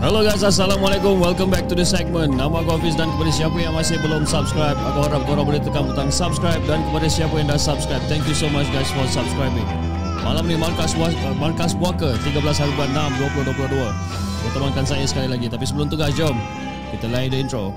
Hello 0.00 0.24
guys, 0.24 0.40
Assalamualaikum. 0.40 1.20
Welcome 1.20 1.52
back 1.52 1.68
to 1.68 1.76
the 1.76 1.84
segment. 1.84 2.32
Nama 2.32 2.64
aku 2.64 2.80
Hafiz 2.80 2.96
dan 2.96 3.12
kepada 3.12 3.28
siapa 3.28 3.56
yang 3.60 3.76
masih 3.76 4.00
belum 4.00 4.24
subscribe, 4.24 4.72
aku 4.72 5.04
harap 5.04 5.22
korang 5.28 5.44
boleh 5.44 5.60
tekan 5.60 5.84
butang 5.84 6.08
subscribe 6.08 6.64
dan 6.64 6.80
kepada 6.88 7.12
siapa 7.12 7.34
yang 7.36 7.52
dah 7.52 7.60
subscribe, 7.60 8.00
thank 8.08 8.24
you 8.24 8.32
so 8.32 8.48
much 8.48 8.64
guys 8.72 8.88
for 8.96 9.04
subscribing. 9.04 9.68
Malam 10.24 10.48
ni 10.48 10.56
Markas 10.56 10.96
uh, 10.96 11.36
Markas 11.36 11.76
Puaka 11.76 12.16
13 12.24 12.40
hari 12.40 12.72
bulan 12.72 13.12
6 13.20 13.20
2022. 13.52 14.48
Bertemankan 14.48 14.84
saya 14.88 15.04
sekali 15.04 15.28
lagi. 15.28 15.52
Tapi 15.52 15.68
sebelum 15.68 15.92
tu 15.92 16.00
guys, 16.00 16.16
jom 16.16 16.32
kita 16.96 17.12
lain 17.12 17.28
the 17.28 17.36
intro. 17.36 17.76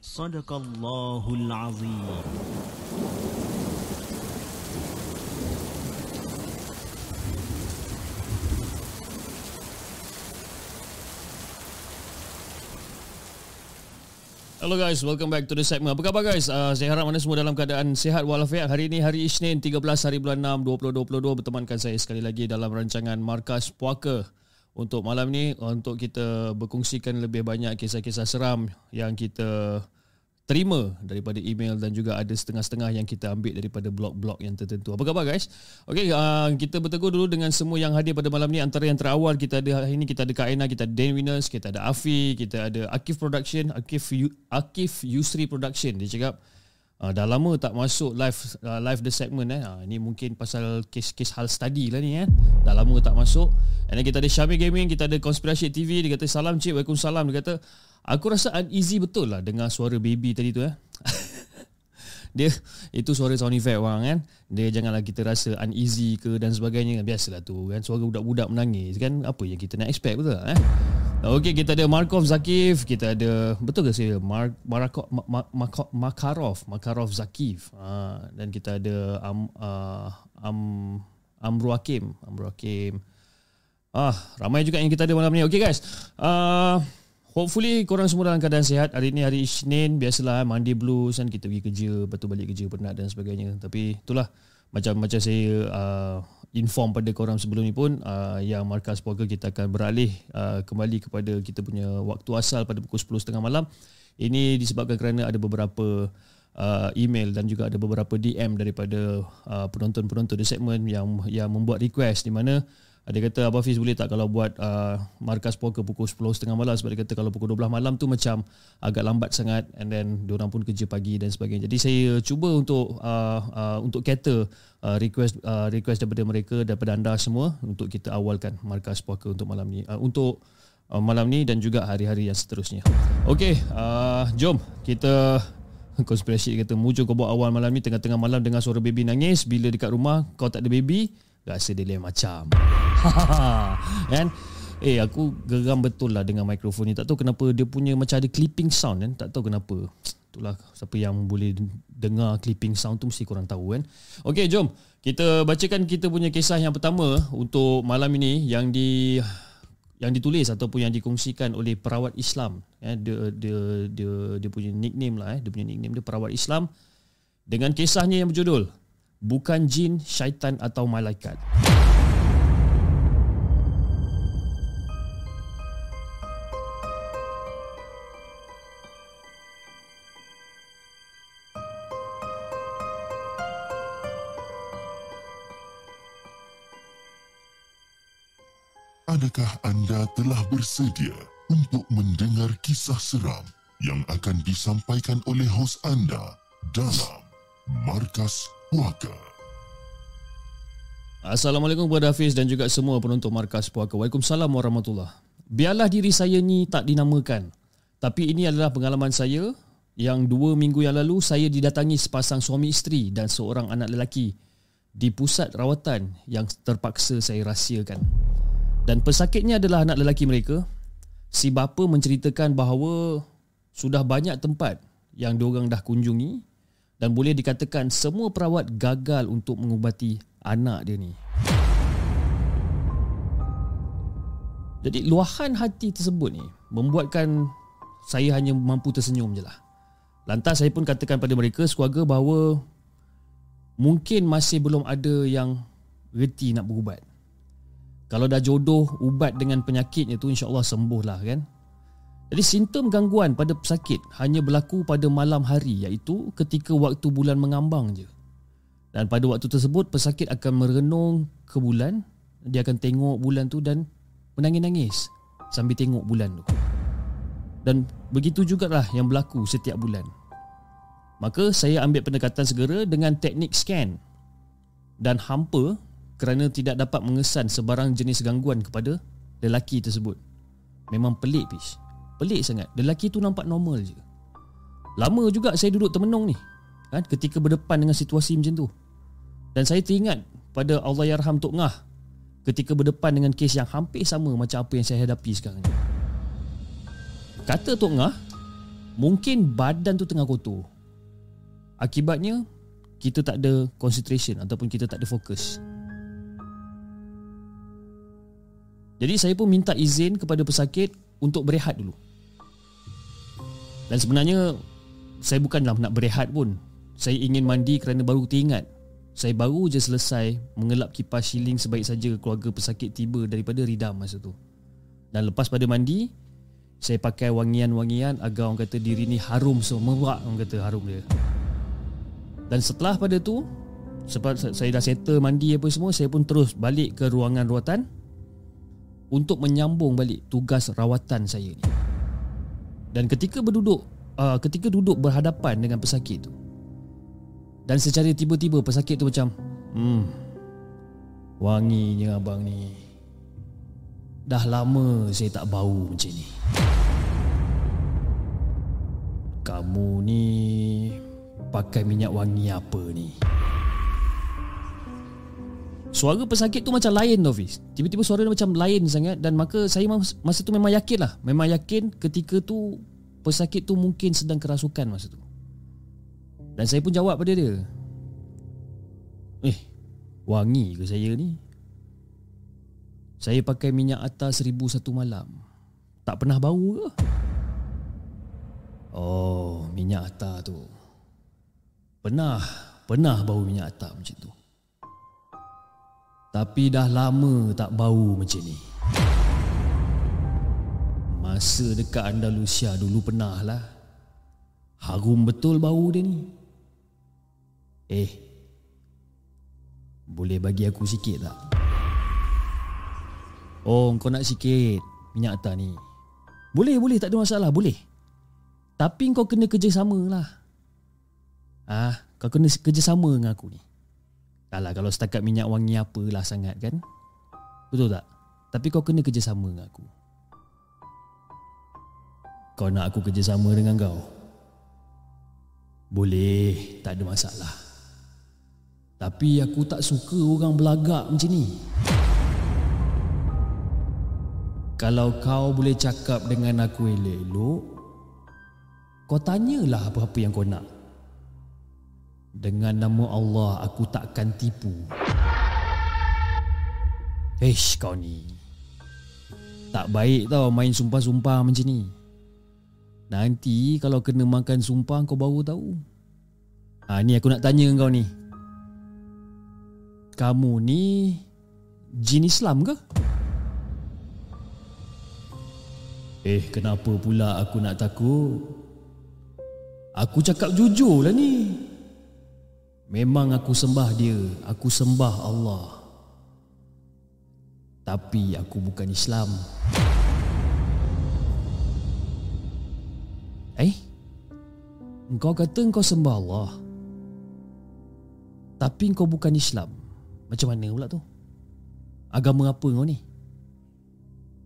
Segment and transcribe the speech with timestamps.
[0.00, 1.92] Sadaqallahul Azim.
[14.56, 15.92] Hello guys, welcome back to the segment.
[15.92, 16.48] Apa khabar guys?
[16.48, 18.72] Uh, saya harap anda semua dalam keadaan sihat walafiat.
[18.72, 23.20] Hari ini hari Isnin 13 hari bulan 6 2022 bertemankan saya sekali lagi dalam rancangan
[23.20, 24.39] Markas Puaka.
[24.70, 29.82] Untuk malam ni untuk kita berkongsikan lebih banyak kisah-kisah seram yang kita
[30.50, 34.90] terima daripada email dan juga ada setengah-setengah yang kita ambil daripada blog-blog yang tertentu.
[34.90, 35.46] Apa khabar guys?
[35.86, 38.58] Okey, uh, kita bertegur dulu dengan semua yang hadir pada malam ni.
[38.58, 41.46] Antara yang terawal kita ada hari ini kita ada Kak Aina, kita ada Dan Winners,
[41.46, 44.10] kita ada Afi, kita ada Akif Production, Akif
[44.50, 45.94] Akif Yusri Production.
[46.02, 46.42] Dia cakap
[47.00, 49.64] Uh, dah lama tak masuk live uh, live the segment eh.
[49.64, 52.28] Uh, ini mungkin pasal kes-kes hal study lah ni eh.
[52.60, 53.48] Dah lama tak masuk.
[53.88, 57.24] And then kita ada Syamil Gaming, kita ada Conspiracy TV, dia kata salam cik, waalaikumsalam.
[57.32, 57.52] Dia kata
[58.04, 60.76] aku rasa uneasy betul lah dengar suara baby tadi tu eh.
[62.30, 62.50] dia
[62.94, 64.18] itu suara sound effect orang kan?
[64.50, 67.02] Dia janganlah kita rasa uneasy ke dan sebagainya.
[67.02, 67.82] Biasalah tu kan?
[67.82, 69.22] Suara budak-budak menangis kan?
[69.26, 70.60] Apa yang kita nak expect betul tak eh?
[71.20, 74.16] Okey kita ada Markov Zakif kita ada betul ke saya?
[74.16, 77.68] Mar Marakov Ma, Ma, Ma- Makarov Makarov Zakif.
[77.76, 80.08] Ha, dan kita ada Am uh,
[80.40, 80.58] Am
[81.44, 83.04] Amru Hakim Amru Hakim.
[83.92, 85.44] Ah ramai juga yang kita ada malam ni.
[85.44, 85.84] Okey guys.
[86.16, 86.80] Uh,
[87.30, 88.90] Hopefully korang semua dalam keadaan sihat.
[88.90, 92.66] Hari ni hari Isnin Biasalah Monday blues kan Kita pergi kerja Lepas tu balik kerja
[92.66, 93.54] penat dan sebagainya.
[93.62, 94.26] Tapi itulah
[94.74, 96.16] Macam macam saya uh,
[96.58, 101.06] Inform pada korang sebelum ni pun uh, Yang Markas Poker kita akan beralih uh, Kembali
[101.06, 103.62] kepada kita punya Waktu asal pada pukul 10.30 malam.
[104.18, 106.10] Ini disebabkan kerana ada beberapa
[106.58, 111.80] uh, email dan juga ada beberapa DM daripada uh, penonton-penonton di segmen yang yang membuat
[111.80, 112.60] request di mana
[113.10, 116.94] dia kata Abang Fiz boleh tak kalau buat uh, markas poker pukul 10.30 malam sebab
[116.94, 118.46] dia kata kalau pukul 12 malam tu macam
[118.78, 121.66] agak lambat sangat and then diorang pun kerja pagi dan sebagainya.
[121.66, 124.46] Jadi saya cuba untuk uh, uh, untuk cater
[124.84, 129.48] uh, request uh, request daripada mereka daripada anda semua untuk kita awalkan markas poker untuk
[129.48, 130.44] malam ni uh, untuk
[130.92, 132.84] uh, malam ni dan juga hari-hari yang seterusnya.
[133.26, 135.40] Okey, uh, jom kita
[136.08, 139.68] konspirasi kata muncul kau buat awal malam ni tengah-tengah malam dengar suara baby nangis bila
[139.68, 141.12] dekat rumah kau tak ada baby
[141.44, 142.48] rasa dia lain macam.
[144.12, 144.26] kan?
[144.80, 146.94] Eh aku geram betul lah dengan mikrofon ni.
[146.96, 149.12] Tak tahu kenapa dia punya macam ada clipping sound kan.
[149.26, 149.88] Tak tahu kenapa.
[150.30, 151.58] Itulah siapa yang boleh
[151.90, 153.82] dengar clipping sound tu mesti korang tahu kan.
[154.24, 154.70] Okey jom
[155.00, 159.16] kita bacakan kita punya kisah yang pertama untuk malam ini yang di
[160.00, 163.58] yang ditulis ataupun yang dikongsikan oleh perawat Islam ya dia dia
[163.88, 166.68] dia dia punya nickname lah eh dia punya nickname dia perawat Islam
[167.48, 168.68] dengan kisahnya yang berjudul
[169.20, 171.36] bukan jin syaitan atau malaikat.
[189.10, 191.12] Adakah anda telah bersedia
[191.50, 193.42] untuk mendengar kisah seram
[193.82, 196.38] yang akan disampaikan oleh hos anda
[196.70, 197.18] dalam
[197.82, 199.10] Markas Puaka?
[201.26, 203.98] Assalamualaikum kepada Hafiz dan juga semua penonton Markas Puaka.
[203.98, 205.10] Waalaikumsalam warahmatullahi
[205.50, 207.50] Biarlah diri saya ni tak dinamakan.
[207.98, 209.50] Tapi ini adalah pengalaman saya
[209.98, 214.38] yang dua minggu yang lalu saya didatangi sepasang suami isteri dan seorang anak lelaki
[214.94, 217.98] di pusat rawatan yang terpaksa saya rahsiakan.
[218.86, 220.62] Dan pesakitnya adalah anak lelaki mereka.
[221.26, 223.18] Si bapa menceritakan bahawa
[223.74, 224.78] sudah banyak tempat
[225.18, 226.49] yang diorang dah kunjungi
[227.00, 231.16] dan boleh dikatakan semua perawat gagal untuk mengubati anak dia ni.
[234.80, 237.48] Jadi luahan hati tersebut ni membuatkan
[238.08, 239.56] saya hanya mampu tersenyum je lah.
[240.28, 242.60] Lantas saya pun katakan pada mereka sekeluarga bahawa
[243.80, 245.56] mungkin masih belum ada yang
[246.12, 247.00] reti nak berubat.
[248.12, 251.40] Kalau dah jodoh ubat dengan penyakitnya tu insya-Allah sembuh lah kan.
[252.30, 257.90] Jadi simptom gangguan pada pesakit hanya berlaku pada malam hari iaitu ketika waktu bulan mengambang
[257.90, 258.06] je.
[258.94, 262.06] Dan pada waktu tersebut pesakit akan merenung ke bulan,
[262.46, 263.82] dia akan tengok bulan tu dan
[264.38, 265.10] menangis-nangis
[265.50, 266.44] sambil tengok bulan tu.
[267.66, 267.82] Dan
[268.14, 270.06] begitu jugalah yang berlaku setiap bulan.
[271.18, 273.98] Maka saya ambil pendekatan segera dengan teknik scan
[275.02, 275.76] dan hampa
[276.16, 279.02] kerana tidak dapat mengesan sebarang jenis gangguan kepada
[279.42, 280.14] lelaki tersebut.
[280.94, 281.76] Memang pelik pish.
[282.20, 282.68] Pelik sangat.
[282.76, 283.96] Lelaki tu nampak normal je.
[285.00, 286.36] Lama juga saya duduk termenung ni.
[286.92, 288.66] Kan ketika berdepan dengan situasi macam tu.
[289.56, 290.20] Dan saya teringat
[290.52, 291.74] pada Allah Yarham Tok Ngah
[292.44, 295.72] ketika berdepan dengan kes yang hampir sama macam apa yang saya hadapi sekarang ni.
[297.48, 298.14] Kata Tok Ngah,
[299.00, 300.68] mungkin badan tu tengah kotor.
[301.80, 302.44] Akibatnya,
[303.00, 305.56] kita tak ada concentration ataupun kita tak ada fokus.
[309.00, 310.92] Jadi saya pun minta izin kepada pesakit
[311.24, 311.96] untuk berehat dulu.
[313.90, 314.54] Dan sebenarnya
[315.18, 316.54] saya bukanlah nak berehat pun.
[316.94, 318.62] Saya ingin mandi kerana baru teringat.
[319.10, 324.22] Saya baru je selesai mengelap kipas shilling sebaik saja keluarga pesakit tiba daripada ridam masa
[324.22, 324.30] tu.
[325.10, 326.06] Dan lepas pada mandi,
[326.78, 331.02] saya pakai wangian-wangian agar orang kata diri ni harum semua orang kata harum dia.
[332.46, 333.42] Dan setelah pada tu,
[334.06, 337.90] sebab saya dah settle mandi apa semua, saya pun terus balik ke ruangan rawatan
[339.10, 341.89] untuk menyambung balik tugas rawatan saya ni.
[342.90, 343.86] Dan ketika berduduk,
[344.18, 346.32] uh, ketika duduk berhadapan dengan pesakit tu,
[347.70, 349.30] dan secara tiba-tiba pesakit tu macam,
[349.78, 350.02] hmm,
[351.38, 352.74] wanginya abang ni.
[354.26, 356.26] Dah lama saya tak bau macam ni.
[359.42, 360.24] Kamu ni
[361.50, 363.14] pakai minyak wangi apa ni?
[365.90, 369.66] Suara pesakit tu macam lain tau Fiz Tiba-tiba suara dia macam lain sangat Dan maka
[369.66, 371.18] saya masa tu memang yakin lah.
[371.26, 372.78] Memang yakin ketika tu
[373.20, 375.20] Pesakit tu mungkin sedang kerasukan masa tu.
[376.56, 377.52] Dan saya pun jawab pada dia.
[379.44, 379.58] Eh
[380.24, 381.36] Wangi ke saya ni?
[383.20, 385.28] Saya pakai minyak atas seribu satu malam.
[386.08, 386.88] Tak pernah bau ke?
[388.96, 390.56] Oh minyak atas tu.
[392.00, 392.40] Pernah
[392.88, 394.39] Pernah bau minyak atas macam tu
[396.30, 398.54] tapi dah lama tak bau macam ni.
[401.18, 403.62] Masa dekat Andalusia dulu pernah lah
[404.82, 406.26] Harum betul bau dia ni.
[407.90, 408.10] Eh
[410.06, 411.38] Boleh bagi aku sikit tak?
[413.66, 414.78] Oh kau nak sikit
[415.18, 415.74] Minyak atas ni.
[416.54, 417.74] Boleh boleh tak ada masalah boleh.
[418.78, 420.28] Tapi kau kena kerjasama lah.
[421.66, 423.69] Ah, kau kena kerjasama dengan aku ni
[424.50, 426.82] Tak lah kalau setakat minyak wangi apalah sangat kan?
[427.70, 428.02] Betul tak?
[428.50, 429.84] Tapi kau kena kerjasama dengan aku.
[432.58, 433.98] Kau nak aku kerjasama dengan kau?
[435.90, 437.54] Boleh, tak ada masalah.
[438.98, 441.46] Tapi aku tak suka orang belagak macam ni.
[444.80, 447.60] Kalau kau boleh cakap dengan aku elok-elok
[449.04, 450.79] Kau tanyalah apa-apa yang kau nak
[452.30, 454.70] dengan nama Allah aku takkan tipu.
[457.42, 458.28] Eish kau ni.
[459.70, 461.86] Tak baik tau main sumpah-sumpah macam ni.
[463.10, 465.68] Nanti kalau kena makan sumpah kau baru tahu.
[466.86, 468.04] Ha ni aku nak tanya kau ni.
[470.14, 471.16] Kamu ni
[471.96, 472.76] Jin Islam ke?
[476.28, 478.36] Eh kenapa pula aku nak takut?
[479.96, 481.69] Aku cakap jujur lah ni
[482.90, 484.18] Memang aku sembah dia
[484.50, 485.78] Aku sembah Allah
[487.86, 489.30] Tapi aku bukan Islam
[493.54, 493.74] Eh?
[495.06, 496.50] Engkau kata engkau sembah Allah
[498.58, 499.70] Tapi engkau bukan Islam
[500.26, 501.00] Macam mana pula tu?
[502.10, 502.98] Agama apa kau ni?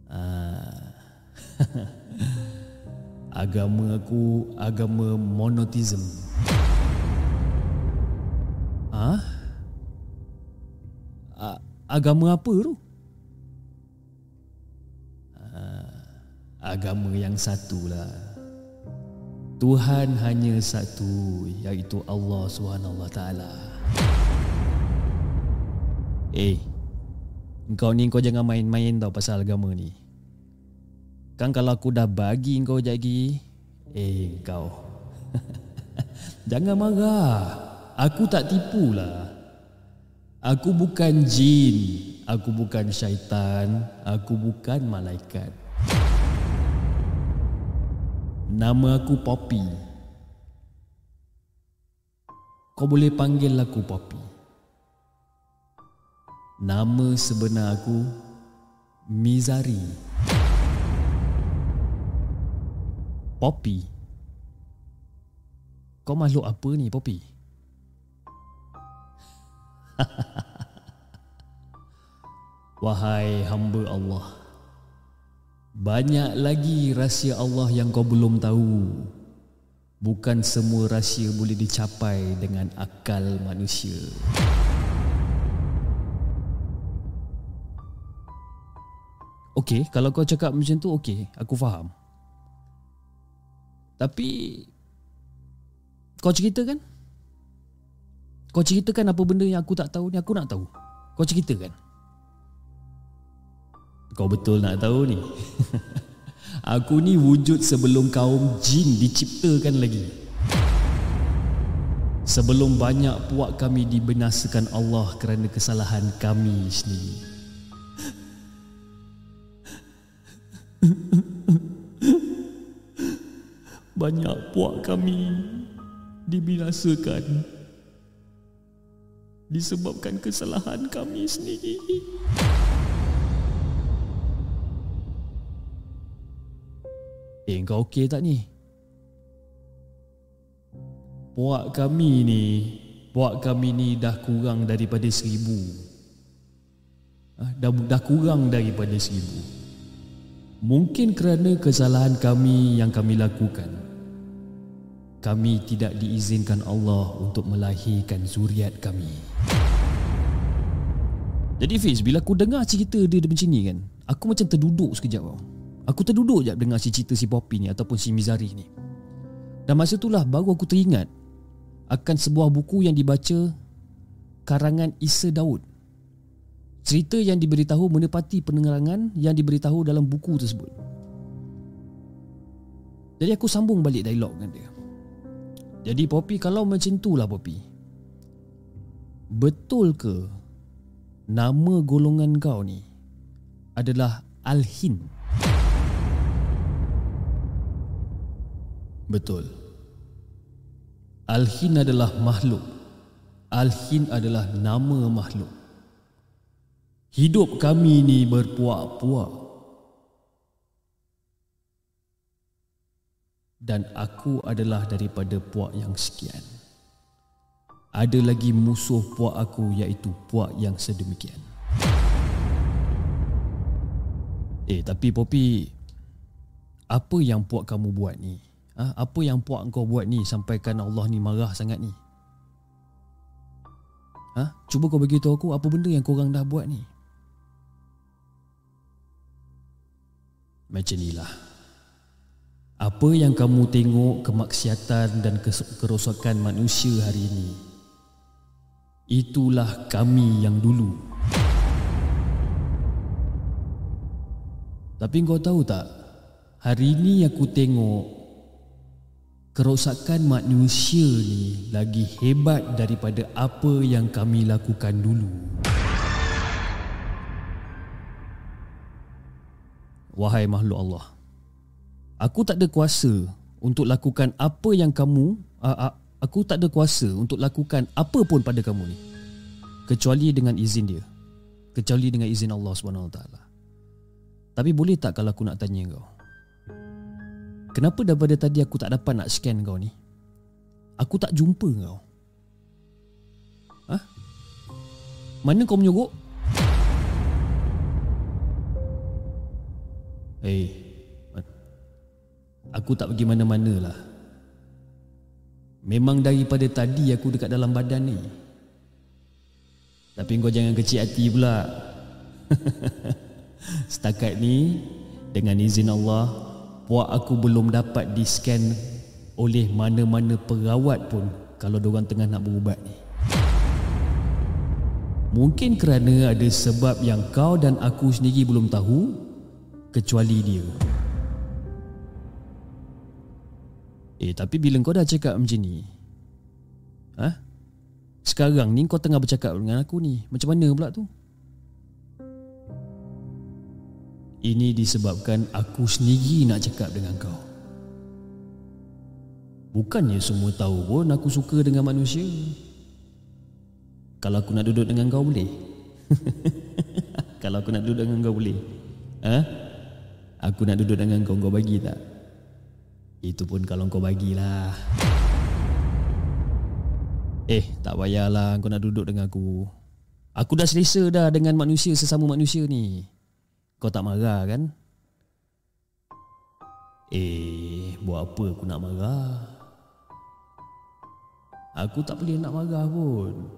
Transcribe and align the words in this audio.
Ah. 0.05 0.93
Agama 3.35 3.99
aku 3.99 4.47
agama 4.55 5.19
monotheism. 5.19 5.99
Agama 11.95 12.35
apa 12.35 12.53
tu? 12.59 12.75
Ah, 15.39 15.87
agama 16.75 17.15
yang 17.15 17.39
satu 17.39 17.87
lah. 17.87 18.11
Tuhan 19.63 20.19
hanya 20.19 20.59
satu 20.59 21.47
iaitu 21.63 22.03
Allah 22.11 22.51
Subhanahu 22.51 23.07
Taala. 23.07 23.55
Eh, 26.35 26.59
kau 27.79 27.95
ni 27.95 28.11
kau 28.11 28.19
jangan 28.19 28.43
main-main 28.43 28.99
tau 28.99 29.15
pasal 29.15 29.47
agama 29.47 29.71
ni. 29.71 29.95
Kan 31.39 31.55
kalau 31.55 31.79
aku 31.79 31.91
dah 31.91 32.07
bagi 32.07 32.63
kau 32.63 32.79
jadi 32.79 33.35
Eh 33.91 34.39
kau 34.47 34.71
Jangan 36.51 36.79
marah 36.79 37.43
Aku 37.99 38.31
tak 38.31 38.47
tipu 38.47 38.95
lah 38.95 39.34
Aku 40.45 40.77
bukan 40.77 41.25
jin 41.25 42.05
Aku 42.29 42.53
bukan 42.53 42.93
syaitan 42.93 43.89
Aku 44.05 44.37
bukan 44.37 44.85
malaikat. 44.85 45.49
Nama 48.55 49.03
aku 49.03 49.19
Poppy. 49.25 49.67
Kau 52.79 52.87
boleh 52.87 53.11
panggil 53.11 53.51
aku 53.59 53.83
Poppy. 53.83 54.21
Nama 56.63 57.19
sebenar 57.19 57.75
aku 57.75 58.07
Mizari. 59.11 59.81
Poppy. 63.43 63.83
Kau 66.07 66.15
makhluk 66.15 66.47
apa 66.47 66.71
ni 66.79 66.93
Poppy? 66.95 67.34
Wahai 72.85 73.43
hamba 73.47 73.87
Allah 73.89 74.27
Banyak 75.75 76.39
lagi 76.39 76.95
rahsia 76.95 77.37
Allah 77.39 77.71
yang 77.71 77.91
kau 77.91 78.07
belum 78.07 78.39
tahu 78.39 78.91
Bukan 80.05 80.45
semua 80.45 80.89
rahsia 80.91 81.33
boleh 81.33 81.57
dicapai 81.57 82.37
dengan 82.39 82.69
akal 82.77 83.41
manusia 83.43 83.97
Okey, 89.55 89.87
kalau 89.95 90.11
kau 90.11 90.27
cakap 90.27 90.51
macam 90.51 90.83
tu 90.83 90.91
okey, 90.99 91.31
aku 91.39 91.55
faham. 91.55 91.87
Tapi 93.95 94.59
kau 96.19 96.35
ceritakan? 96.35 96.83
Kau 98.55 98.63
ceritakan 98.63 99.11
apa 99.11 99.19
benda 99.27 99.43
yang 99.43 99.67
aku 99.67 99.75
tak 99.75 99.91
tahu 99.91 100.15
ni 100.15 100.17
aku 100.23 100.31
nak 100.31 100.47
tahu. 100.47 100.63
Kau 101.19 101.27
ceritakan. 101.27 101.75
Kau 104.15 104.31
betul 104.31 104.63
nak 104.63 104.79
tahu 104.79 105.11
ni. 105.11 105.19
aku 106.79 107.03
ni 107.03 107.19
wujud 107.19 107.59
sebelum 107.67 108.15
kaum 108.15 108.63
jin 108.63 108.95
diciptakan 109.03 109.83
lagi. 109.83 110.07
Sebelum 112.23 112.79
banyak 112.79 113.27
puak 113.27 113.59
kami 113.59 113.91
dibinasakan 113.91 114.71
Allah 114.71 115.19
kerana 115.19 115.51
kesalahan 115.51 116.15
kami 116.23 116.71
sendiri. 116.71 117.35
Banyak 123.95 124.55
puak 124.55 124.87
kami 124.87 125.33
dibinasakan 126.31 127.54
disebabkan 129.55 130.19
kesalahan 130.19 130.91
kami 130.91 131.31
sendiri. 131.31 131.79
Eh, 137.47 137.63
kau 137.63 137.87
okey 137.87 138.11
tak 138.11 138.27
ni? 138.27 138.43
Puak 141.39 141.71
kami 141.71 142.27
ni, 142.27 142.45
puak 143.15 143.47
kami 143.47 143.71
ni 143.71 143.89
dah 143.95 144.19
kurang 144.27 144.67
daripada 144.67 145.07
seribu. 145.07 145.55
Ah, 147.39 147.55
dah, 147.55 147.71
dah 147.71 148.03
kurang 148.03 148.51
daripada 148.51 148.99
seribu. 148.99 149.39
Mungkin 150.65 151.15
kerana 151.15 151.61
kesalahan 151.61 152.17
kami 152.17 152.81
yang 152.81 152.89
kami 152.89 153.21
lakukan 153.21 153.69
Kami 155.21 155.61
tidak 155.69 155.93
diizinkan 156.01 156.65
Allah 156.65 157.21
untuk 157.21 157.45
melahirkan 157.45 158.25
zuriat 158.25 158.81
kami 158.81 159.13
Jadi 161.65 161.81
Fiz, 161.81 162.05
bila 162.05 162.21
aku 162.21 162.37
dengar 162.37 162.61
cerita 162.69 163.01
dia 163.09 163.25
macam 163.25 163.49
ni 163.49 163.61
kan 163.65 163.81
Aku 164.13 164.29
macam 164.29 164.45
terduduk 164.45 164.93
sekejap 165.01 165.25
tau 165.25 165.41
Aku 165.89 166.05
terduduk 166.05 166.45
je 166.45 166.53
dengar 166.53 166.77
si 166.77 166.93
cerita 166.93 167.17
si 167.17 167.25
Poppy 167.25 167.65
ni 167.65 167.73
Ataupun 167.73 167.97
si 167.97 168.13
Mizari 168.13 168.53
ni 168.53 168.69
Dan 169.65 169.81
masa 169.81 169.97
itulah 169.97 170.29
baru 170.29 170.53
aku 170.53 170.69
teringat 170.69 171.09
Akan 171.89 172.21
sebuah 172.21 172.53
buku 172.53 172.85
yang 172.85 172.93
dibaca 172.93 173.49
Karangan 174.45 174.93
Isa 175.01 175.33
Daud 175.33 175.65
Cerita 176.85 177.17
yang 177.17 177.41
diberitahu 177.41 177.89
menepati 177.89 178.45
penerangan 178.45 179.17
yang 179.17 179.33
diberitahu 179.33 179.89
dalam 179.89 180.05
buku 180.05 180.37
tersebut. 180.37 180.69
Jadi 183.17 183.33
aku 183.33 183.49
sambung 183.49 183.81
balik 183.81 184.05
dialog 184.05 184.37
dengan 184.37 184.53
dia. 184.53 184.69
Jadi 185.89 186.05
Poppy 186.05 186.37
kalau 186.37 186.69
macam 186.69 187.01
tu 187.01 187.17
lah 187.17 187.25
Poppy. 187.25 187.57
Betul 189.33 189.97
ke 189.97 190.29
nama 191.25 191.81
golongan 191.81 192.37
kau 192.37 192.61
ni 192.61 192.85
adalah 193.75 194.25
Alhin? 194.45 195.01
Betul. 199.09 199.49
Alhin 201.25 201.81
adalah 201.81 202.13
makhluk. 202.21 202.61
Alhin 203.49 204.09
adalah 204.13 204.53
nama 204.53 205.09
makhluk. 205.09 205.49
Hidup 207.15 207.63
kami 207.63 208.03
ni 208.03 208.27
berpuak-puak 208.27 209.45
Dan 213.65 213.89
aku 213.97 214.45
adalah 214.45 214.85
daripada 214.85 215.41
puak 215.41 215.73
yang 215.73 215.97
sekian 215.97 216.54
Ada 217.95 218.19
lagi 218.19 218.51
musuh 218.51 219.07
puak 219.15 219.39
aku 219.39 219.71
iaitu 219.79 220.11
puak 220.27 220.51
yang 220.59 220.75
sedemikian 220.75 221.39
Eh 224.67 224.83
tapi 224.83 225.15
Poppy 225.15 225.71
Apa 226.91 227.23
yang 227.23 227.47
puak 227.47 227.71
kamu 227.71 227.95
buat 227.95 228.19
ni? 228.19 228.43
Ha? 228.75 228.99
Apa 228.99 229.23
yang 229.23 229.39
puak 229.39 229.71
kau 229.71 229.87
buat 229.87 230.11
ni 230.11 230.27
Sampaikan 230.27 230.83
Allah 230.83 231.07
ni 231.07 231.23
marah 231.23 231.55
sangat 231.55 231.79
ni? 231.79 231.95
Ha? 234.43 234.67
Cuba 234.67 234.91
kau 234.91 234.99
beritahu 234.99 235.39
aku 235.39 235.49
Apa 235.55 235.71
benda 235.71 235.87
yang 235.87 236.03
korang 236.03 236.35
dah 236.35 236.43
buat 236.43 236.67
ni? 236.67 236.83
Macam 240.67 240.99
inilah 240.99 241.31
Apa 242.83 243.09
yang 243.15 243.39
kamu 243.39 243.71
tengok 243.71 244.27
kemaksiatan 244.27 245.23
dan 245.23 245.39
kerosakan 245.79 246.43
manusia 246.43 247.07
hari 247.07 247.23
ini 247.31 247.74
Itulah 249.05 249.85
kami 249.93 250.41
yang 250.41 250.65
dulu 250.65 250.97
Tapi 254.97 255.17
kau 255.29 255.37
tahu 255.37 255.61
tak 255.61 255.85
Hari 256.65 256.97
ini 256.97 257.29
aku 257.29 257.45
tengok 257.53 258.05
Kerosakan 259.53 260.25
manusia 260.25 261.05
ni 261.05 261.69
lagi 261.69 262.09
hebat 262.25 262.81
daripada 262.81 263.29
apa 263.37 263.87
yang 263.87 264.11
kami 264.11 264.43
lakukan 264.49 264.99
dulu. 264.99 265.31
Wahai 270.17 270.49
makhluk 270.49 270.81
Allah 270.81 271.05
Aku 272.25 272.41
tak 272.41 272.57
ada 272.57 272.73
kuasa 272.73 273.29
Untuk 273.61 273.85
lakukan 273.85 274.33
apa 274.41 274.73
yang 274.73 274.97
kamu 274.97 275.37
Aku 276.25 276.41
tak 276.41 276.57
ada 276.57 276.73
kuasa 276.73 277.13
Untuk 277.13 277.37
lakukan 277.37 277.85
apa 277.93 278.25
pun 278.25 278.41
pada 278.41 278.65
kamu 278.65 278.89
ni. 278.89 278.97
Kecuali 279.85 280.33
dengan 280.33 280.57
izin 280.57 280.89
dia. 280.89 281.05
Kecuali 281.77 282.09
dengan 282.09 282.25
izin 282.25 282.49
Allah 282.49 282.73
SWT 282.73 283.19
Tapi 284.57 284.71
boleh 284.73 284.97
tak 284.97 285.21
kalau 285.21 285.37
aku 285.37 285.45
nak 285.45 285.61
tanya 285.61 285.85
kau? 285.93 286.07
Kenapa 287.75 288.07
daripada 288.07 288.39
tadi 288.39 288.63
aku 288.63 288.79
tak 288.79 288.95
dapat 288.95 289.13
nak 289.19 289.29
scan 289.29 289.61
kau 289.67 289.77
ni? 289.77 289.91
Aku 290.95 291.19
tak 291.19 291.35
jumpa 291.35 291.69
kau. 291.83 291.99
Hah? 293.91 294.03
Mana 295.43 295.67
kau 295.67 295.77
menyogok? 295.77 296.15
Hei 300.41 300.71
Aku 302.73 302.95
tak 302.95 303.11
pergi 303.13 303.25
mana-mana 303.27 303.91
lah 303.91 304.14
Memang 305.85 306.25
daripada 306.25 306.65
tadi 306.65 307.13
aku 307.13 307.37
dekat 307.37 307.53
dalam 307.53 307.77
badan 307.77 308.09
ni. 308.09 308.19
Tapi 310.17 310.41
kau 310.41 310.49
jangan 310.49 310.73
kecil 310.73 311.05
hati 311.05 311.29
pula. 311.29 311.69
Setakat 313.93 314.37
ni 314.39 314.85
Dengan 315.33 315.57
izin 315.59 315.91
Allah 315.91 316.29
Puak 316.85 317.09
aku 317.09 317.41
belum 317.41 317.73
dapat 317.73 318.13
di 318.13 318.23
scan 318.23 318.61
Oleh 319.41 319.67
mana-mana 319.73 320.37
perawat 320.37 321.09
pun 321.09 321.27
Kalau 321.57 321.81
diorang 321.81 322.05
tengah 322.05 322.29
nak 322.29 322.45
berubat 322.45 322.77
ni. 322.85 322.95
Mungkin 325.35 325.75
kerana 325.75 326.31
ada 326.31 326.47
sebab 326.47 327.03
yang 327.03 327.19
kau 327.35 327.59
dan 327.59 327.75
aku 327.83 328.13
sendiri 328.13 328.47
belum 328.47 328.71
tahu 328.71 329.11
Kecuali 329.91 330.39
dia 330.45 330.67
Eh 334.25 334.33
tapi 334.33 334.57
bila 334.57 334.81
kau 334.81 334.97
dah 334.97 335.05
cakap 335.05 335.37
macam 335.37 335.61
ni 335.61 335.85
Ha? 337.15 337.31
Sekarang 338.25 338.73
ni 338.73 338.89
kau 338.89 338.99
tengah 338.99 339.21
bercakap 339.21 339.53
dengan 339.55 339.85
aku 339.85 340.01
ni 340.01 340.25
Macam 340.33 340.57
mana 340.57 340.73
pula 340.73 340.89
tu? 340.91 341.05
Ini 344.41 344.73
disebabkan 344.75 345.47
aku 345.53 345.85
sendiri 345.85 346.49
nak 346.49 346.65
cakap 346.65 346.91
dengan 346.97 347.15
kau 347.21 347.39
Bukannya 349.77 350.19
semua 350.19 350.51
tahu 350.57 350.89
pun 350.89 351.07
aku 351.13 351.29
suka 351.29 351.61
dengan 351.61 351.85
manusia 351.85 352.25
kalau 354.25 354.41
aku 354.41 354.57
nak 354.57 354.65
duduk 354.65 354.89
dengan 354.89 355.13
kau 355.13 355.21
boleh 355.21 355.45
Kalau 357.45 357.61
aku 357.61 357.77
nak 357.77 357.85
duduk 357.85 358.09
dengan 358.09 358.25
kau 358.25 358.33
boleh 358.33 358.57
ha? 359.21 359.37
Aku 360.49 360.65
nak 360.65 360.81
duduk 360.81 360.97
dengan 360.97 361.21
kau 361.29 361.37
Kau 361.37 361.53
bagi 361.53 361.77
tak 361.77 362.14
Itu 363.25 363.49
pun 363.49 363.65
kalau 363.65 363.89
kau 363.89 364.05
bagilah. 364.05 364.77
Eh 367.49 367.65
tak 367.81 367.97
payahlah. 367.97 368.61
Kau 368.61 368.69
nak 368.69 368.85
duduk 368.85 369.09
dengan 369.09 369.33
aku. 369.33 369.65
Aku 370.35 370.59
dah 370.59 370.67
selesa 370.67 371.15
dah 371.15 371.31
Dengan 371.31 371.55
manusia 371.55 371.95
Sesama 371.97 372.29
manusia 372.29 372.69
ni. 372.69 373.09
Kau 373.81 373.89
tak 373.89 374.05
marah 374.05 374.45
kan? 374.45 374.69
Eh 377.09 377.97
Buat 378.05 378.29
apa 378.29 378.45
aku 378.53 378.65
nak 378.69 378.81
marah? 378.85 379.41
Aku 381.81 382.05
tak 382.05 382.21
boleh 382.21 382.37
nak 382.37 382.53
marah 382.53 382.85
pun. 382.85 383.49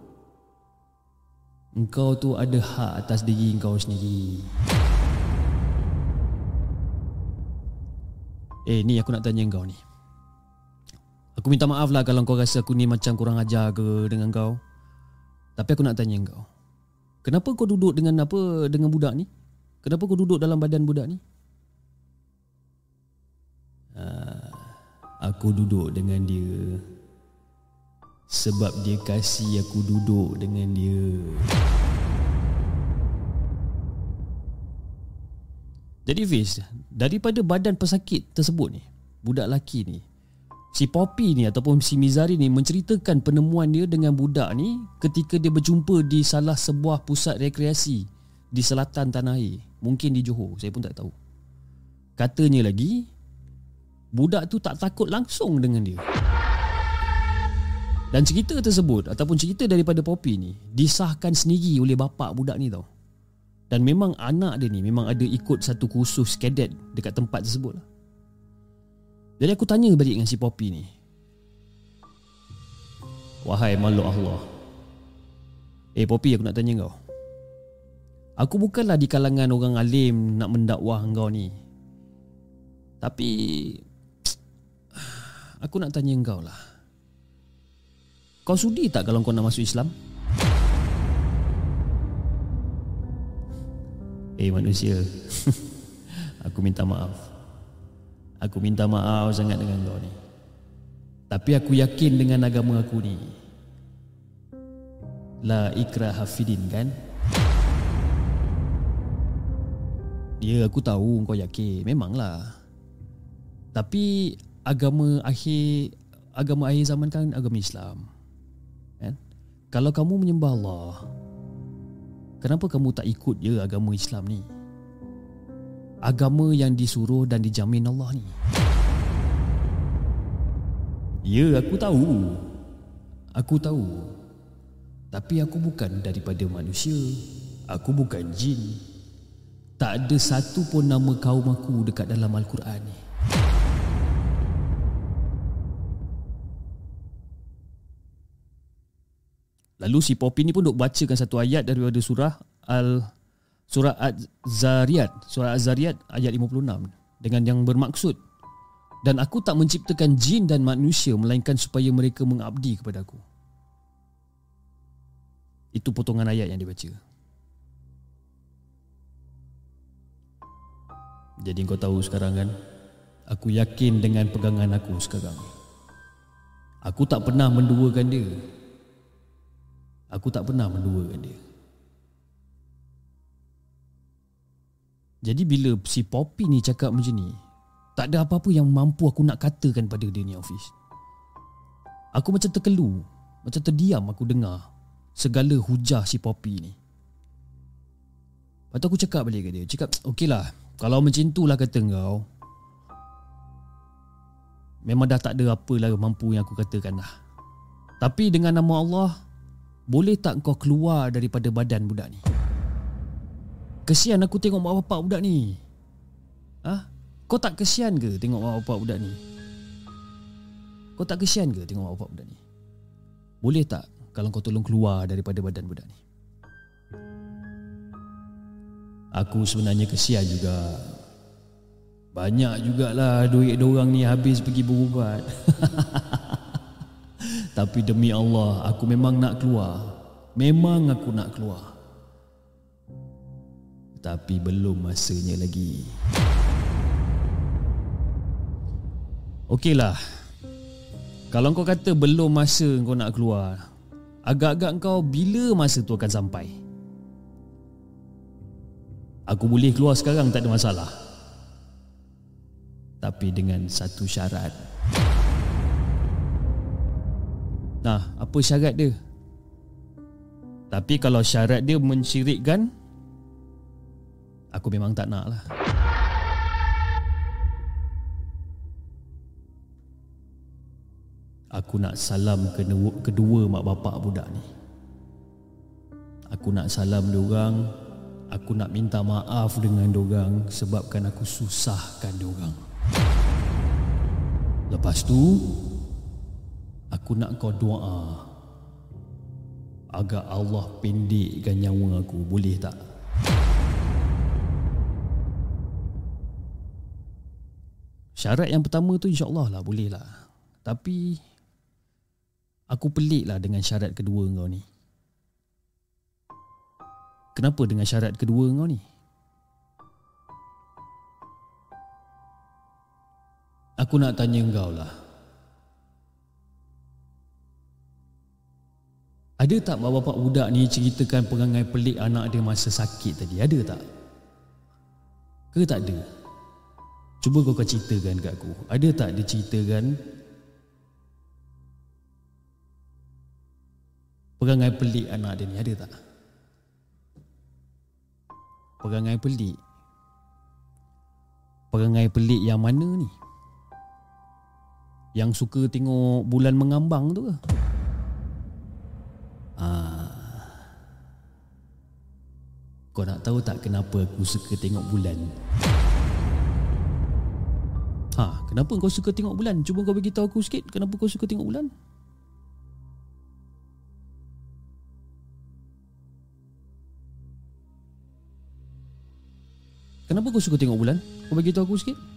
Engkau 1.74 2.14
tu 2.14 2.38
ada 2.38 2.56
hak 2.56 2.92
atas 3.02 3.26
diri 3.26 3.52
engkau 3.52 3.76
sendiri 3.76 4.40
Eh 8.66 8.82
ni 8.82 8.98
aku 8.98 9.14
nak 9.14 9.22
tanya 9.22 9.46
engkau 9.46 9.62
ni 9.62 9.78
Aku 11.38 11.46
minta 11.48 11.70
maaf 11.70 11.88
lah 11.94 12.02
kalau 12.02 12.26
kau 12.26 12.34
rasa 12.34 12.66
aku 12.66 12.74
ni 12.74 12.90
macam 12.90 13.14
kurang 13.14 13.38
ajar 13.38 13.70
ke 13.70 14.10
dengan 14.10 14.34
kau 14.34 14.58
Tapi 15.54 15.70
aku 15.72 15.86
nak 15.86 15.94
tanya 15.94 16.18
engkau 16.18 16.42
Kenapa 17.22 17.54
kau 17.54 17.66
duduk 17.66 17.94
dengan 17.94 18.22
apa 18.22 18.70
dengan 18.70 18.86
budak 18.86 19.18
ni? 19.18 19.26
Kenapa 19.82 20.06
kau 20.06 20.14
duduk 20.14 20.38
dalam 20.38 20.62
badan 20.62 20.86
budak 20.86 21.10
ni? 21.10 21.18
Uh, 23.98 24.50
aku 25.18 25.50
duduk 25.50 25.90
dengan 25.90 26.22
dia 26.22 26.78
sebab 28.26 28.82
dia 28.82 28.98
kasih 29.06 29.62
aku 29.62 29.86
duduk 29.86 30.38
dengan 30.42 30.74
dia 30.74 31.02
Jadi 36.06 36.22
Fiz 36.22 36.62
Daripada 36.86 37.42
badan 37.42 37.74
pesakit 37.74 38.30
tersebut 38.30 38.78
ni 38.78 38.82
Budak 39.26 39.50
lelaki 39.50 39.82
ni 39.82 40.00
Si 40.70 40.86
Poppy 40.86 41.34
ni 41.34 41.42
ataupun 41.50 41.82
si 41.82 41.98
Mizari 41.98 42.38
ni 42.38 42.46
Menceritakan 42.46 43.26
penemuan 43.26 43.74
dia 43.74 43.90
dengan 43.90 44.14
budak 44.14 44.54
ni 44.54 44.78
Ketika 45.02 45.36
dia 45.36 45.50
berjumpa 45.50 46.06
di 46.06 46.22
salah 46.22 46.54
sebuah 46.54 47.02
pusat 47.02 47.42
rekreasi 47.42 48.06
Di 48.46 48.62
selatan 48.62 49.10
tanah 49.10 49.34
air. 49.34 49.58
Mungkin 49.82 50.14
di 50.14 50.22
Johor 50.22 50.54
Saya 50.62 50.70
pun 50.70 50.86
tak 50.86 50.94
tahu. 50.94 51.10
Katanya 52.14 52.70
lagi 52.70 53.10
Budak 54.14 54.46
tu 54.46 54.62
tak 54.62 54.78
takut 54.78 55.10
langsung 55.10 55.58
dengan 55.58 55.82
dia. 55.82 56.00
Dan 58.14 58.22
cerita 58.22 58.56
tersebut 58.62 59.12
ataupun 59.12 59.36
cerita 59.36 59.66
daripada 59.66 60.00
Poppy 60.00 60.38
ni 60.38 60.56
disahkan 60.72 61.34
sendiri 61.34 61.82
oleh 61.82 61.98
bapa 61.98 62.30
budak 62.32 62.56
ni 62.56 62.70
tau. 62.70 62.95
Dan 63.66 63.82
memang 63.82 64.14
anak 64.14 64.62
dia 64.62 64.70
ni 64.70 64.78
memang 64.78 65.10
ada 65.10 65.26
ikut 65.26 65.58
satu 65.58 65.90
kursus 65.90 66.38
kadet 66.38 66.70
dekat 66.94 67.18
tempat 67.18 67.42
tersebut 67.42 67.74
lah. 67.74 67.86
Jadi 69.36 69.50
aku 69.52 69.66
tanya 69.66 69.90
balik 69.92 70.16
dengan 70.16 70.28
si 70.30 70.38
Poppy 70.38 70.66
ni. 70.70 70.84
Wahai 73.42 73.74
makhluk 73.74 74.06
Allah. 74.06 74.40
Eh 75.98 76.06
Poppy 76.06 76.38
aku 76.38 76.46
nak 76.46 76.56
tanya 76.56 76.86
kau. 76.86 76.94
Aku 78.36 78.60
bukanlah 78.60 79.00
di 79.00 79.08
kalangan 79.08 79.48
orang 79.50 79.80
alim 79.80 80.38
nak 80.38 80.52
mendakwah 80.52 81.02
kau 81.10 81.26
ni. 81.26 81.50
Tapi 83.02 83.30
aku 85.58 85.76
nak 85.82 85.90
tanya 85.90 86.14
kau 86.22 86.38
lah. 86.38 86.58
Kau 88.46 88.54
sudi 88.54 88.86
tak 88.86 89.10
kalau 89.10 89.26
kau 89.26 89.34
nak 89.34 89.50
masuk 89.50 89.66
Islam? 89.66 89.90
Eh 94.36 94.52
manusia. 94.52 95.00
Aku 96.46 96.62
minta 96.62 96.84
maaf. 96.86 97.16
Aku 98.38 98.60
minta 98.60 98.84
maaf 98.86 99.32
sangat 99.34 99.58
dengan 99.58 99.80
kau 99.82 99.98
ni. 99.98 100.12
Tapi 101.26 101.58
aku 101.58 101.74
yakin 101.74 102.20
dengan 102.20 102.46
agama 102.46 102.78
aku 102.78 103.02
ni. 103.02 103.18
La 105.42 105.74
ikra 105.74 106.14
hafidin 106.14 106.70
kan? 106.70 106.86
Ya 110.38 110.62
aku 110.68 110.78
tahu 110.78 111.26
kau 111.26 111.34
yakin. 111.34 111.82
Memanglah. 111.82 112.44
Tapi 113.74 114.36
agama 114.62 115.18
akhir 115.26 115.96
Agama 116.36 116.68
akhir 116.68 116.84
zaman 116.92 117.08
kan 117.08 117.32
agama 117.32 117.56
Islam. 117.56 118.12
Kalau 119.72 119.88
kamu 119.88 120.20
menyembah 120.20 120.52
Allah 120.52 120.92
Kenapa 122.42 122.68
kamu 122.68 122.92
tak 122.92 123.06
ikut 123.08 123.36
je 123.40 123.56
agama 123.62 123.96
Islam 123.96 124.28
ni? 124.28 124.40
Agama 126.02 126.52
yang 126.52 126.76
disuruh 126.76 127.24
dan 127.24 127.40
dijamin 127.40 127.88
Allah 127.88 128.12
ni. 128.16 128.26
Ya 131.24 131.58
aku 131.58 131.74
tahu. 131.80 132.36
Aku 133.32 133.56
tahu. 133.56 133.86
Tapi 135.08 135.40
aku 135.40 135.56
bukan 135.56 136.04
daripada 136.04 136.44
manusia. 136.44 136.96
Aku 137.66 137.90
bukan 137.96 138.30
jin. 138.36 138.76
Tak 139.80 140.04
ada 140.04 140.16
satu 140.16 140.64
pun 140.68 140.84
nama 140.84 141.16
kaum 141.20 141.48
aku 141.52 141.84
dekat 141.84 142.08
dalam 142.08 142.32
Al-Quran 142.32 142.80
ni 142.84 143.05
Lalu 149.76 149.98
si 150.00 150.12
Poppy 150.16 150.48
ni 150.48 150.56
pun 150.56 150.64
duk 150.64 150.76
bacakan 150.76 151.16
satu 151.16 151.36
ayat 151.36 151.68
daripada 151.68 152.00
surah 152.00 152.32
Al 152.64 153.04
surah 153.68 153.92
Az-Zariyat, 153.98 155.28
surah 155.28 155.52
Az-Zariyat 155.52 155.96
ayat 156.08 156.32
56 156.32 156.88
dengan 157.20 157.42
yang 157.44 157.58
bermaksud 157.66 158.16
dan 159.04 159.20
aku 159.20 159.44
tak 159.44 159.54
menciptakan 159.58 160.16
jin 160.16 160.48
dan 160.48 160.64
manusia 160.64 161.12
melainkan 161.14 161.54
supaya 161.54 161.92
mereka 161.92 162.24
mengabdi 162.24 162.80
kepada 162.80 163.04
aku. 163.04 163.18
Itu 165.76 165.92
potongan 165.92 166.26
ayat 166.26 166.48
yang 166.48 166.58
dibaca. 166.58 166.88
Jadi 171.44 171.60
kau 171.68 171.76
tahu 171.76 172.00
sekarang 172.00 172.32
kan 172.32 172.48
Aku 173.28 173.52
yakin 173.52 174.00
dengan 174.00 174.24
pegangan 174.32 174.72
aku 174.72 174.96
sekarang 174.96 175.36
Aku 176.80 177.04
tak 177.04 177.28
pernah 177.28 177.52
menduakan 177.52 178.08
dia 178.08 178.24
Aku 180.10 180.30
tak 180.30 180.46
pernah 180.46 180.70
menduakan 180.70 181.18
dia. 181.26 181.38
Jadi 185.26 185.42
bila 185.42 185.74
si 185.82 186.06
Poppy 186.06 186.46
ni 186.46 186.62
cakap 186.62 186.94
macam 186.94 187.10
ni 187.18 187.34
Tak 187.98 188.14
ada 188.14 188.22
apa-apa 188.22 188.46
yang 188.54 188.68
mampu 188.70 189.10
aku 189.10 189.26
nak 189.26 189.42
katakan 189.42 189.90
pada 189.90 190.06
dia 190.06 190.22
ni 190.22 190.38
Hafiz. 190.38 190.70
Aku 192.14 192.30
macam 192.30 192.46
terkelu 192.46 193.02
Macam 193.42 193.58
terdiam 193.58 194.06
aku 194.06 194.22
dengar 194.22 194.70
Segala 195.16 195.58
hujah 195.58 196.06
si 196.06 196.22
Poppy 196.22 196.54
ni. 196.62 196.72
Lepas 198.70 198.78
tu 198.78 198.86
aku 198.86 199.00
cakap 199.02 199.26
balik 199.26 199.50
kat 199.50 199.52
dia 199.56 199.64
Cakap 199.66 199.88
okey 200.14 200.30
lah 200.30 200.46
Kalau 200.78 201.02
macam 201.02 201.26
tu 201.34 201.42
lah 201.42 201.58
kata 201.58 201.82
kau 201.82 202.22
Memang 204.86 205.10
dah 205.10 205.18
tak 205.18 205.34
ada 205.34 205.58
apa 205.58 205.74
lah 205.82 205.90
mampu 205.98 206.30
yang 206.30 206.46
aku 206.46 206.54
katakan 206.54 207.02
lah. 207.02 207.10
Tapi 207.98 208.30
dengan 208.30 208.54
nama 208.54 208.74
Allah 208.78 209.10
boleh 209.86 210.18
tak 210.18 210.42
kau 210.42 210.58
keluar 210.58 211.14
daripada 211.14 211.46
badan 211.54 211.86
budak 211.86 212.10
ni? 212.10 212.18
Kesian 213.86 214.18
aku 214.26 214.42
tengok 214.42 214.58
mak 214.58 214.74
bapak 214.82 214.98
budak 215.06 215.20
ni. 215.22 215.54
Ha? 216.66 216.90
Kau 217.30 217.38
tak 217.38 217.54
kesian 217.54 217.94
ke 217.94 218.18
tengok 218.18 218.42
mak 218.42 218.54
bapak 218.62 218.82
budak 218.82 218.98
ni? 218.98 219.14
Kau 220.98 221.06
tak 221.06 221.22
kesian 221.22 221.54
ke 221.54 221.62
tengok 221.62 221.86
mak 221.86 221.94
bapak 221.94 222.10
budak 222.18 222.26
ni? 222.26 222.38
Boleh 223.38 223.62
tak 223.62 223.86
kalau 224.10 224.34
kau 224.34 224.42
tolong 224.42 224.66
keluar 224.66 225.06
daripada 225.06 225.38
badan 225.38 225.70
budak 225.70 225.86
ni? 225.86 225.98
Aku 229.14 229.46
sebenarnya 229.46 229.86
kesian 229.86 230.26
juga. 230.26 230.82
Banyak 232.10 232.64
jugalah 232.66 233.30
duit 233.30 233.54
orang 233.62 233.94
ni 233.94 234.02
habis 234.02 234.42
pergi 234.42 234.66
berubat. 234.66 235.22
Tapi 237.56 237.80
demi 237.80 238.12
Allah, 238.12 238.68
aku 238.68 238.84
memang 238.84 239.16
nak 239.16 239.40
keluar. 239.40 239.80
Memang 240.36 240.92
aku 240.92 241.08
nak 241.08 241.32
keluar. 241.32 241.72
Tapi 244.04 244.36
belum 244.36 244.84
masanya 244.84 245.40
lagi. 245.40 245.88
Okeylah. 249.48 249.96
Kalau 251.32 251.56
kau 251.56 251.64
kata 251.64 251.96
belum 251.96 252.28
masa 252.28 252.68
kau 252.84 252.92
nak 252.92 253.16
keluar, 253.16 253.72
agak-agak 254.20 254.76
kau 254.76 255.00
bila 255.00 255.56
masa 255.56 255.80
tu 255.80 255.96
akan 255.96 256.12
sampai? 256.12 256.46
Aku 259.24 259.48
boleh 259.48 259.72
keluar 259.72 259.96
sekarang 259.96 260.28
tak 260.28 260.44
ada 260.44 260.52
masalah 260.52 261.06
tapi 263.06 263.30
dengan 263.30 263.70
satu 263.70 264.02
syarat. 264.02 264.50
Nah, 267.86 268.02
apa 268.18 268.38
syarat 268.42 268.74
dia? 268.74 268.90
Tapi 270.66 270.98
kalau 270.98 271.22
syarat 271.22 271.62
dia 271.62 271.78
mencirikkan 271.78 272.66
aku 274.50 274.74
memang 274.74 274.90
tak 274.90 275.06
nak 275.06 275.30
lah. 275.30 275.42
Aku 281.54 281.78
nak 281.78 281.94
salam 281.94 282.50
kedua, 282.58 282.90
kedua 283.06 283.46
mak 283.46 283.62
bapak 283.62 284.02
budak 284.02 284.26
ni. 284.34 284.42
Aku 286.34 286.50
nak 286.50 286.66
salam 286.66 287.06
diorang. 287.14 287.70
Aku 288.34 288.58
nak 288.58 288.74
minta 288.74 288.98
maaf 289.06 289.62
dengan 289.62 289.86
diorang 289.94 290.50
sebabkan 290.50 291.06
aku 291.06 291.22
susahkan 291.22 292.10
diorang. 292.18 292.50
Lepas 294.74 295.06
tu 295.06 295.38
Aku 296.94 297.18
nak 297.18 297.34
kau 297.42 297.50
doa 297.50 298.22
Agar 299.90 300.22
Allah 300.30 300.64
pendekkan 300.78 301.58
nyawa 301.58 302.02
aku 302.04 302.22
Boleh 302.22 302.54
tak? 302.60 302.76
Syarat 308.16 308.48
yang 308.48 308.62
pertama 308.62 308.94
tu 309.02 309.10
insyaAllah 309.10 309.50
lah 309.50 309.62
boleh 309.66 309.90
lah 309.90 310.06
Tapi 310.62 311.18
Aku 312.66 312.90
pelik 312.90 313.26
lah 313.30 313.38
dengan 313.38 313.62
syarat 313.62 313.94
kedua 313.94 314.26
kau 314.30 314.46
ni 314.46 314.62
Kenapa 317.34 317.62
dengan 317.68 317.84
syarat 317.84 318.14
kedua 318.14 318.48
kau 318.48 318.66
ni? 318.66 318.80
Aku 323.76 324.00
nak 324.00 324.16
tanya 324.16 324.40
engkau 324.40 324.72
lah 324.72 325.05
Ada 329.36 329.56
tak 329.60 329.76
bapak-bapak 329.84 330.16
budak 330.16 330.48
ni 330.48 330.64
ceritakan 330.64 331.28
perangai 331.28 331.68
pelik 331.68 332.00
anak 332.00 332.32
dia 332.32 332.40
masa 332.40 332.72
sakit 332.72 333.20
tadi? 333.20 333.36
Ada 333.36 333.76
tak? 333.76 333.82
Ke 335.52 335.68
tak 335.68 335.84
ada? 335.84 335.98
Cuba 337.20 337.44
kau 337.44 337.52
kau 337.52 337.66
ceritakan 337.66 338.16
kat 338.20 338.32
aku 338.32 338.52
Ada 338.72 338.88
tak 338.96 339.08
dia 339.12 339.24
ceritakan 339.28 339.96
Perangai 344.36 344.70
pelik 344.76 345.08
anak 345.10 345.32
dia 345.40 345.44
ni? 345.48 345.56
Ada 345.60 345.72
tak? 345.84 345.92
Perangai 348.80 349.16
pelik 349.20 349.56
Perangai 351.72 352.06
pelik 352.08 352.40
yang 352.40 352.60
mana 352.62 352.88
ni? 353.04 353.08
yang 355.16 355.32
suka 355.32 355.64
tengok 355.72 356.28
bulan 356.28 356.52
mengambang 356.52 357.16
tu 357.16 357.24
ke? 357.24 357.55
Ah. 359.56 360.12
Kau 362.96 363.04
nak 363.04 363.20
tahu 363.20 363.44
tak 363.44 363.60
kenapa 363.60 364.08
aku 364.08 364.24
suka 364.24 364.56
tengok 364.56 364.84
bulan? 364.88 365.16
Ha, 368.16 368.48
kenapa 368.48 368.72
kau 368.80 368.88
suka 368.88 369.12
tengok 369.12 369.36
bulan? 369.36 369.60
Cuba 369.60 369.84
kau 369.84 369.92
bagi 369.92 370.08
tahu 370.08 370.24
aku 370.32 370.40
sikit 370.40 370.64
kenapa 370.72 370.96
kau 370.96 371.04
suka 371.04 371.28
tengok 371.28 371.44
bulan? 371.44 371.68
Kenapa 380.08 380.32
kau 380.32 380.40
suka 380.40 380.56
tengok 380.56 380.80
bulan? 380.80 380.96
Kau 381.28 381.36
bagi 381.36 381.52
tahu 381.52 381.68
aku 381.68 381.76
sikit. 381.76 382.15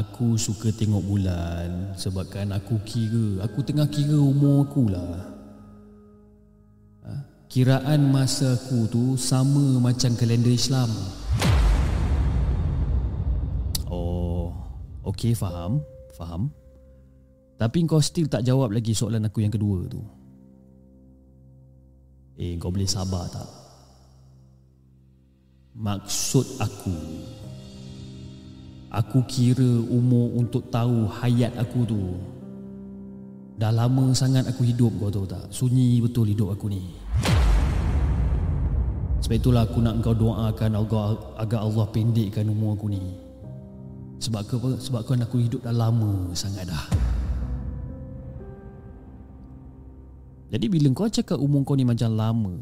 Aku 0.00 0.40
suka 0.40 0.72
tengok 0.72 1.04
bulan 1.04 1.92
sebabkan 1.92 2.56
aku 2.56 2.80
kira, 2.88 3.44
aku 3.44 3.60
tengah 3.60 3.84
kira 3.84 4.16
umur 4.16 4.64
aku 4.64 4.88
lah. 4.88 5.28
Ha? 7.04 7.12
Kiraan 7.52 8.08
masa 8.08 8.56
aku 8.56 8.88
tu 8.88 9.20
sama 9.20 9.76
macam 9.76 10.16
kalender 10.16 10.56
Islam. 10.56 10.88
Oh, 13.92 14.56
okey 15.04 15.36
faham, 15.36 15.84
faham. 16.16 16.48
Tapi 17.60 17.84
kau 17.84 18.00
still 18.00 18.24
tak 18.24 18.48
jawab 18.48 18.72
lagi 18.72 18.96
soalan 18.96 19.28
aku 19.28 19.44
yang 19.44 19.52
kedua 19.52 19.84
tu. 19.84 20.00
Eh, 22.40 22.56
kau 22.56 22.72
boleh 22.72 22.88
sabar 22.88 23.28
tak? 23.28 23.48
Maksud 25.76 26.56
aku 26.56 26.96
Aku 28.90 29.22
kira 29.30 29.86
umur 29.86 30.34
untuk 30.34 30.66
tahu 30.66 31.06
hayat 31.06 31.54
aku 31.54 31.86
tu 31.86 32.02
Dah 33.54 33.70
lama 33.70 34.10
sangat 34.16 34.50
aku 34.50 34.66
hidup 34.66 34.90
kau 34.98 35.12
tahu 35.12 35.28
tak? 35.28 35.46
Sunyi 35.52 36.00
betul 36.00 36.32
hidup 36.32 36.56
aku 36.56 36.72
ni. 36.72 36.96
Sebab 39.20 39.36
itulah 39.36 39.68
aku 39.68 39.84
nak 39.84 40.00
kau 40.00 40.16
doakan 40.16 40.80
agar, 40.80 41.20
agar 41.36 41.60
Allah 41.68 41.86
pendekkan 41.92 42.48
umur 42.48 42.72
aku 42.72 42.88
ni. 42.88 43.04
Sebab 44.16 44.48
apa? 44.48 44.70
Sebab 44.80 45.00
kan 45.04 45.20
aku 45.20 45.44
hidup 45.44 45.60
dah 45.60 45.76
lama 45.76 46.32
sangat 46.32 46.72
dah. 46.72 46.84
Jadi 50.56 50.66
bila 50.66 50.88
kau 50.96 51.12
cakap 51.12 51.36
umur 51.36 51.62
kau 51.62 51.78
ni 51.78 51.86
macam 51.86 52.10
lama 52.10 52.58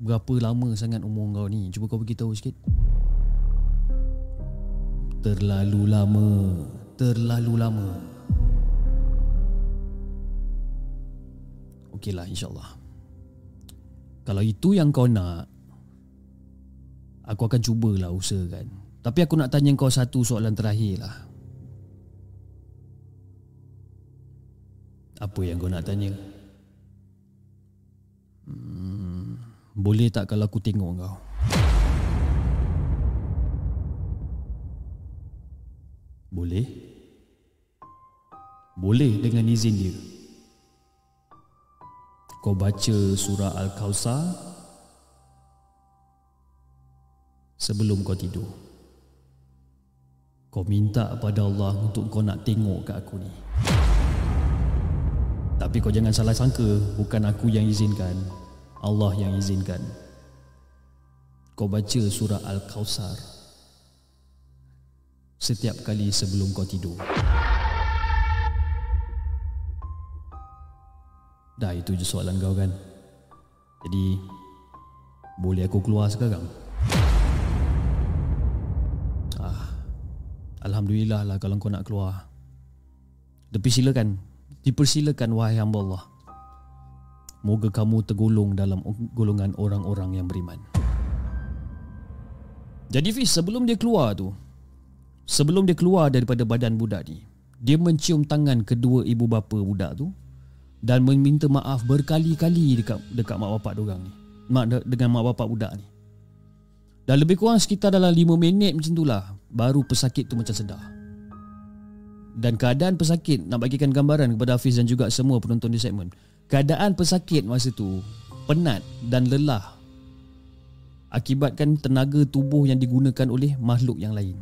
Berapa 0.00 0.32
lama 0.42 0.74
sangat 0.74 1.04
umur 1.04 1.28
kau 1.36 1.46
ni? 1.52 1.68
Cuba 1.70 1.92
kau 1.92 2.00
beritahu 2.00 2.32
sikit 2.32 2.56
Terlalu 5.26 5.90
lama. 5.90 6.30
Terlalu 6.94 7.52
lama. 7.58 7.88
Okeylah 11.98 12.30
insyaAllah. 12.30 12.78
Kalau 14.22 14.42
itu 14.46 14.78
yang 14.78 14.94
kau 14.94 15.10
nak 15.10 15.50
Aku 17.26 17.50
akan 17.50 17.58
cubalah 17.58 18.14
usahakan. 18.14 18.70
Tapi 19.02 19.18
aku 19.26 19.34
nak 19.34 19.50
tanya 19.50 19.74
kau 19.74 19.90
satu 19.90 20.22
soalan 20.22 20.54
terakhir 20.54 21.02
lah 21.02 21.14
Apa 25.18 25.40
yang 25.42 25.58
kau 25.58 25.66
nak 25.66 25.82
tanya? 25.82 26.14
Hmm, 28.46 29.42
boleh 29.74 30.06
tak 30.06 30.30
kalau 30.30 30.46
aku 30.46 30.62
tengok 30.62 31.02
kau? 31.02 31.25
Boleh? 36.30 36.66
Boleh 38.76 39.22
dengan 39.22 39.46
izin 39.48 39.74
dia. 39.78 39.96
Kau 42.42 42.54
baca 42.54 42.96
surah 43.18 43.56
Al-Kawthar 43.58 44.22
sebelum 47.58 48.06
kau 48.06 48.14
tidur. 48.14 48.46
Kau 50.52 50.62
minta 50.62 51.18
pada 51.18 51.42
Allah 51.42 51.74
untuk 51.74 52.06
kau 52.12 52.22
nak 52.22 52.46
tengok 52.46 52.86
kat 52.86 52.96
aku 53.02 53.18
ni. 53.18 53.32
Tapi 55.56 55.76
kau 55.80 55.90
jangan 55.90 56.12
salah 56.12 56.36
sangka, 56.36 56.78
bukan 57.00 57.26
aku 57.26 57.48
yang 57.48 57.64
izinkan. 57.66 58.14
Allah 58.84 59.10
yang 59.16 59.34
izinkan. 59.34 59.80
Kau 61.56 61.66
baca 61.66 62.02
surah 62.12 62.44
Al-Kawthar 62.44 63.35
setiap 65.36 65.76
kali 65.84 66.08
sebelum 66.08 66.52
kau 66.56 66.64
tidur. 66.64 66.96
Dah 71.56 71.72
itu 71.72 71.96
je 71.96 72.04
soalan 72.04 72.36
kau 72.40 72.52
kan. 72.52 72.72
Jadi 73.84 74.20
boleh 75.40 75.68
aku 75.68 75.84
keluar 75.84 76.08
sekarang? 76.08 76.44
Ah, 79.40 79.72
Alhamdulillah 80.64 81.24
lah 81.24 81.36
kalau 81.36 81.60
kau 81.60 81.72
nak 81.72 81.84
keluar. 81.84 82.28
Tapi 83.52 83.68
silakan. 83.72 84.20
Dipersilakan 84.66 85.30
wahai 85.36 85.62
hamba 85.62 85.78
Allah. 85.78 86.02
Moga 87.46 87.70
kamu 87.70 88.02
tergolong 88.02 88.58
dalam 88.58 88.82
golongan 89.14 89.54
orang-orang 89.54 90.18
yang 90.18 90.26
beriman. 90.26 90.58
Jadi 92.90 93.14
Fiz, 93.14 93.30
sebelum 93.30 93.62
dia 93.62 93.78
keluar 93.78 94.18
tu, 94.18 94.34
Sebelum 95.26 95.66
dia 95.66 95.74
keluar 95.74 96.06
daripada 96.08 96.46
badan 96.46 96.78
budak 96.78 97.10
ni 97.10 97.26
Dia 97.58 97.74
mencium 97.74 98.22
tangan 98.22 98.62
kedua 98.62 99.02
ibu 99.02 99.26
bapa 99.26 99.58
budak 99.58 99.98
tu 99.98 100.14
Dan 100.78 101.02
meminta 101.02 101.50
maaf 101.50 101.82
berkali-kali 101.82 102.78
dekat 102.78 103.02
dekat 103.10 103.34
mak 103.34 103.58
bapak 103.58 103.74
diorang 103.74 104.06
ni. 104.06 104.12
Mak, 104.46 104.86
Dengan 104.86 105.08
mak 105.10 105.34
bapak 105.34 105.46
budak 105.50 105.72
ni. 105.74 105.86
Dan 107.10 107.26
lebih 107.26 107.42
kurang 107.42 107.58
sekitar 107.58 107.90
dalam 107.90 108.14
5 108.14 108.38
minit 108.38 108.72
macam 108.78 108.92
tu 108.94 109.02
lah 109.02 109.34
Baru 109.50 109.82
pesakit 109.82 110.30
tu 110.30 110.38
macam 110.38 110.54
sedar. 110.54 110.82
Dan 112.38 112.54
keadaan 112.54 112.94
pesakit 112.94 113.42
Nak 113.42 113.66
bagikan 113.66 113.90
gambaran 113.90 114.38
kepada 114.38 114.54
Hafiz 114.54 114.78
dan 114.78 114.86
juga 114.86 115.10
semua 115.10 115.42
penonton 115.42 115.74
di 115.74 115.82
segmen. 115.82 116.14
Keadaan 116.46 116.94
pesakit 116.94 117.42
masa 117.42 117.74
tu 117.74 117.98
Penat 118.46 118.78
dan 119.10 119.26
lelah 119.26 119.74
Akibatkan 121.10 121.82
tenaga 121.82 122.22
tubuh 122.22 122.70
yang 122.70 122.78
digunakan 122.78 123.26
oleh 123.26 123.58
makhluk 123.58 123.98
yang 123.98 124.14
lain 124.14 124.38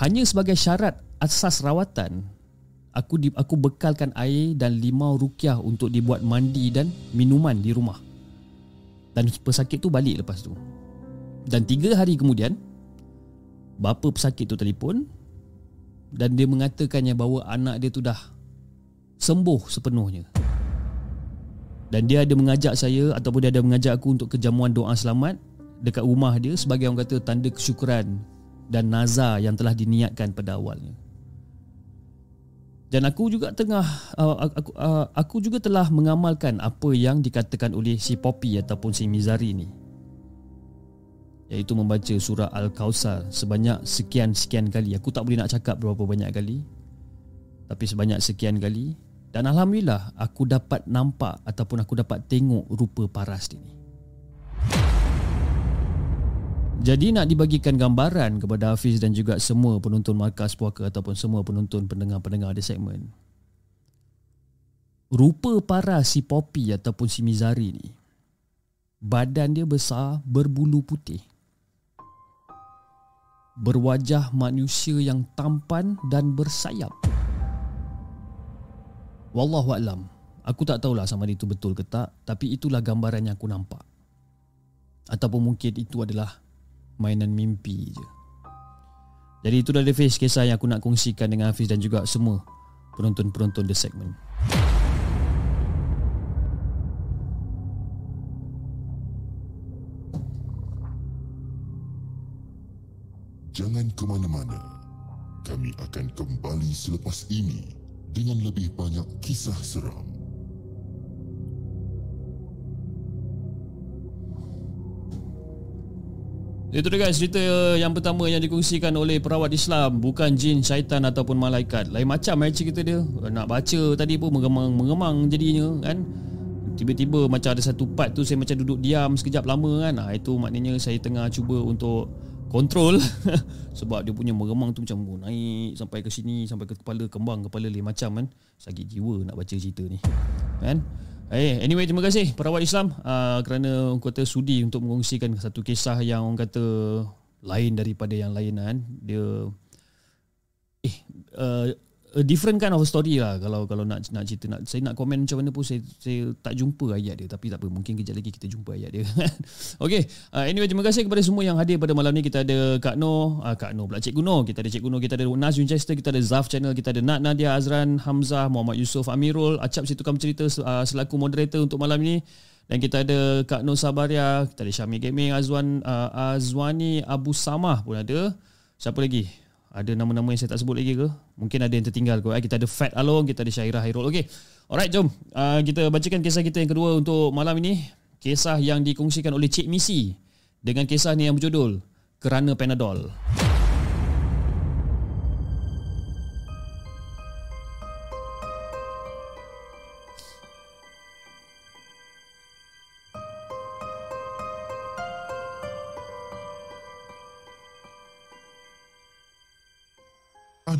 Hanya 0.00 0.24
sebagai 0.24 0.56
syarat 0.56 0.96
asas 1.20 1.60
rawatan, 1.60 2.24
aku 2.96 3.20
di, 3.20 3.28
aku 3.36 3.52
bekalkan 3.60 4.16
air 4.16 4.56
dan 4.56 4.80
limau 4.80 5.20
rukyah 5.20 5.60
untuk 5.60 5.92
dibuat 5.92 6.24
mandi 6.24 6.72
dan 6.72 6.88
minuman 7.12 7.60
di 7.60 7.68
rumah. 7.76 8.00
Dan 9.12 9.28
pesakit 9.28 9.76
tu 9.76 9.92
balik 9.92 10.24
lepas 10.24 10.40
tu. 10.40 10.56
Dan 11.44 11.68
tiga 11.68 11.92
hari 12.00 12.16
kemudian, 12.16 12.56
bapa 13.76 14.08
pesakit 14.08 14.48
tu 14.48 14.56
telefon 14.56 15.04
dan 16.16 16.32
dia 16.32 16.48
mengatakannya 16.48 17.12
bahawa 17.12 17.44
anak 17.52 17.84
dia 17.84 17.90
tu 17.92 18.00
dah 18.00 18.16
sembuh 19.20 19.68
sepenuhnya. 19.68 20.24
Dan 21.92 22.08
dia 22.08 22.24
ada 22.24 22.32
mengajak 22.32 22.72
saya 22.72 23.12
ataupun 23.20 23.44
dia 23.44 23.52
ada 23.52 23.60
mengajak 23.60 24.00
aku 24.00 24.16
untuk 24.16 24.32
kejamuan 24.32 24.72
doa 24.72 24.96
selamat 24.96 25.36
dekat 25.84 26.08
rumah 26.08 26.40
dia 26.40 26.56
sebagai 26.56 26.88
orang 26.88 27.04
kata 27.04 27.20
tanda 27.20 27.52
kesyukuran 27.52 28.16
dan 28.70 28.86
nazar 28.86 29.42
yang 29.42 29.58
telah 29.58 29.74
diniatkan 29.74 30.30
pada 30.30 30.54
awalnya. 30.54 30.94
Dan 32.90 33.06
aku 33.06 33.30
juga 33.30 33.54
tengah 33.54 33.86
uh, 34.18 34.50
aku, 34.50 34.70
uh, 34.74 35.06
aku 35.14 35.36
juga 35.38 35.62
telah 35.62 35.86
mengamalkan 35.94 36.58
apa 36.58 36.90
yang 36.90 37.22
dikatakan 37.22 37.70
oleh 37.74 37.98
si 37.98 38.18
Poppy 38.18 38.58
ataupun 38.58 38.90
si 38.90 39.06
Mizari 39.06 39.54
ni. 39.54 39.70
Iaitu 41.50 41.74
membaca 41.74 42.14
surah 42.14 42.50
Al-Kausar 42.50 43.30
sebanyak 43.30 43.82
sekian-sekian 43.82 44.70
kali. 44.70 44.94
Aku 44.94 45.10
tak 45.10 45.26
boleh 45.26 45.38
nak 45.38 45.50
cakap 45.50 45.78
berapa 45.82 46.02
banyak 46.02 46.30
kali. 46.30 46.62
Tapi 47.70 47.84
sebanyak 47.86 48.22
sekian 48.22 48.58
kali. 48.58 48.94
Dan 49.30 49.46
Alhamdulillah 49.46 50.14
aku 50.18 50.46
dapat 50.46 50.86
nampak 50.90 51.42
ataupun 51.46 51.86
aku 51.86 51.94
dapat 51.94 52.26
tengok 52.26 52.66
rupa 52.74 53.06
paras 53.06 53.46
dia 53.50 53.62
ni. 53.62 53.79
Jadi 56.80 57.12
nak 57.12 57.28
dibagikan 57.28 57.76
gambaran 57.76 58.40
kepada 58.40 58.72
Hafiz 58.72 58.96
dan 58.96 59.12
juga 59.12 59.36
semua 59.36 59.76
penonton 59.76 60.16
Markas 60.16 60.56
Puaka 60.56 60.88
ataupun 60.88 61.12
semua 61.12 61.44
penonton 61.44 61.84
pendengar-pendengar 61.84 62.56
di 62.56 62.64
segmen. 62.64 63.12
Rupa 65.12 65.60
para 65.60 66.00
si 66.00 66.24
Poppy 66.24 66.72
ataupun 66.72 67.04
si 67.04 67.20
Mizari 67.20 67.76
ni, 67.76 67.92
badan 68.96 69.52
dia 69.52 69.68
besar 69.68 70.24
berbulu 70.24 70.80
putih. 70.80 71.20
Berwajah 73.60 74.32
manusia 74.32 74.96
yang 75.04 75.28
tampan 75.36 76.00
dan 76.08 76.32
bersayap. 76.32 76.96
Wallahualam, 79.36 80.08
aku 80.48 80.64
tak 80.64 80.80
tahulah 80.80 81.04
sama 81.04 81.28
itu 81.28 81.44
betul 81.44 81.76
ke 81.76 81.84
tak, 81.84 82.08
tapi 82.24 82.56
itulah 82.56 82.80
gambaran 82.80 83.28
yang 83.28 83.36
aku 83.36 83.44
nampak. 83.44 83.84
Ataupun 85.12 85.44
mungkin 85.44 85.76
itu 85.76 86.00
adalah 86.00 86.40
mainan 87.00 87.32
mimpi 87.32 87.96
je. 87.96 88.06
Jadi 89.40 89.56
itu 89.56 89.72
dah 89.72 89.80
face 89.96 90.20
kisah 90.20 90.44
yang 90.44 90.60
aku 90.60 90.68
nak 90.68 90.84
kongsikan 90.84 91.32
dengan 91.32 91.48
Hafiz 91.48 91.64
dan 91.64 91.80
juga 91.80 92.04
semua 92.04 92.44
penonton-penonton 92.92 93.64
The 93.64 93.72
Segment. 93.72 94.12
Jangan 103.56 103.88
ke 103.96 104.04
mana-mana. 104.04 104.60
Kami 105.48 105.72
akan 105.80 106.12
kembali 106.12 106.70
selepas 106.76 107.24
ini 107.32 107.72
dengan 108.12 108.44
lebih 108.44 108.76
banyak 108.76 109.08
kisah 109.24 109.56
seram. 109.64 110.19
Itu 116.70 116.86
dia 116.86 117.02
guys 117.02 117.18
cerita 117.18 117.42
yang 117.74 117.90
pertama 117.90 118.30
yang 118.30 118.38
dikongsikan 118.38 118.94
oleh 118.94 119.18
perawat 119.18 119.50
Islam 119.50 119.98
Bukan 119.98 120.38
jin, 120.38 120.62
syaitan 120.62 121.02
ataupun 121.02 121.34
malaikat. 121.34 121.90
Lain 121.90 122.06
macam 122.06 122.46
eh 122.46 122.54
cerita 122.54 122.86
dia. 122.86 123.02
Nak 123.02 123.50
baca 123.50 123.80
tadi 123.98 124.14
pun 124.14 124.30
mengemang-mengemang 124.30 125.26
jadinya 125.26 125.66
kan? 125.82 126.06
Tiba-tiba 126.78 127.26
macam 127.26 127.58
ada 127.58 127.62
satu 127.62 127.90
part 127.90 128.14
tu 128.14 128.22
saya 128.22 128.38
macam 128.38 128.54
duduk 128.54 128.78
diam 128.78 129.18
sekejap 129.18 129.42
lama 129.50 129.82
kan? 129.82 129.98
Ha, 129.98 130.14
Itu 130.14 130.38
maknanya 130.38 130.78
saya 130.78 130.94
tengah 131.02 131.26
cuba 131.34 131.58
untuk 131.58 132.06
kontrol 132.54 133.02
Sebab 133.82 134.06
dia 134.06 134.14
punya 134.14 134.30
mengemang 134.30 134.70
tu 134.70 134.86
macam 134.86 135.02
oh, 135.10 135.18
naik 135.26 135.74
sampai 135.74 136.06
ke 136.06 136.10
sini 136.10 136.46
Sampai 136.46 136.70
ke 136.70 136.78
kepala 136.78 137.10
kembang 137.10 137.50
kepala 137.50 137.66
lain 137.66 137.82
macam 137.82 138.14
kan? 138.14 138.26
Sakit 138.62 138.86
jiwa 138.86 139.26
nak 139.26 139.34
baca 139.34 139.54
cerita 139.58 139.82
ni. 139.82 139.98
Kan 140.62 140.86
Eh, 141.30 141.62
anyway, 141.62 141.86
terima 141.86 142.02
kasih 142.02 142.34
perawat 142.34 142.66
Islam 142.66 142.90
uh, 143.06 143.38
kerana 143.46 143.94
orang 143.94 144.02
kata 144.02 144.26
sudi 144.26 144.66
untuk 144.66 144.82
mengongsikan 144.82 145.30
satu 145.38 145.62
kisah 145.62 146.02
yang 146.02 146.26
orang 146.26 146.42
kata 146.42 146.64
lain 147.46 147.78
daripada 147.78 148.18
yang 148.18 148.34
lain 148.34 148.58
kan. 148.58 148.76
Dia 148.98 149.46
eh 150.82 150.96
uh, 151.38 151.70
a 152.16 152.22
different 152.26 152.58
kind 152.58 152.74
of 152.74 152.82
story 152.86 153.22
lah 153.22 153.38
kalau 153.38 153.66
kalau 153.70 153.86
nak 153.86 154.02
nak 154.10 154.26
cerita 154.26 154.50
nak 154.50 154.66
saya 154.66 154.82
nak 154.82 154.98
komen 154.98 155.26
macam 155.26 155.38
mana 155.38 155.50
pun 155.54 155.62
saya 155.62 155.78
saya 156.02 156.34
tak 156.42 156.58
jumpa 156.58 156.96
ayat 156.96 157.14
dia 157.22 157.26
tapi 157.30 157.46
tak 157.46 157.62
apa 157.62 157.70
mungkin 157.70 157.94
kejap 157.94 158.18
lagi 158.18 158.30
kita 158.34 158.46
jumpa 158.50 158.74
ayat 158.74 158.90
dia. 158.90 159.04
Okey, 159.84 160.02
uh, 160.34 160.44
anyway 160.46 160.66
terima 160.66 160.82
kasih 160.82 161.06
kepada 161.06 161.22
semua 161.22 161.46
yang 161.46 161.54
hadir 161.60 161.78
pada 161.78 161.94
malam 161.94 162.10
ni 162.10 162.22
kita 162.26 162.42
ada 162.42 162.80
Kak 162.82 162.98
No, 162.98 163.38
uh, 163.42 163.54
Kak 163.54 163.76
No 163.78 163.86
pula 163.86 164.02
Cik 164.02 164.18
Guno, 164.18 164.42
kita 164.42 164.62
ada 164.64 164.70
Cik 164.70 164.82
Guno, 164.82 164.98
kita 164.98 165.14
ada 165.14 165.26
Nas 165.26 165.54
Winchester, 165.54 165.94
kita 165.94 166.10
ada 166.10 166.20
Zaf 166.22 166.50
channel, 166.50 166.74
kita 166.74 166.90
ada 166.90 167.00
Nat 167.02 167.20
Nadia 167.22 167.54
Azran, 167.54 168.02
Hamzah, 168.02 168.50
Muhammad 168.50 168.80
Yusof, 168.80 169.06
Amirul, 169.06 169.62
Acap 169.62 169.86
situ 169.86 170.02
kamu 170.02 170.18
cerita 170.18 170.50
uh, 170.62 170.82
selaku 170.82 171.14
moderator 171.20 171.62
untuk 171.62 171.78
malam 171.78 172.02
ni. 172.02 172.22
Dan 172.70 172.78
kita 172.78 173.02
ada 173.02 173.42
Kak 173.42 173.66
No 173.66 173.74
Sabaria, 173.74 174.46
kita 174.46 174.62
ada 174.62 174.70
Syami 174.70 175.02
Gaming, 175.02 175.34
Azwan 175.34 175.82
uh, 175.82 176.38
Azwani 176.38 177.02
Abu 177.02 177.34
Samah 177.34 177.82
pun 177.82 177.98
ada. 177.98 178.30
Siapa 178.78 179.02
lagi? 179.02 179.26
Ada 179.70 179.94
nama-nama 179.94 180.34
yang 180.34 180.40
saya 180.42 180.50
tak 180.50 180.66
sebut 180.66 180.82
lagi 180.82 180.98
ke? 180.98 181.06
Mungkin 181.38 181.58
ada 181.62 181.70
yang 181.70 181.86
tertinggal 181.86 182.18
ke? 182.18 182.28
Eh, 182.34 182.42
kita 182.42 182.58
ada 182.58 182.66
Fat 182.66 182.90
Along, 182.98 183.30
kita 183.30 183.46
ada 183.46 183.52
Syairah 183.54 183.82
Hairul. 183.86 184.02
Okey. 184.10 184.26
Alright, 184.66 184.90
jom. 184.90 185.06
Uh, 185.30 185.62
kita 185.62 185.86
bacakan 185.86 186.20
kisah 186.26 186.42
kita 186.42 186.58
yang 186.58 186.70
kedua 186.74 186.98
untuk 186.98 187.30
malam 187.30 187.54
ini. 187.62 187.78
Kisah 188.18 188.58
yang 188.58 188.82
dikongsikan 188.82 189.30
oleh 189.30 189.46
Cik 189.46 189.70
Misi. 189.70 190.10
Dengan 190.58 190.90
kisah 190.90 191.14
ni 191.14 191.30
yang 191.30 191.38
berjudul 191.38 191.78
Kerana 192.18 192.58
Panadol. 192.58 193.14
Panadol. 193.14 193.49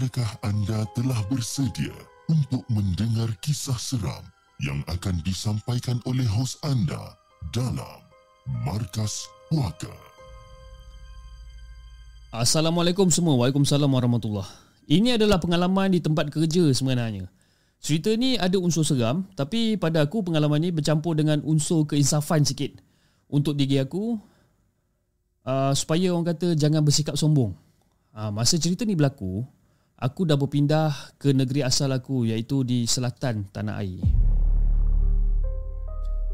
Adakah 0.01 0.33
anda 0.49 0.89
telah 0.97 1.21
bersedia 1.29 1.93
untuk 2.33 2.65
mendengar 2.73 3.29
kisah 3.45 3.77
seram 3.77 4.25
yang 4.65 4.81
akan 4.89 5.21
disampaikan 5.29 6.01
oleh 6.09 6.25
hos 6.25 6.57
anda 6.65 7.21
dalam 7.53 8.01
Markas 8.65 9.29
Puaka? 9.53 9.93
Assalamualaikum 12.33 13.13
semua. 13.13 13.37
Waalaikumsalam 13.45 13.93
warahmatullahi 13.93 14.49
Ini 14.89 15.21
adalah 15.21 15.37
pengalaman 15.37 15.93
di 15.93 16.01
tempat 16.01 16.33
kerja 16.33 16.73
sebenarnya. 16.73 17.29
Cerita 17.85 18.09
ni 18.17 18.41
ada 18.41 18.57
unsur 18.57 18.89
seram 18.89 19.29
tapi 19.37 19.77
pada 19.77 20.01
aku 20.01 20.25
pengalaman 20.25 20.65
ni 20.65 20.73
bercampur 20.73 21.13
dengan 21.13 21.45
unsur 21.45 21.85
keinsafan 21.85 22.41
sikit. 22.41 22.73
Untuk 23.29 23.53
diri 23.53 23.77
aku 23.77 24.17
uh, 25.45 25.77
supaya 25.77 26.09
orang 26.17 26.33
kata 26.33 26.57
jangan 26.57 26.81
bersikap 26.81 27.21
sombong. 27.21 27.53
Uh, 28.17 28.33
masa 28.33 28.57
cerita 28.57 28.89
ni 28.89 28.97
berlaku, 28.97 29.45
aku 30.01 30.25
dah 30.25 30.35
berpindah 30.41 31.21
ke 31.21 31.37
negeri 31.37 31.61
asal 31.61 31.93
aku 31.93 32.25
iaitu 32.25 32.65
di 32.65 32.89
selatan 32.89 33.45
tanah 33.53 33.85
air. 33.85 34.01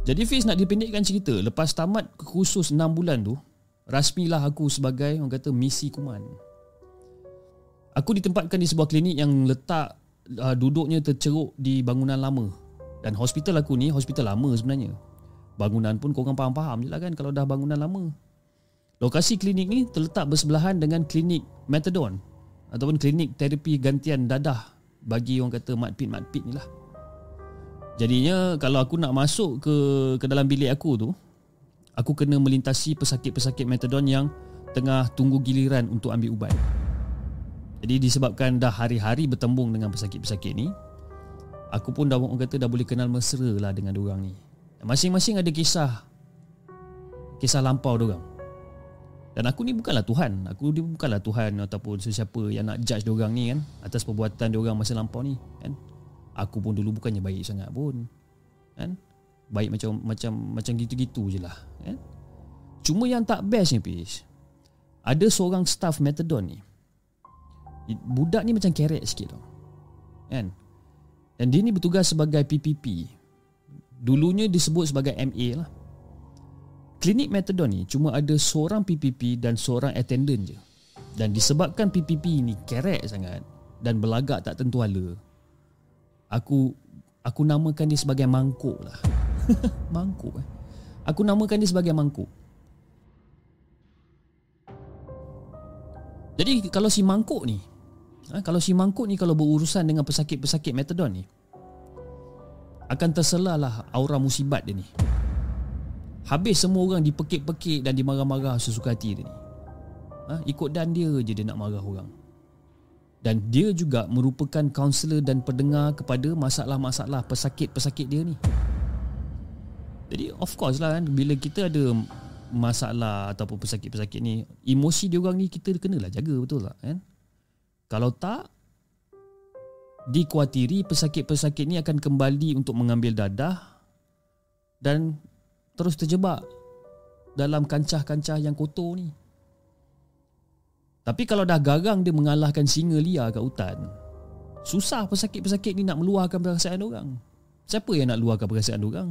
Jadi 0.06 0.22
Fiz 0.22 0.46
nak 0.46 0.54
dipendekkan 0.54 1.02
cerita, 1.02 1.34
lepas 1.34 1.74
tamat 1.74 2.06
khusus 2.22 2.70
6 2.70 2.78
bulan 2.94 3.26
tu, 3.26 3.34
rasmilah 3.90 4.38
aku 4.46 4.70
sebagai 4.70 5.18
orang 5.18 5.34
kata 5.34 5.50
misi 5.50 5.90
kuman. 5.90 6.22
Aku 7.98 8.14
ditempatkan 8.14 8.62
di 8.62 8.70
sebuah 8.70 8.86
klinik 8.86 9.18
yang 9.18 9.50
letak 9.50 9.98
uh, 10.38 10.54
duduknya 10.54 11.02
terceruk 11.02 11.58
di 11.58 11.82
bangunan 11.82 12.22
lama. 12.22 12.54
Dan 13.02 13.18
hospital 13.18 13.66
aku 13.66 13.74
ni 13.74 13.90
hospital 13.90 14.30
lama 14.30 14.54
sebenarnya. 14.54 14.94
Bangunan 15.58 15.98
pun 15.98 16.14
korang 16.14 16.38
faham-faham 16.38 16.86
je 16.86 16.88
lah 16.92 17.02
kan 17.02 17.16
kalau 17.18 17.34
dah 17.34 17.42
bangunan 17.42 17.80
lama. 17.80 18.14
Lokasi 19.02 19.40
klinik 19.40 19.66
ni 19.66 19.90
terletak 19.90 20.30
bersebelahan 20.30 20.78
dengan 20.78 21.02
klinik 21.02 21.42
methadone 21.66 22.22
ataupun 22.76 23.00
klinik 23.00 23.34
terapi 23.40 23.80
gantian 23.80 24.28
dadah 24.28 24.76
bagi 25.00 25.40
orang 25.40 25.56
kata 25.56 25.72
matpit-matpit 25.74 26.44
ni 26.44 26.52
lah. 26.54 26.66
Jadinya 27.96 28.60
kalau 28.60 28.84
aku 28.84 29.00
nak 29.00 29.16
masuk 29.16 29.64
ke 29.64 29.74
ke 30.20 30.26
dalam 30.28 30.44
bilik 30.44 30.68
aku 30.68 31.00
tu, 31.00 31.08
aku 31.96 32.12
kena 32.12 32.36
melintasi 32.36 32.92
pesakit-pesakit 32.92 33.64
metadon 33.64 34.04
yang 34.04 34.26
tengah 34.76 35.08
tunggu 35.16 35.40
giliran 35.40 35.88
untuk 35.88 36.12
ambil 36.12 36.36
ubat. 36.36 36.52
Jadi 37.80 37.96
disebabkan 37.96 38.60
dah 38.60 38.68
hari-hari 38.68 39.24
bertembung 39.24 39.72
dengan 39.72 39.88
pesakit-pesakit 39.88 40.52
ni, 40.52 40.68
aku 41.72 41.96
pun 41.96 42.12
dah 42.12 42.20
orang 42.20 42.36
kata 42.36 42.60
dah 42.60 42.68
boleh 42.68 42.84
kenal 42.84 43.08
mesra 43.08 43.56
lah 43.56 43.72
dengan 43.72 43.96
orang 43.96 44.28
ni. 44.28 44.34
Masing-masing 44.84 45.40
ada 45.40 45.48
kisah 45.48 46.04
kisah 47.40 47.64
lampau 47.64 47.96
orang. 47.96 48.35
Dan 49.36 49.44
aku 49.44 49.68
ni 49.68 49.76
bukanlah 49.76 50.00
Tuhan. 50.00 50.48
Aku 50.48 50.72
ni 50.72 50.80
bukanlah 50.80 51.20
Tuhan 51.20 51.60
ataupun 51.60 52.00
sesiapa 52.00 52.48
yang 52.48 52.72
nak 52.72 52.80
judge 52.80 53.04
orang 53.04 53.36
ni 53.36 53.52
kan 53.52 53.60
atas 53.84 54.00
perbuatan 54.08 54.48
orang 54.56 54.80
masa 54.80 54.96
lampau 54.96 55.20
ni 55.20 55.36
kan. 55.60 55.76
Aku 56.32 56.64
pun 56.64 56.72
dulu 56.72 56.96
bukannya 56.96 57.20
baik 57.20 57.44
sangat 57.44 57.68
pun. 57.68 58.08
Kan? 58.76 58.96
baik 59.46 59.78
macam 59.78 60.02
macam 60.02 60.32
macam 60.58 60.72
gitu-gitu 60.74 61.30
je 61.30 61.38
lah 61.38 61.54
kan? 61.82 61.96
Cuma 62.82 63.06
yang 63.06 63.22
tak 63.22 63.46
best 63.46 63.74
ni 63.74 63.80
Pis 63.82 64.22
Ada 65.06 65.26
seorang 65.30 65.66
staff 65.66 66.02
metadon 66.02 66.54
ni 66.54 66.58
Budak 68.06 68.42
ni 68.42 68.50
macam 68.50 68.74
kerek 68.74 69.02
sikit 69.06 69.34
tau 69.34 69.42
Kan 70.30 70.50
Dan 71.38 71.46
dia 71.54 71.62
ni 71.62 71.70
bertugas 71.70 72.10
sebagai 72.10 72.42
PPP 72.42 73.10
Dulunya 74.02 74.50
disebut 74.50 74.90
sebagai 74.90 75.14
MA 75.14 75.62
lah 75.62 75.68
Klinik 76.96 77.28
metadon 77.28 77.70
ni 77.70 77.84
cuma 77.84 78.16
ada 78.16 78.34
seorang 78.34 78.82
PPP 78.82 79.38
dan 79.38 79.54
seorang 79.54 79.92
attendant 79.92 80.42
je 80.48 80.56
Dan 81.14 81.32
disebabkan 81.32 81.92
PPP 81.92 82.40
ni 82.40 82.54
kerek 82.64 83.04
sangat 83.04 83.44
Dan 83.80 84.00
belagak 84.00 84.42
tak 84.42 84.58
tentu 84.58 84.80
hala 84.80 85.14
Aku 86.32 86.72
Aku 87.26 87.42
namakan 87.42 87.90
dia 87.90 87.98
sebagai 87.98 88.24
mangkuk 88.24 88.78
lah 88.80 88.96
mangkuk 89.94 90.34
eh. 90.38 90.46
Aku 91.06 91.22
namakan 91.22 91.62
dia 91.62 91.70
sebagai 91.70 91.94
mangkuk. 91.94 92.26
Jadi 96.36 96.68
kalau 96.68 96.90
si 96.92 97.00
mangkuk 97.00 97.48
ni, 97.48 97.56
ha, 98.34 98.42
kalau 98.42 98.60
si 98.60 98.76
mangkuk 98.76 99.08
ni 99.08 99.16
kalau 99.16 99.32
berurusan 99.32 99.86
dengan 99.86 100.04
pesakit-pesakit 100.04 100.74
metadon 100.74 101.22
ni, 101.22 101.24
akan 102.90 103.10
terselalah 103.14 103.88
aura 103.94 104.18
musibat 104.20 104.66
dia 104.66 104.76
ni. 104.76 104.86
Habis 106.26 106.66
semua 106.66 106.82
orang 106.82 107.02
dipekik-pekik 107.06 107.86
dan 107.86 107.94
dimarah-marah 107.94 108.58
sesuka 108.58 108.94
hati 108.94 109.22
ni. 109.22 109.26
Ha, 110.26 110.42
ikut 110.42 110.74
dan 110.74 110.90
dia 110.90 111.06
je 111.22 111.32
dia 111.32 111.46
nak 111.46 111.58
marah 111.58 111.78
orang. 111.78 112.10
Dan 113.22 113.46
dia 113.50 113.70
juga 113.70 114.10
merupakan 114.10 114.62
kaunselor 114.70 115.22
dan 115.22 115.42
pendengar 115.42 115.94
kepada 115.94 116.34
masalah-masalah 116.34 117.22
pesakit-pesakit 117.26 118.06
dia 118.10 118.22
ni. 118.26 118.34
Jadi 120.06 120.30
of 120.38 120.54
course 120.54 120.78
lah 120.78 120.98
kan 120.98 121.04
Bila 121.06 121.34
kita 121.34 121.66
ada 121.66 121.90
Masalah 122.54 123.34
Ataupun 123.34 123.58
pesakit-pesakit 123.58 124.22
ni 124.22 124.46
Emosi 124.62 125.10
dia 125.10 125.18
orang 125.18 125.38
ni 125.38 125.50
Kita 125.50 125.74
kenalah 125.76 126.10
jaga 126.10 126.34
Betul 126.38 126.62
tak 126.66 126.78
kan 126.78 126.98
Kalau 127.90 128.10
tak 128.14 128.46
Dikuatiri 130.06 130.86
Pesakit-pesakit 130.86 131.66
ni 131.66 131.82
akan 131.82 131.98
kembali 131.98 132.54
Untuk 132.54 132.78
mengambil 132.78 133.18
dadah 133.18 133.82
Dan 134.78 135.18
Terus 135.76 135.94
terjebak 135.94 136.42
Dalam 137.36 137.68
kancah-kancah 137.68 138.40
yang 138.40 138.56
kotor 138.56 138.96
ni 138.96 139.12
Tapi 141.04 141.22
kalau 141.28 141.44
dah 141.44 141.60
garang 141.60 142.00
Dia 142.00 142.16
mengalahkan 142.16 142.64
singa 142.64 142.96
liar 142.96 143.30
kat 143.30 143.44
hutan 143.44 143.76
Susah 144.64 145.06
pesakit-pesakit 145.06 145.76
ni 145.76 145.84
Nak 145.84 146.00
meluahkan 146.00 146.40
perasaan 146.40 146.80
orang 146.82 147.08
Siapa 147.68 147.92
yang 147.94 148.08
nak 148.10 148.18
luahkan 148.18 148.48
perasaan 148.48 148.82
orang 148.82 149.10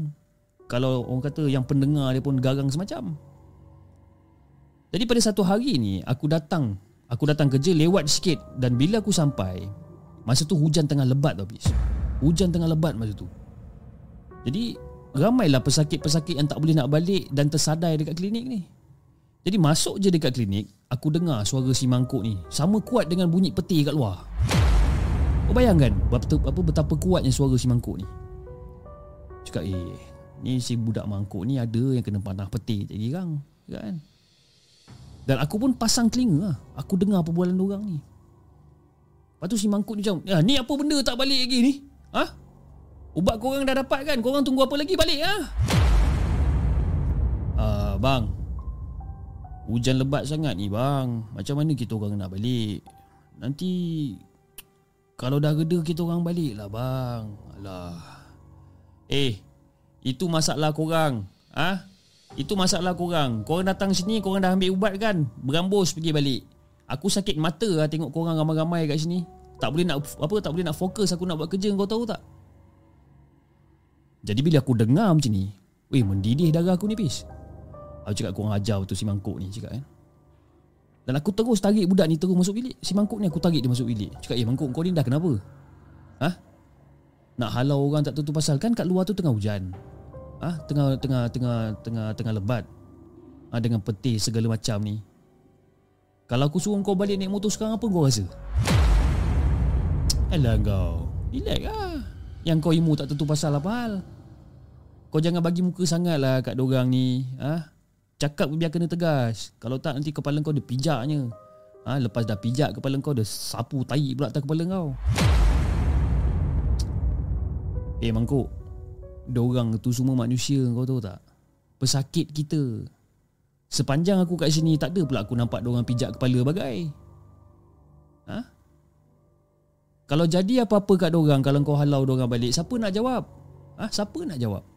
kalau 0.65 1.05
orang 1.05 1.29
kata 1.29 1.45
yang 1.45 1.61
pendengar 1.61 2.09
dia 2.13 2.21
pun 2.21 2.41
garang 2.41 2.69
semacam. 2.69 3.13
Jadi 4.89 5.03
pada 5.05 5.21
satu 5.21 5.45
hari 5.45 5.77
ni 5.77 6.01
aku 6.01 6.25
datang, 6.25 6.73
aku 7.05 7.29
datang 7.29 7.51
kerja 7.53 7.75
lewat 7.75 8.09
sikit 8.09 8.41
dan 8.57 8.73
bila 8.73 8.97
aku 8.97 9.13
sampai, 9.13 9.61
masa 10.25 10.41
tu 10.47 10.57
hujan 10.57 10.89
tengah 10.89 11.05
lebat 11.05 11.37
tau 11.37 11.45
bis. 11.45 11.69
Hujan 12.23 12.49
tengah 12.49 12.65
lebat 12.71 12.97
masa 12.97 13.13
tu. 13.13 13.29
Jadi 14.47 14.73
ramailah 15.15 15.63
pesakit-pesakit 15.63 16.35
yang 16.35 16.45
tak 16.45 16.59
boleh 16.59 16.75
nak 16.75 16.91
balik 16.91 17.31
dan 17.31 17.47
tersadai 17.47 17.95
dekat 17.95 18.19
klinik 18.19 18.45
ni. 18.45 18.67
Jadi 19.47 19.57
masuk 19.61 19.95
je 20.01 20.11
dekat 20.11 20.35
klinik, 20.35 20.67
aku 20.91 21.13
dengar 21.13 21.45
suara 21.47 21.71
si 21.71 21.87
mangkuk 21.87 22.25
ni 22.25 22.35
sama 22.51 22.83
kuat 22.83 23.07
dengan 23.07 23.31
bunyi 23.31 23.55
peti 23.55 23.85
kat 23.85 23.95
luar. 23.95 24.27
Kau 25.45 25.53
bayangkan 25.53 25.93
betapa, 26.09 26.59
betapa 26.59 26.93
kuatnya 26.99 27.31
suara 27.31 27.55
si 27.55 27.69
mangkuk 27.69 28.03
ni. 28.03 28.05
Cakap 29.47 29.63
eh 29.63 29.95
Ni 30.43 30.59
si 30.59 30.75
budak 30.75 31.07
mangkuk 31.07 31.47
ni 31.47 31.55
ada 31.55 31.79
yang 31.95 32.03
kena 32.03 32.19
panah 32.19 32.51
peti 32.51 32.83
tak 32.83 32.99
girang 32.99 33.39
kan. 33.71 33.97
Dan 35.25 35.41
aku 35.41 35.57
pun 35.57 35.73
pasang 35.73 36.11
telinga 36.11 36.53
lah. 36.53 36.57
Aku 36.77 36.99
dengar 37.01 37.25
perbualan 37.25 37.57
orang 37.57 37.83
ni. 37.97 37.99
Lepas 39.37 39.47
tu 39.49 39.57
si 39.57 39.65
mangkuk 39.65 39.97
ni 39.97 40.05
macam, 40.05 40.21
ya, 40.21 40.37
ni 40.45 40.53
apa 40.59 40.69
benda 40.77 41.01
tak 41.01 41.17
balik 41.17 41.49
lagi 41.49 41.57
ni? 41.65 41.73
Ha? 42.13 42.44
Ubat 43.15 43.39
korang 43.39 43.63
dah 43.63 43.79
dapat 43.79 44.03
kan? 44.03 44.19
Korang 44.19 44.43
tunggu 44.43 44.67
apa 44.67 44.75
lagi 44.75 44.99
balik 44.99 45.23
ha? 45.23 45.35
Uh, 47.55 47.93
bang, 47.95 48.27
hujan 49.71 49.95
lebat 50.03 50.27
sangat 50.27 50.59
ni 50.59 50.67
bang. 50.67 51.23
Macam 51.31 51.55
mana 51.55 51.71
kita 51.71 51.95
orang 51.95 52.19
nak 52.19 52.35
balik? 52.35 52.83
Nanti 53.39 53.71
kalau 55.15 55.39
dah 55.39 55.55
reda 55.55 55.79
kita 55.79 56.03
orang 56.03 56.27
balik 56.27 56.59
lah 56.59 56.67
bang. 56.67 57.23
Alah. 57.55 57.95
Eh, 59.07 59.39
itu 60.03 60.27
masalah 60.27 60.75
korang 60.75 61.23
ah 61.55 61.79
ha? 61.79 61.95
Itu 62.35 62.59
masalah 62.59 62.99
korang 62.99 63.47
Korang 63.47 63.71
datang 63.71 63.95
sini 63.95 64.19
Korang 64.19 64.43
dah 64.43 64.51
ambil 64.51 64.75
ubat 64.75 64.99
kan 64.99 65.23
Berambus 65.39 65.95
pergi 65.95 66.11
balik 66.11 66.41
Aku 66.91 67.07
sakit 67.07 67.39
mata 67.39 67.69
lah 67.69 67.87
Tengok 67.87 68.11
korang 68.11 68.35
ramai-ramai 68.35 68.91
kat 68.91 68.99
sini 68.99 69.23
Tak 69.55 69.71
boleh 69.71 69.87
nak 69.87 70.03
Apa 70.19 70.43
Tak 70.43 70.51
boleh 70.51 70.67
nak 70.67 70.75
fokus 70.75 71.15
Aku 71.15 71.23
nak 71.23 71.39
buat 71.39 71.47
kerja 71.47 71.71
Kau 71.71 71.87
tahu 71.87 72.03
tak 72.03 72.19
Jadi 74.25 74.41
bila 74.41 74.57
aku 74.59 74.73
dengar 74.73 75.13
macam 75.13 75.29
ni 75.29 75.53
Weh 75.93 76.01
mendidih 76.01 76.49
darah 76.49 76.73
aku 76.73 76.89
ni 76.89 76.97
pis. 76.97 77.21
Aku 78.05 78.13
cakap 78.17 78.33
korang 78.33 78.53
ajar 78.57 78.81
betul 78.81 78.97
si 78.97 79.05
mangkuk 79.05 79.37
ni 79.37 79.53
Cakap 79.53 79.77
kan. 79.77 79.83
Dan 81.05 81.13
aku 81.21 81.29
terus 81.37 81.61
tarik 81.61 81.85
budak 81.85 82.09
ni 82.09 82.17
Terus 82.17 82.33
masuk 82.33 82.57
bilik. 82.57 82.73
Si 82.81 82.97
mangkuk 82.97 83.21
ni 83.21 83.29
aku 83.29 83.37
tarik 83.37 83.61
dia 83.61 83.69
masuk 83.69 83.85
bilik. 83.85 84.09
Cakap 84.25 84.35
eh 84.41 84.45
mangkuk 84.45 84.73
kau 84.73 84.81
ni 84.81 84.89
dah 84.89 85.05
kenapa? 85.05 85.37
Ha? 86.25 86.29
Nak 87.37 87.49
halau 87.53 87.85
orang 87.85 88.01
tak 88.01 88.15
tentu 88.17 88.31
pasal 88.33 88.57
Kan 88.57 88.73
kat 88.73 88.89
luar 88.89 89.05
tu 89.05 89.13
tengah 89.13 89.29
hujan. 89.29 89.69
Ah 90.41 90.57
tengah 90.65 90.97
tengah 90.97 91.29
tengah 91.29 91.57
tengah 91.85 92.07
tengah 92.17 92.33
lebat. 92.33 92.65
Ah 93.53 93.61
dengan 93.61 93.77
peti 93.77 94.17
segala 94.17 94.57
macam 94.57 94.81
ni. 94.81 94.97
Kalau 96.25 96.49
aku 96.49 96.57
suruh 96.57 96.81
kau 96.81 96.97
balik 96.97 97.21
naik 97.21 97.29
motor 97.29 97.53
sekarang 97.53 97.77
apa 97.77 97.85
kau 97.85 98.09
rasa? 98.09 98.25
Alah 100.33 100.57
kau 100.65 101.05
Relax 101.29 101.61
lah. 101.61 102.01
Yang 102.41 102.57
kau 102.65 102.73
imu 102.73 102.91
tak 102.97 103.13
tentu 103.13 103.29
pasal 103.29 103.53
apa 103.53 103.69
hal 103.69 103.93
Kau 105.15 105.23
jangan 105.23 105.39
bagi 105.39 105.63
muka 105.63 105.79
sangat 105.87 106.19
lah 106.19 106.43
kat 106.43 106.59
dorang 106.59 106.91
ni. 106.91 107.23
Ah 107.39 107.71
Cakap 108.19 108.51
biar 108.51 108.67
kena 108.67 108.83
tegas. 108.83 109.55
Kalau 109.63 109.79
tak 109.79 109.95
nanti 109.95 110.11
kepala 110.11 110.43
kau 110.43 110.51
dia 110.51 110.59
pijaknya. 110.59 111.31
Ah 111.87 111.95
Lepas 112.03 112.27
dah 112.27 112.35
pijak 112.35 112.75
kepala 112.75 112.99
kau 112.99 113.15
dia 113.15 113.23
sapu 113.23 113.79
tahi 113.87 114.11
pula 114.11 114.27
atas 114.27 114.43
kepala 114.43 114.67
kau. 114.67 114.91
Eh 118.03 118.11
mangkuk. 118.11 118.51
Diorang 119.31 119.79
tu 119.79 119.95
semua 119.95 120.19
manusia 120.19 120.59
kau 120.75 120.83
tahu 120.83 120.99
tak? 120.99 121.23
Pesakit 121.79 122.35
kita. 122.35 122.83
Sepanjang 123.71 124.19
aku 124.19 124.35
kat 124.35 124.51
sini 124.51 124.75
Tak 124.75 124.91
ada 124.91 125.07
pula 125.07 125.23
aku 125.23 125.31
nampak 125.39 125.63
diorang 125.63 125.87
pijak 125.87 126.19
kepala 126.19 126.43
bagai. 126.43 126.91
Ha? 128.27 128.39
Kalau 130.11 130.27
jadi 130.27 130.67
apa-apa 130.67 131.07
kat 131.07 131.15
diorang 131.15 131.39
Kalau 131.39 131.63
kau 131.63 131.79
halau 131.79 132.03
diorang 132.03 132.27
balik 132.27 132.51
Siapa 132.51 132.75
nak 132.75 132.91
jawab? 132.91 133.23
Ha? 133.79 133.87
Siapa 133.87 134.19
nak 134.27 134.43
jawab? 134.43 134.74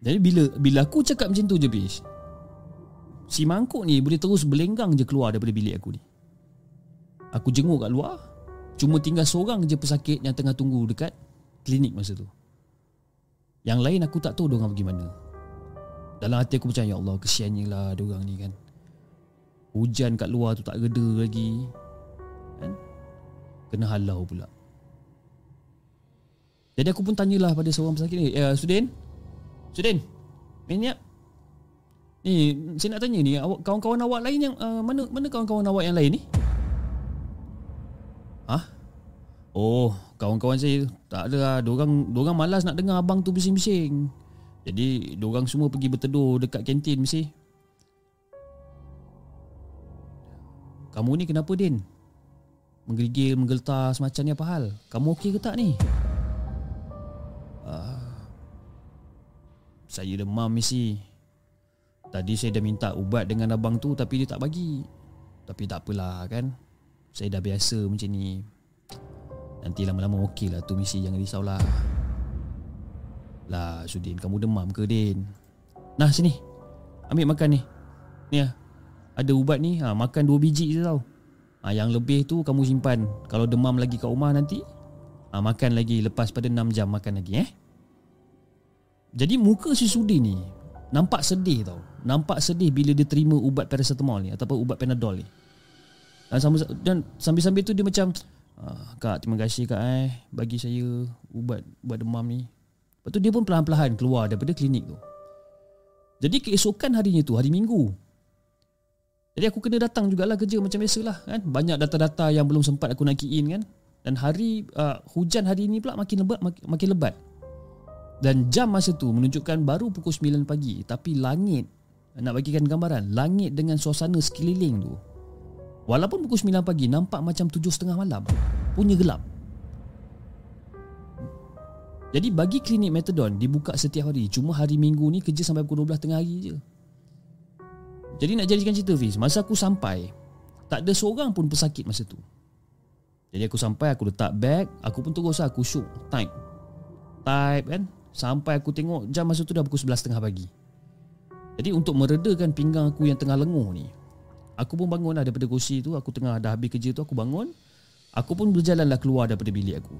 Jadi 0.00 0.18
bila 0.18 0.42
bila 0.56 0.78
aku 0.88 1.04
cakap 1.04 1.28
macam 1.28 1.44
tu 1.44 1.60
je 1.60 1.68
bis 1.68 2.00
Si 3.30 3.44
mangkuk 3.44 3.84
ni 3.84 4.00
boleh 4.00 4.16
terus 4.16 4.48
berlenggang 4.48 4.96
je 4.96 5.04
keluar 5.04 5.30
daripada 5.30 5.52
bilik 5.52 5.76
aku 5.76 5.92
ni 5.94 6.00
Aku 7.36 7.52
jenguk 7.52 7.84
kat 7.84 7.92
luar 7.92 8.16
Cuma 8.80 8.96
tinggal 8.96 9.28
seorang 9.28 9.68
je 9.68 9.76
pesakit 9.76 10.24
yang 10.24 10.32
tengah 10.32 10.56
tunggu 10.56 10.88
dekat 10.88 11.12
klinik 11.68 11.92
masa 11.92 12.16
tu. 12.16 12.24
Yang 13.68 13.80
lain 13.84 14.00
aku 14.08 14.16
tak 14.24 14.40
tahu 14.40 14.48
dia 14.48 14.56
orang 14.56 14.72
pergi 14.72 14.88
mana. 14.88 15.06
Dalam 16.20 16.36
hati 16.40 16.60
aku 16.60 16.68
macam 16.68 16.84
Ya 16.84 16.96
Allah 17.00 17.16
kesiannya 17.16 17.64
lah 17.64 17.96
Diorang 17.96 18.20
ni 18.28 18.36
kan 18.36 18.52
Hujan 19.72 20.20
kat 20.20 20.28
luar 20.28 20.52
tu 20.52 20.60
tak 20.60 20.76
reda 20.76 21.06
lagi 21.16 21.64
kan? 22.60 22.76
Kena 23.72 23.88
halau 23.88 24.28
pula 24.28 24.44
Jadi 26.76 26.88
aku 26.92 27.00
pun 27.00 27.16
tanyalah 27.16 27.56
pada 27.56 27.72
seorang 27.72 27.96
pesakit 27.96 28.16
ni 28.20 28.36
eh, 28.36 28.52
Sudin 28.52 28.92
Sudin 29.74 30.02
Ni 30.70 30.90
Ni 32.20 32.34
saya 32.76 32.96
nak 32.96 33.00
tanya 33.00 33.18
ni 33.24 33.40
awak 33.40 33.64
kawan-kawan 33.64 34.04
awak 34.04 34.20
lain 34.28 34.52
yang 34.52 34.54
uh, 34.60 34.84
mana 34.84 35.08
mana 35.08 35.26
kawan-kawan 35.32 35.64
awak 35.72 35.88
yang 35.88 35.96
lain 35.96 36.20
ni? 36.20 36.20
Hah? 38.44 38.66
Oh, 39.56 39.96
kawan-kawan 40.20 40.60
saya 40.60 40.86
tak 41.08 41.30
ada 41.30 41.36
lah. 41.38 41.56
Diorang, 41.62 42.12
diorang 42.12 42.36
malas 42.36 42.62
nak 42.62 42.78
dengar 42.78 43.00
abang 43.00 43.24
tu 43.24 43.34
bising-bising. 43.34 44.06
Jadi, 44.62 45.16
diorang 45.16 45.48
semua 45.48 45.72
pergi 45.72 45.88
berteduh 45.90 46.38
dekat 46.38 46.62
kantin 46.62 47.02
mesti. 47.02 47.30
Kamu 50.90 51.10
ni 51.14 51.24
kenapa, 51.24 51.50
Din? 51.54 51.82
Menggigil, 52.86 53.38
menggeltar 53.38 53.94
semacam 53.94 54.22
ni 54.26 54.32
apa 54.34 54.44
hal? 54.46 54.64
Kamu 54.90 55.14
okey 55.14 55.34
ke 55.34 55.40
tak 55.42 55.54
ni? 55.54 55.78
Saya 59.90 60.14
demam 60.14 60.46
mesti. 60.46 61.02
Tadi 62.14 62.38
saya 62.38 62.54
dah 62.54 62.62
minta 62.62 62.94
ubat 62.94 63.26
dengan 63.26 63.50
abang 63.58 63.74
tu 63.82 63.98
tapi 63.98 64.22
dia 64.22 64.30
tak 64.30 64.46
bagi. 64.46 64.86
Tapi 65.42 65.66
tak 65.66 65.82
apalah 65.82 66.30
kan. 66.30 66.54
Saya 67.10 67.34
dah 67.34 67.42
biasa 67.42 67.90
macam 67.90 68.06
ni. 68.14 68.38
Nanti 69.66 69.82
lama-lama 69.82 70.22
okey 70.30 70.54
lah 70.54 70.62
tu 70.62 70.78
misi 70.78 71.02
jangan 71.02 71.18
risaulah. 71.18 71.62
Lah 73.50 73.82
Sudin 73.90 74.14
kamu 74.14 74.46
demam 74.46 74.70
ke 74.70 74.86
Din? 74.86 75.26
Nah 75.98 76.14
sini. 76.14 76.38
Ambil 77.10 77.26
makan 77.26 77.58
ni. 77.58 77.60
Ni 78.30 78.46
lah. 78.46 78.54
Ada 79.18 79.34
ubat 79.34 79.58
ni 79.58 79.82
ha, 79.82 79.90
makan 79.90 80.22
dua 80.22 80.38
biji 80.38 80.70
je 80.70 80.86
tau. 80.86 81.02
Ha, 81.66 81.74
yang 81.74 81.90
lebih 81.90 82.30
tu 82.30 82.46
kamu 82.46 82.62
simpan. 82.62 83.10
Kalau 83.26 83.42
demam 83.42 83.74
lagi 83.74 83.98
kat 83.98 84.06
rumah 84.06 84.30
nanti 84.30 84.62
ha, 85.34 85.42
makan 85.42 85.74
lagi 85.74 85.98
lepas 85.98 86.30
pada 86.30 86.46
6 86.46 86.70
jam 86.70 86.86
makan 86.86 87.18
lagi 87.18 87.42
eh. 87.42 87.50
Jadi 89.10 89.34
muka 89.34 89.74
si 89.74 89.90
Sudin 89.90 90.22
ni 90.22 90.36
nampak 90.94 91.22
sedih 91.22 91.66
tau. 91.66 91.80
Nampak 92.06 92.38
sedih 92.42 92.70
bila 92.70 92.94
dia 92.94 93.06
terima 93.06 93.36
ubat 93.36 93.66
paracetamol 93.66 94.22
ni 94.22 94.30
ataupun 94.34 94.56
ubat 94.62 94.78
panadol 94.78 95.18
ni. 95.20 95.26
Dan 96.30 96.38
sambil, 96.38 96.62
dan 96.86 96.96
sambil-sambil 97.18 97.62
tu 97.66 97.74
dia 97.74 97.82
macam 97.82 98.14
ah, 98.62 98.94
Kak 99.02 99.26
terima 99.26 99.34
kasih 99.34 99.66
kak 99.66 99.82
eh 99.82 100.14
Bagi 100.30 100.62
saya 100.62 101.10
ubat 101.34 101.66
ubat 101.82 101.98
demam 101.98 102.22
ni. 102.22 102.46
Lepas 102.46 103.10
tu 103.10 103.18
dia 103.18 103.34
pun 103.34 103.42
perlahan-lahan 103.42 103.98
keluar 103.98 104.30
daripada 104.30 104.54
klinik 104.54 104.86
tu. 104.86 104.96
Jadi 106.20 106.36
keesokan 106.38 106.94
harinya 106.94 107.24
tu 107.24 107.32
Hari 107.32 107.48
Minggu 107.48 107.88
Jadi 109.32 109.44
aku 109.48 109.58
kena 109.64 109.80
datang 109.80 110.12
jugalah 110.12 110.36
kerja 110.36 110.60
macam 110.60 110.78
biasalah 110.84 111.16
kan? 111.24 111.40
Banyak 111.40 111.80
data-data 111.80 112.28
yang 112.28 112.44
belum 112.44 112.60
sempat 112.60 112.92
aku 112.92 113.08
nak 113.08 113.16
key 113.18 113.40
in 113.40 113.58
kan? 113.58 113.62
Dan 114.04 114.20
hari 114.20 114.68
uh, 114.76 115.00
hujan 115.16 115.48
hari 115.48 115.68
ni 115.68 115.80
pula 115.80 115.96
makin 115.96 116.24
lebat 116.24 116.40
makin, 116.40 116.62
makin 116.68 116.88
lebat 116.92 117.14
dan 118.20 118.52
jam 118.52 118.68
masa 118.68 118.92
tu 118.92 119.08
menunjukkan 119.16 119.64
baru 119.64 119.88
pukul 119.88 120.12
9 120.12 120.44
pagi. 120.44 120.84
Tapi 120.84 121.16
langit 121.16 121.64
Nak 122.20 122.36
bagikan 122.36 122.68
gambaran 122.68 123.16
Langit 123.16 123.56
dengan 123.56 123.80
suasana 123.80 124.20
sekeliling 124.20 124.76
tu 124.84 124.92
Walaupun 125.88 126.28
pukul 126.28 126.52
9 126.52 126.60
pagi 126.60 126.86
Nampak 126.86 127.24
macam 127.24 127.48
7.30 127.48 127.96
malam. 127.96 128.22
Punya 128.76 128.94
gelap. 128.94 129.24
Jadi 132.12 132.28
bagi 132.28 132.60
klinik 132.60 132.92
metadon 132.92 133.40
Dibuka 133.40 133.72
setiap 133.80 134.12
hari. 134.12 134.28
Cuma 134.28 134.52
hari 134.52 134.76
minggu 134.76 135.08
ni 135.08 135.24
Kerja 135.24 135.40
sampai 135.40 135.64
pukul 135.64 135.88
12 135.88 135.96
tengah 135.96 136.20
hari 136.20 136.36
je. 136.44 136.54
Jadi 138.20 138.32
nak 138.36 138.46
jadikan 138.52 138.76
cerita 138.76 138.92
Fiz 139.00 139.16
Masa 139.16 139.40
aku 139.40 139.56
sampai 139.56 140.12
Tak 140.68 140.84
ada 140.84 140.92
seorang 140.92 141.32
pun 141.32 141.48
pesakit 141.48 141.88
masa 141.88 142.04
tu. 142.04 142.20
Jadi 143.32 143.48
aku 143.48 143.56
sampai 143.56 143.96
Aku 143.96 144.12
letak 144.12 144.36
bag 144.36 144.68
Aku 144.84 145.00
pun 145.00 145.16
terus 145.16 145.40
Aku 145.40 145.64
shoot 145.64 145.88
Type. 146.12 146.28
Type 147.24 147.64
kan 147.64 147.88
Sampai 148.10 148.58
aku 148.58 148.74
tengok 148.74 149.06
jam 149.10 149.26
masa 149.26 149.46
tu 149.46 149.54
dah 149.54 149.62
pukul 149.62 149.86
11.30 149.86 150.18
pagi. 150.18 150.46
Jadi 151.60 151.70
untuk 151.76 151.94
meredakan 151.94 152.50
pinggang 152.56 152.90
aku 152.90 153.06
yang 153.06 153.20
tengah 153.20 153.36
lenguh 153.36 153.68
ni 153.74 153.86
Aku 154.60 154.76
pun 154.76 154.92
bangun 154.92 155.16
lah 155.16 155.24
daripada 155.24 155.48
kursi 155.48 155.80
tu. 155.80 155.96
Aku 155.96 156.12
tengah 156.12 156.36
dah 156.36 156.52
habis 156.52 156.68
kerja 156.68 156.92
tu 156.92 157.00
aku 157.00 157.16
bangun. 157.16 157.48
Aku 158.12 158.36
pun 158.36 158.52
berjalanlah 158.52 159.00
keluar 159.00 159.24
daripada 159.24 159.48
bilik 159.48 159.80
aku. 159.80 159.96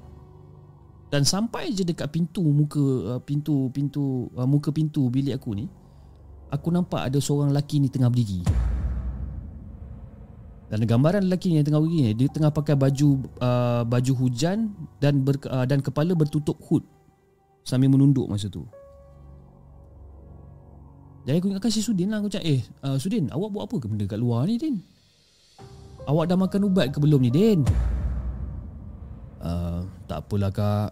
Dan 1.10 1.24
sampai 1.24 1.72
je 1.72 1.82
dekat 1.82 2.06
pintu 2.12 2.44
muka 2.44 2.78
uh, 2.78 3.18
Pintu 3.18 3.66
pintu 3.74 4.30
uh, 4.38 4.46
muka 4.46 4.70
pintu 4.70 5.10
bilik 5.10 5.42
aku 5.42 5.58
ni 5.58 5.66
Aku 6.54 6.70
nampak 6.70 7.10
ada 7.10 7.18
seorang 7.18 7.50
lelaki 7.50 7.82
ni 7.82 7.90
tengah 7.90 8.06
berdiri. 8.06 8.46
Dan 10.70 10.86
gambaran 10.86 11.26
lelaki 11.26 11.58
yang 11.58 11.66
tengah 11.66 11.82
berdiri 11.82 12.02
ni 12.06 12.12
Dia 12.14 12.28
tengah 12.30 12.54
pakai 12.54 12.78
baju 12.78 13.26
uh, 13.42 13.82
baju 13.82 14.12
hujan 14.22 14.70
Dan 15.02 15.26
ber, 15.26 15.34
uh, 15.50 15.66
dan 15.66 15.82
kepala 15.82 16.14
bertutup 16.14 16.62
hood 16.62 16.86
Sambil 17.70 17.86
menunduk 17.86 18.26
masa 18.26 18.50
tu. 18.50 18.66
Jadi 21.22 21.38
aku 21.38 21.54
ingatkan 21.54 21.70
si 21.70 21.86
Sudin 21.86 22.10
lah. 22.10 22.18
Aku 22.18 22.26
cakap 22.26 22.50
eh 22.50 22.66
uh, 22.82 22.98
Sudin 22.98 23.30
awak 23.30 23.54
buat 23.54 23.70
apa 23.70 23.76
ke 23.78 23.86
benda 23.86 24.10
kat 24.10 24.18
luar 24.18 24.50
ni 24.50 24.58
Din? 24.58 24.82
Awak 26.10 26.26
dah 26.26 26.34
makan 26.34 26.66
ubat 26.66 26.90
ke 26.90 26.98
belum 26.98 27.22
ni 27.22 27.30
Din? 27.30 27.62
Uh, 29.38 29.86
Tak 30.10 30.26
apalah 30.26 30.50
kak. 30.50 30.90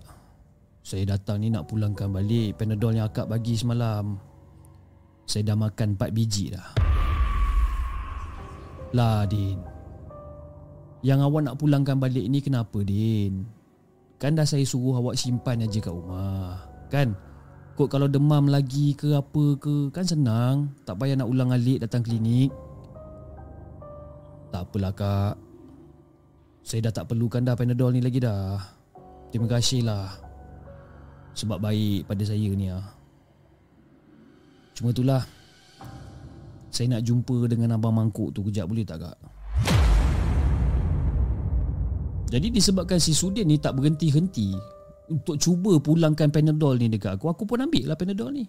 Saya 0.87 1.03
datang 1.03 1.43
ni 1.43 1.51
nak 1.51 1.67
pulangkan 1.67 2.15
balik. 2.15 2.63
Panadol 2.63 2.95
yang 2.95 3.11
akak 3.11 3.27
bagi 3.27 3.59
semalam. 3.59 4.15
Saya 5.27 5.51
dah 5.51 5.59
makan 5.59 5.99
4 5.99 6.15
biji 6.15 6.55
dah. 6.55 6.69
Lah 8.95 9.27
Din. 9.27 9.59
Yang 11.03 11.27
awak 11.27 11.43
nak 11.43 11.59
pulangkan 11.59 11.99
balik 11.99 12.23
ni 12.31 12.39
kenapa 12.39 12.87
Din? 12.87 13.43
Kan 14.23 14.39
dah 14.39 14.47
saya 14.47 14.63
suruh 14.63 15.03
awak 15.03 15.19
simpan 15.19 15.67
aja 15.67 15.83
kat 15.83 15.91
rumah 15.91 16.68
Kan? 16.89 17.13
Kok 17.79 17.87
kalau 17.87 18.11
demam 18.11 18.51
lagi 18.51 18.97
ke 18.99 19.15
apa 19.15 19.45
ke 19.61 19.95
Kan 19.95 20.05
senang. 20.09 20.75
Tak 20.83 20.99
payah 20.99 21.21
nak 21.21 21.31
ulang 21.31 21.55
alik 21.55 21.85
datang 21.85 22.03
klinik. 22.03 22.51
Tak 24.49 24.67
apalah 24.67 24.93
kak. 24.97 25.35
Saya 26.65 26.89
dah 26.89 26.93
tak 27.01 27.09
perlukan 27.13 27.45
dah 27.45 27.57
Panadol 27.57 27.97
ni 27.97 28.01
lagi 28.01 28.21
dah. 28.21 28.61
Terima 29.29 29.49
kasih 29.49 29.85
lah. 29.85 30.09
Sebab 31.39 31.63
baik 31.63 32.11
pada 32.11 32.27
saya 32.27 32.51
ni 32.51 32.67
lah 32.67 32.83
Cuma 34.75 34.91
itulah 34.91 35.23
Saya 36.67 36.99
nak 36.99 37.07
jumpa 37.07 37.47
dengan 37.47 37.79
Abang 37.79 37.95
Mangkuk 37.95 38.35
tu 38.35 38.43
kejap 38.43 38.67
boleh 38.67 38.83
tak 38.83 39.07
kak? 39.07 39.19
Jadi 42.29 42.51
disebabkan 42.51 42.99
si 42.99 43.15
Sudin 43.15 43.47
ni 43.47 43.57
tak 43.57 43.79
berhenti-henti 43.79 44.78
untuk 45.09 45.37
cuba 45.41 45.81
pulangkan 45.81 46.29
Panadol 46.29 46.79
ni 46.79 46.93
dekat 46.93 47.17
aku, 47.17 47.33
aku 47.33 47.45
pun 47.49 47.65
ambil 47.65 47.89
lah 47.89 47.97
Panadol 47.97 48.31
ni. 48.33 48.45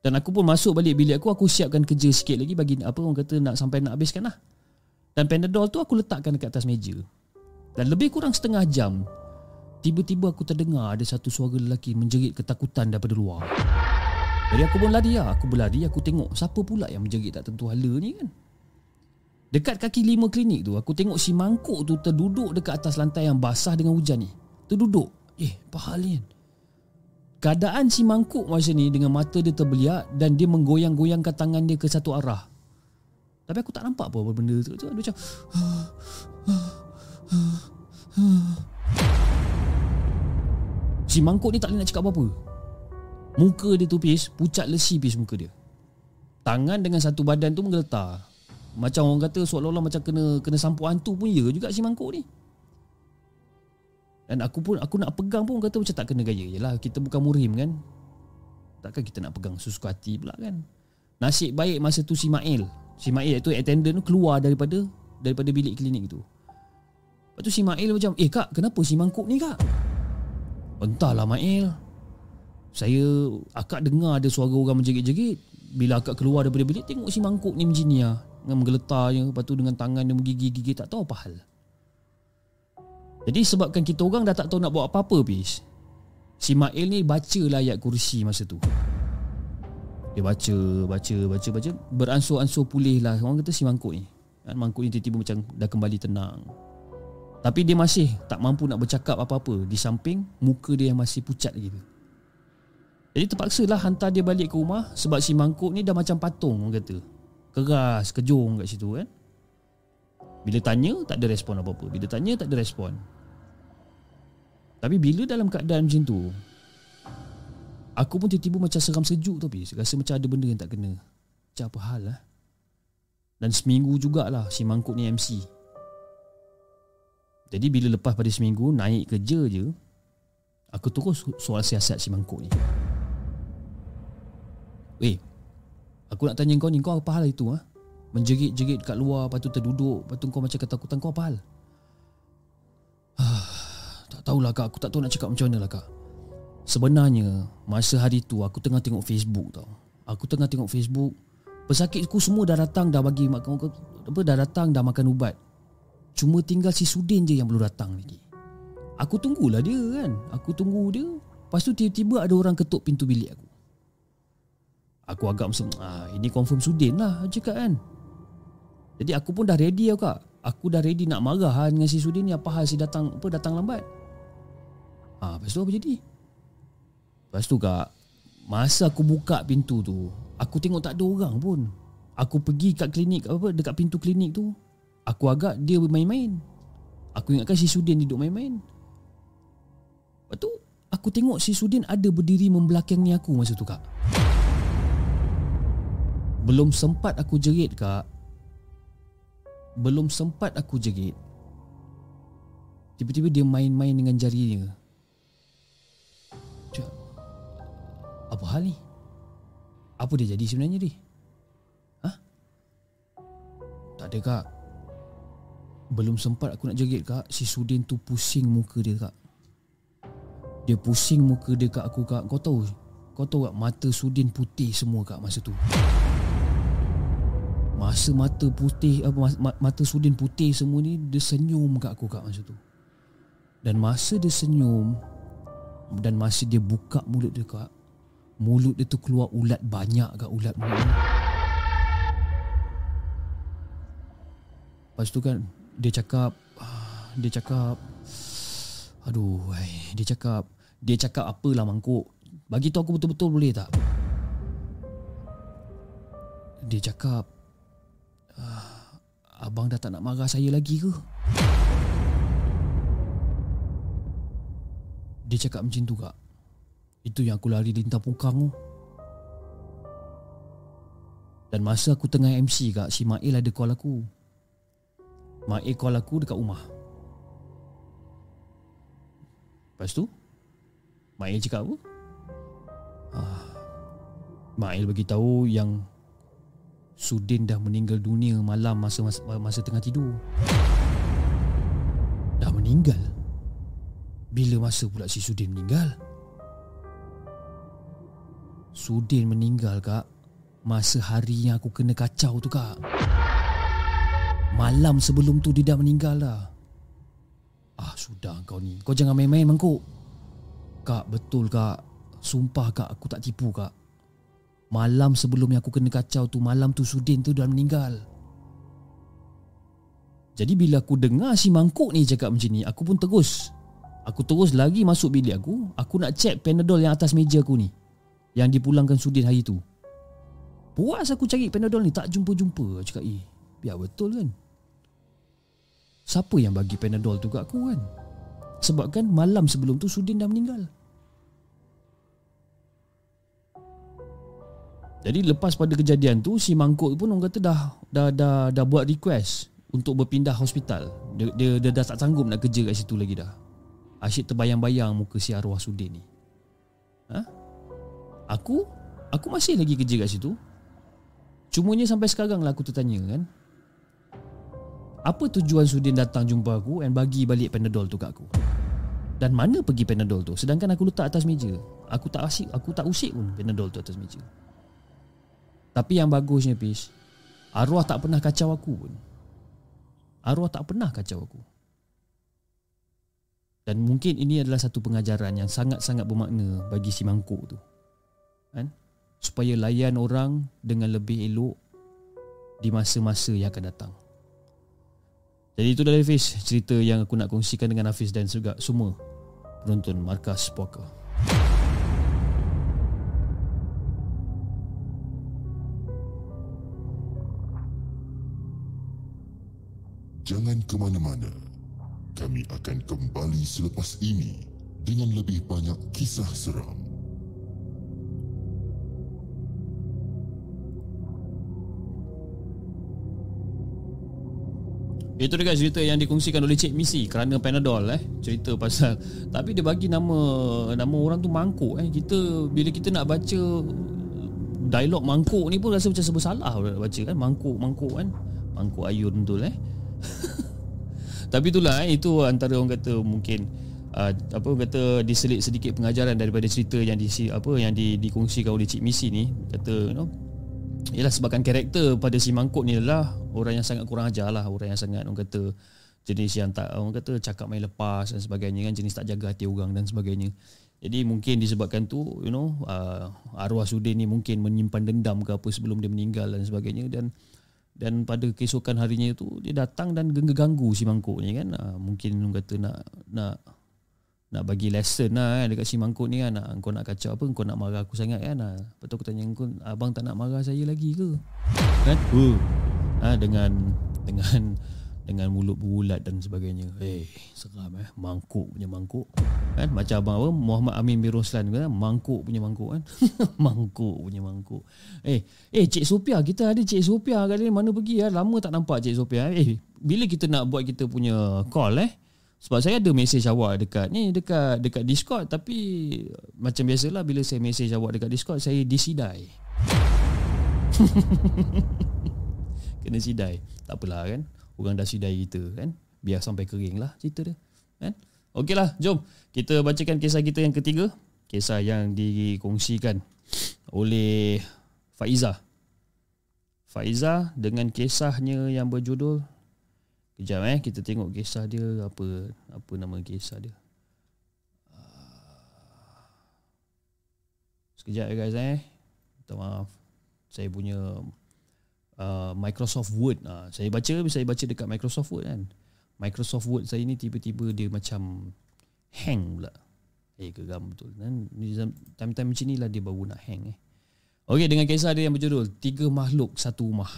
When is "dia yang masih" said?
100.72-101.20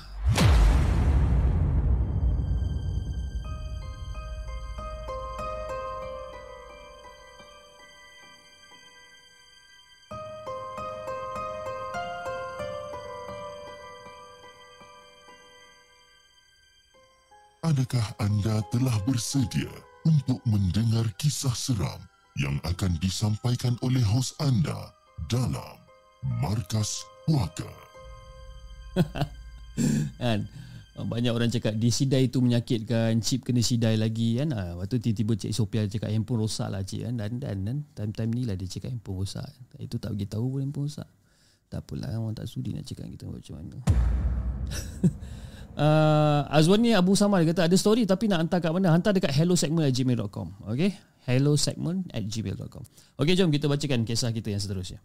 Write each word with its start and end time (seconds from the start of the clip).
Adakah 17.92 18.24
anda 18.24 18.56
telah 18.72 18.96
bersedia 19.04 19.68
untuk 20.08 20.40
mendengar 20.48 21.04
kisah 21.20 21.52
seram 21.52 22.00
yang 22.40 22.56
akan 22.64 22.96
disampaikan 23.04 23.76
oleh 23.84 24.00
hos 24.00 24.32
anda 24.40 24.96
dalam 25.28 25.76
Markas 26.40 27.04
Puaka? 27.28 27.68
kan? 30.24 30.48
Banyak 31.04 31.36
orang 31.36 31.52
cakap 31.52 31.76
disidai 31.76 32.32
itu 32.32 32.40
menyakitkan 32.40 33.20
chip 33.20 33.44
kena 33.44 33.60
sidai 33.60 34.00
lagi 34.00 34.40
kan? 34.40 34.56
Ah 34.56 34.72
waktu 34.80 34.96
tiba-tiba 34.96 35.36
cik 35.36 35.52
Sophia 35.52 35.84
cakap 35.84 36.16
handphone 36.16 36.48
rosak 36.48 36.72
lah 36.72 36.80
cik 36.80 37.12
kan? 37.12 37.20
Dan 37.20 37.44
dan 37.44 37.60
kan 37.60 37.78
time-time 37.92 38.32
ni 38.32 38.48
lah 38.48 38.56
dia 38.56 38.72
cakap 38.72 38.88
handphone 38.88 39.20
rosak. 39.20 39.52
Itu 39.76 40.00
tak 40.00 40.16
bagi 40.16 40.32
tahu 40.32 40.48
pun 40.48 40.64
handphone 40.64 40.88
rosak. 40.88 41.08
Tak 41.68 41.84
apalah 41.84 42.16
orang 42.16 42.40
tak 42.40 42.48
sudi 42.48 42.72
nak 42.72 42.88
cakap 42.88 43.04
kita 43.12 43.28
macam 43.28 43.54
mana 43.60 43.76
uh, 45.76 46.48
Azwani 46.48 46.96
Abu 46.96 47.14
Samar 47.14 47.44
kata 47.44 47.68
ada 47.68 47.76
story 47.76 48.08
tapi 48.08 48.28
nak 48.28 48.48
hantar 48.48 48.58
kat 48.60 48.70
mana 48.72 48.92
hantar 48.92 49.12
dekat 49.16 49.32
hellosegment@gmail.com 49.32 50.68
okey 50.72 50.90
hellosegment@gmail.com 51.28 52.82
okey 53.20 53.34
jom 53.38 53.48
kita 53.52 53.66
bacakan 53.70 54.04
kisah 54.08 54.32
kita 54.32 54.52
yang 54.52 54.62
seterusnya 54.62 54.98